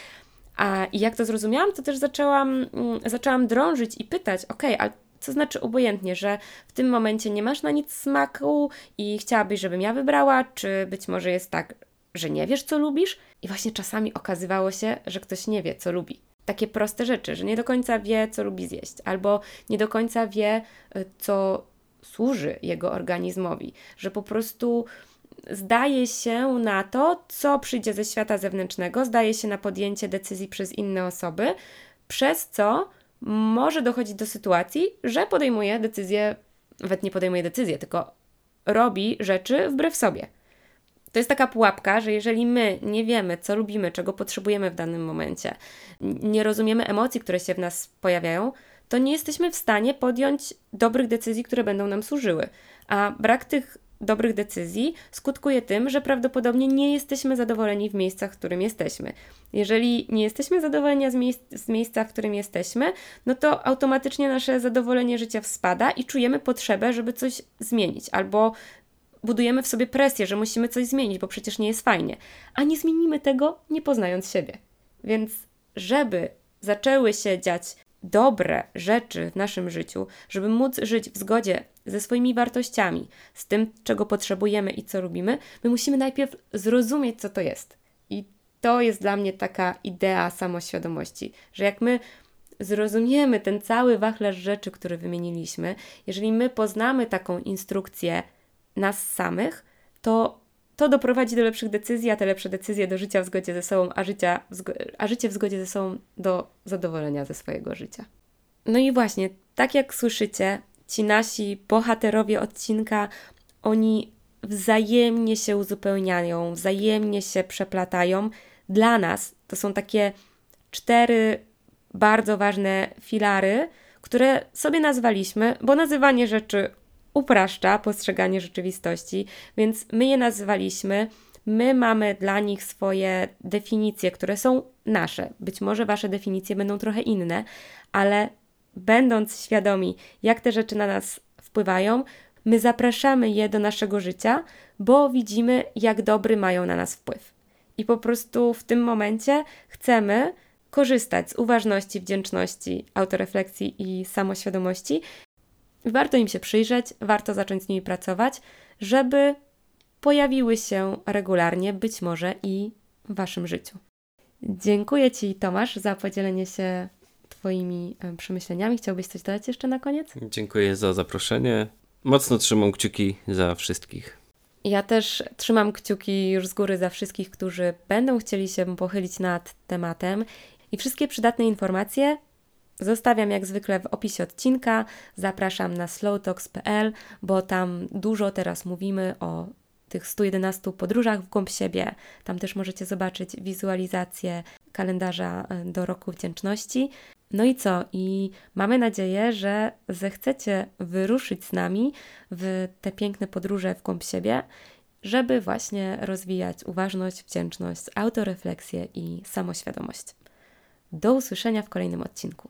A 0.58 0.88
jak 0.94 1.16
to 1.16 1.26
zrozumiałam, 1.26 1.74
to 1.74 1.82
też 1.82 1.98
zaczęłam, 1.98 2.66
mm, 2.74 3.00
zaczęłam 3.06 3.48
drążyć 3.48 3.96
i 3.98 4.04
pytać, 4.04 4.46
ok, 4.46 4.64
ale 4.80 4.92
co 5.20 5.32
znaczy 5.32 5.62
obojętnie, 5.62 6.16
że 6.16 6.38
w 6.68 6.72
tym 6.72 6.90
momencie 6.90 7.30
nie 7.30 7.44
masz 7.44 7.62
na 7.62 7.72
nic 7.72 7.94
smaku 7.94 8.70
i 8.98 9.18
chciałabyś, 9.18 9.60
żebym 9.60 9.82
ja 9.82 9.94
wybrała, 9.94 10.44
czy 10.44 10.88
być 10.90 11.08
może 11.08 11.32
jest 11.32 11.52
tak, 11.52 11.76
że 12.14 12.30
nie 12.30 12.48
wiesz, 12.48 12.64
co 12.64 12.78
lubisz? 12.78 13.20
I 13.42 13.48
właśnie 13.48 13.72
czasami 13.72 14.14
okazywało 14.14 14.72
się, 14.72 14.98
że 15.08 15.20
ktoś 15.20 15.48
nie 15.48 15.64
wie, 15.64 15.76
co 15.76 15.92
lubi. 15.92 16.20
Takie 16.46 16.68
proste 16.68 17.06
rzeczy, 17.06 17.36
że 17.36 17.46
nie 17.46 17.56
do 17.56 17.64
końca 17.64 18.00
wie, 18.00 18.28
co 18.32 18.44
lubi 18.44 18.68
zjeść, 18.68 18.96
albo 19.06 19.42
nie 19.70 19.78
do 19.78 19.88
końca 19.88 20.28
wie, 20.28 20.62
y, 20.96 21.06
co 21.18 21.64
służy 22.02 22.60
jego 22.62 22.92
organizmowi, 22.92 23.74
że 23.98 24.12
po 24.12 24.24
prostu 24.24 24.86
zdaje 25.50 26.08
się 26.08 26.48
na 26.48 26.84
to, 26.84 27.24
co 27.28 27.60
przyjdzie 27.60 27.94
ze 27.94 28.06
świata 28.06 28.38
zewnętrznego, 28.38 29.06
zdaje 29.06 29.34
się 29.34 29.48
na 29.48 29.58
podjęcie 29.58 30.08
decyzji 30.08 30.48
przez 30.48 30.74
inne 30.74 31.06
osoby, 31.06 31.56
przez 32.08 32.48
co 32.48 32.90
może 33.22 33.82
dochodzić 33.82 34.16
do 34.16 34.26
sytuacji, 34.26 34.88
że 35.04 35.28
podejmuje 35.28 35.80
decyzję, 35.80 36.36
nawet 36.80 37.04
nie 37.04 37.12
podejmuje 37.12 37.44
decyzję, 37.44 37.78
tylko 37.78 38.12
robi 38.66 39.18
rzeczy 39.20 39.70
wbrew 39.70 39.96
sobie. 39.96 40.28
To 41.12 41.20
jest 41.20 41.30
taka 41.30 41.48
pułapka, 41.48 42.02
że 42.02 42.12
jeżeli 42.12 42.46
my 42.46 42.80
nie 42.82 43.06
wiemy, 43.06 43.38
co 43.38 43.56
lubimy, 43.56 43.92
czego 43.92 44.14
potrzebujemy 44.14 44.72
w 44.72 44.76
danym 44.76 45.06
momencie, 45.06 45.56
nie 46.02 46.44
rozumiemy 46.44 46.86
emocji, 46.88 47.22
które 47.22 47.40
się 47.40 47.54
w 47.54 47.58
nas 47.58 47.90
pojawiają, 48.02 48.52
to 48.92 48.98
nie 48.98 49.12
jesteśmy 49.12 49.52
w 49.52 49.56
stanie 49.56 49.94
podjąć 49.94 50.54
dobrych 50.74 51.08
decyzji, 51.08 51.44
które 51.44 51.64
będą 51.64 51.88
nam 51.88 52.04
służyły. 52.04 52.50
A 52.88 53.16
brak 53.20 53.46
tych 53.46 53.78
dobrych 54.02 54.34
decyzji 54.34 54.94
skutkuje 55.12 55.62
tym, 55.62 55.90
że 55.90 56.02
prawdopodobnie 56.02 56.68
nie 56.68 56.94
jesteśmy 56.94 57.36
zadowoleni 57.36 57.90
w 57.90 57.94
miejscach, 57.94 58.34
w 58.34 58.38
którym 58.38 58.62
jesteśmy. 58.62 59.14
Jeżeli 59.54 60.08
nie 60.10 60.24
jesteśmy 60.24 60.62
zadowoleni 60.62 61.12
z, 61.12 61.16
miejsc, 61.16 61.42
z 61.52 61.68
miejsca, 61.68 62.04
w 62.04 62.10
którym 62.10 62.34
jesteśmy, 62.34 62.94
no 63.26 63.36
to 63.36 63.68
automatycznie 63.68 64.30
nasze 64.30 64.60
zadowolenie 64.60 65.18
życia 65.18 65.42
spada 65.42 65.92
i 65.92 66.06
czujemy 66.06 66.40
potrzebę, 66.40 66.94
żeby 66.94 67.14
coś 67.14 67.42
zmienić, 67.60 68.10
albo 68.12 68.54
budujemy 69.24 69.64
w 69.64 69.68
sobie 69.68 69.88
presję, 69.88 70.28
że 70.28 70.36
musimy 70.36 70.70
coś 70.70 70.86
zmienić, 70.86 71.20
bo 71.20 71.28
przecież 71.28 71.60
nie 71.60 71.68
jest 71.68 71.82
fajnie. 71.82 72.18
A 72.56 72.64
nie 72.64 72.78
zmienimy 72.78 73.20
tego, 73.20 73.60
nie 73.70 73.82
poznając 73.82 74.32
siebie. 74.32 74.58
Więc, 75.04 75.32
żeby 75.76 76.30
zaczęły 76.62 77.14
się 77.14 77.40
dziać 77.40 77.76
dobre 78.04 78.64
rzeczy 78.76 79.32
w 79.32 79.36
naszym 79.36 79.70
życiu, 79.70 80.08
żeby 80.30 80.50
móc 80.50 80.80
żyć 80.82 81.10
w 81.10 81.18
zgodzie 81.18 81.64
ze 81.86 82.00
swoimi 82.00 82.34
wartościami, 82.34 83.08
z 83.34 83.46
tym, 83.46 83.72
czego 83.84 84.06
potrzebujemy 84.06 84.72
i 84.72 84.84
co 84.84 85.02
lubimy, 85.02 85.38
my 85.64 85.70
musimy 85.70 85.98
najpierw 85.98 86.36
zrozumieć, 86.54 87.22
co 87.22 87.30
to 87.30 87.42
jest. 87.42 87.78
I 88.10 88.24
to 88.62 88.82
jest 88.82 89.02
dla 89.02 89.18
mnie 89.18 89.34
taka 89.34 89.80
idea 89.84 90.30
samoświadomości, 90.30 91.34
że 91.54 91.64
jak 91.64 91.82
my 91.82 92.00
zrozumiemy 92.60 93.40
ten 93.40 93.62
cały 93.62 93.98
wachlarz 93.98 94.36
rzeczy, 94.36 94.72
które 94.72 94.98
wymieniliśmy, 94.98 95.76
jeżeli 96.08 96.32
my 96.32 96.50
poznamy 96.50 97.06
taką 97.06 97.40
instrukcję 97.40 98.24
nas 98.76 99.08
samych, 99.08 99.66
to 100.02 100.41
to 100.76 100.90
doprowadzi 100.90 101.36
do 101.36 101.44
lepszych 101.44 101.70
decyzji, 101.70 102.10
a 102.10 102.16
te 102.16 102.26
lepsze 102.26 102.50
decyzje 102.50 102.88
do 102.88 102.98
życia 102.98 103.22
w 103.22 103.26
zgodzie 103.26 103.54
ze 103.54 103.62
sobą, 103.62 103.90
a, 103.96 104.04
życia 104.04 104.40
a 104.98 105.08
życie 105.08 105.30
w 105.30 105.34
zgodzie 105.34 105.60
ze 105.60 105.68
sobą 105.68 105.98
do 106.18 106.48
zadowolenia 106.66 107.26
ze 107.26 107.34
swojego 107.34 107.76
życia. 107.76 108.06
No 108.66 108.80
i 108.80 108.92
właśnie, 108.92 109.30
tak 109.56 109.76
jak 109.76 109.94
słyszycie, 109.94 110.62
ci 110.88 111.04
nasi 111.04 111.64
bohaterowie 111.68 112.42
odcinka, 112.42 113.10
oni 113.62 114.12
wzajemnie 114.44 115.38
się 115.38 115.58
uzupełniają, 115.58 116.54
wzajemnie 116.54 117.22
się 117.22 117.44
przeplatają. 117.44 118.30
Dla 118.70 118.98
nas 118.98 119.36
to 119.48 119.56
są 119.56 119.74
takie 119.74 120.12
cztery 120.72 121.46
bardzo 121.94 122.38
ważne 122.38 122.90
filary, 123.02 123.70
które 124.02 124.46
sobie 124.54 124.80
nazwaliśmy, 124.80 125.58
bo 125.62 125.76
nazywanie 125.76 126.28
rzeczy 126.28 126.70
upraszcza 127.14 127.80
postrzeganie 127.80 128.42
rzeczywistości, 128.42 129.26
więc 129.58 129.86
my 129.92 130.06
je 130.06 130.18
nazwaliśmy. 130.18 131.08
My 131.46 131.74
mamy 131.74 132.16
dla 132.20 132.40
nich 132.40 132.64
swoje 132.64 133.28
definicje, 133.44 134.12
które 134.12 134.38
są 134.38 134.62
nasze. 134.86 135.34
Być 135.40 135.62
może 135.62 135.86
wasze 135.86 136.10
definicje 136.10 136.56
będą 136.56 136.78
trochę 136.78 137.02
inne, 137.02 137.44
ale 137.92 138.30
będąc 138.76 139.46
świadomi, 139.46 139.96
jak 140.24 140.42
te 140.42 140.52
rzeczy 140.52 140.76
na 140.76 140.88
nas 140.88 141.20
wpływają, 141.42 142.04
my 142.46 142.60
zapraszamy 142.60 143.30
je 143.30 143.50
do 143.50 143.60
naszego 143.60 144.00
życia, 144.00 144.44
bo 144.80 145.10
widzimy, 145.10 145.64
jak 145.76 146.02
dobry 146.02 146.38
mają 146.38 146.66
na 146.66 146.76
nas 146.76 146.96
wpływ. 146.96 147.34
I 147.78 147.86
po 147.86 147.98
prostu 147.98 148.54
w 148.54 148.64
tym 148.64 148.84
momencie 148.84 149.44
chcemy 149.68 150.34
korzystać 150.70 151.30
z 151.30 151.36
uważności, 151.36 152.00
wdzięczności, 152.00 152.86
autorefleksji 152.94 153.76
i 153.80 154.06
samoświadomości 154.06 155.02
Warto 155.86 156.18
im 156.18 156.28
się 156.28 156.40
przyjrzeć, 156.40 156.86
warto 157.02 157.34
zacząć 157.34 157.64
z 157.64 157.68
nimi 157.68 157.82
pracować, 157.82 158.42
żeby 158.82 159.36
pojawiły 160.02 160.58
się 160.58 160.98
regularnie, 161.06 161.74
być 161.74 162.02
może 162.02 162.36
i 162.44 162.72
w 163.10 163.16
Waszym 163.16 163.48
życiu. 163.48 163.78
Dziękuję 164.44 165.12
Ci, 165.12 165.36
Tomasz, 165.36 165.76
za 165.76 165.96
podzielenie 165.96 166.46
się 166.46 166.90
Twoimi 167.30 167.96
e, 168.00 168.18
przemyśleniami. 168.18 168.78
Chciałbyś 168.78 169.08
coś 169.08 169.22
dodać 169.22 169.48
jeszcze 169.48 169.68
na 169.68 169.80
koniec? 169.80 170.14
Dziękuję 170.22 170.76
za 170.76 170.94
zaproszenie. 170.94 171.68
Mocno 172.04 172.38
trzymam 172.38 172.72
kciuki 172.72 173.16
za 173.28 173.56
wszystkich. 173.56 174.18
Ja 174.64 174.84
też 174.84 175.24
trzymam 175.38 175.72
kciuki 175.72 176.30
już 176.30 176.48
z 176.48 176.54
góry 176.54 176.78
za 176.78 176.90
wszystkich, 176.90 177.32
którzy 177.32 177.74
będą 177.88 178.20
chcieli 178.20 178.48
się 178.48 178.76
pochylić 178.76 179.20
nad 179.20 179.56
tematem 179.68 180.26
i 180.72 180.78
wszystkie 180.78 181.08
przydatne 181.08 181.46
informacje 181.46 182.18
Zostawiam 182.82 183.32
jak 183.32 183.46
zwykle 183.46 183.80
w 183.80 183.86
opisie 183.86 184.24
odcinka. 184.24 184.86
Zapraszam 185.16 185.74
na 185.74 185.88
slowtalks.pl, 185.88 186.94
bo 187.22 187.42
tam 187.42 187.88
dużo 187.92 188.32
teraz 188.32 188.66
mówimy 188.66 189.16
o 189.20 189.48
tych 189.90 190.08
111 190.08 190.72
podróżach 190.72 191.22
w 191.22 191.30
głąb 191.30 191.50
siebie. 191.50 191.96
Tam 192.24 192.40
też 192.40 192.56
możecie 192.56 192.86
zobaczyć 192.86 193.36
wizualizację 193.42 194.44
kalendarza 194.72 195.48
e, 195.50 195.66
do 195.66 195.86
roku 195.86 196.12
wdzięczności. 196.12 196.90
No 197.32 197.44
i 197.44 197.56
co? 197.56 197.86
I 197.94 198.30
mamy 198.56 198.78
nadzieję, 198.78 199.34
że 199.34 199.72
zechcecie 199.90 200.66
wyruszyć 200.80 201.46
z 201.46 201.54
nami 201.54 201.94
w 202.32 202.68
te 202.82 202.92
piękne 202.92 203.28
podróże 203.28 203.76
w 203.76 203.84
głąb 203.84 204.04
siebie, 204.04 204.44
żeby 205.04 205.42
właśnie 205.42 205.98
rozwijać 206.02 206.64
uważność, 206.64 207.24
wdzięczność, 207.24 207.86
autorefleksję 207.96 208.88
i 208.94 209.22
samoświadomość. 209.26 210.16
Do 210.92 211.14
usłyszenia 211.14 211.62
w 211.62 211.70
kolejnym 211.70 212.02
odcinku. 212.02 212.50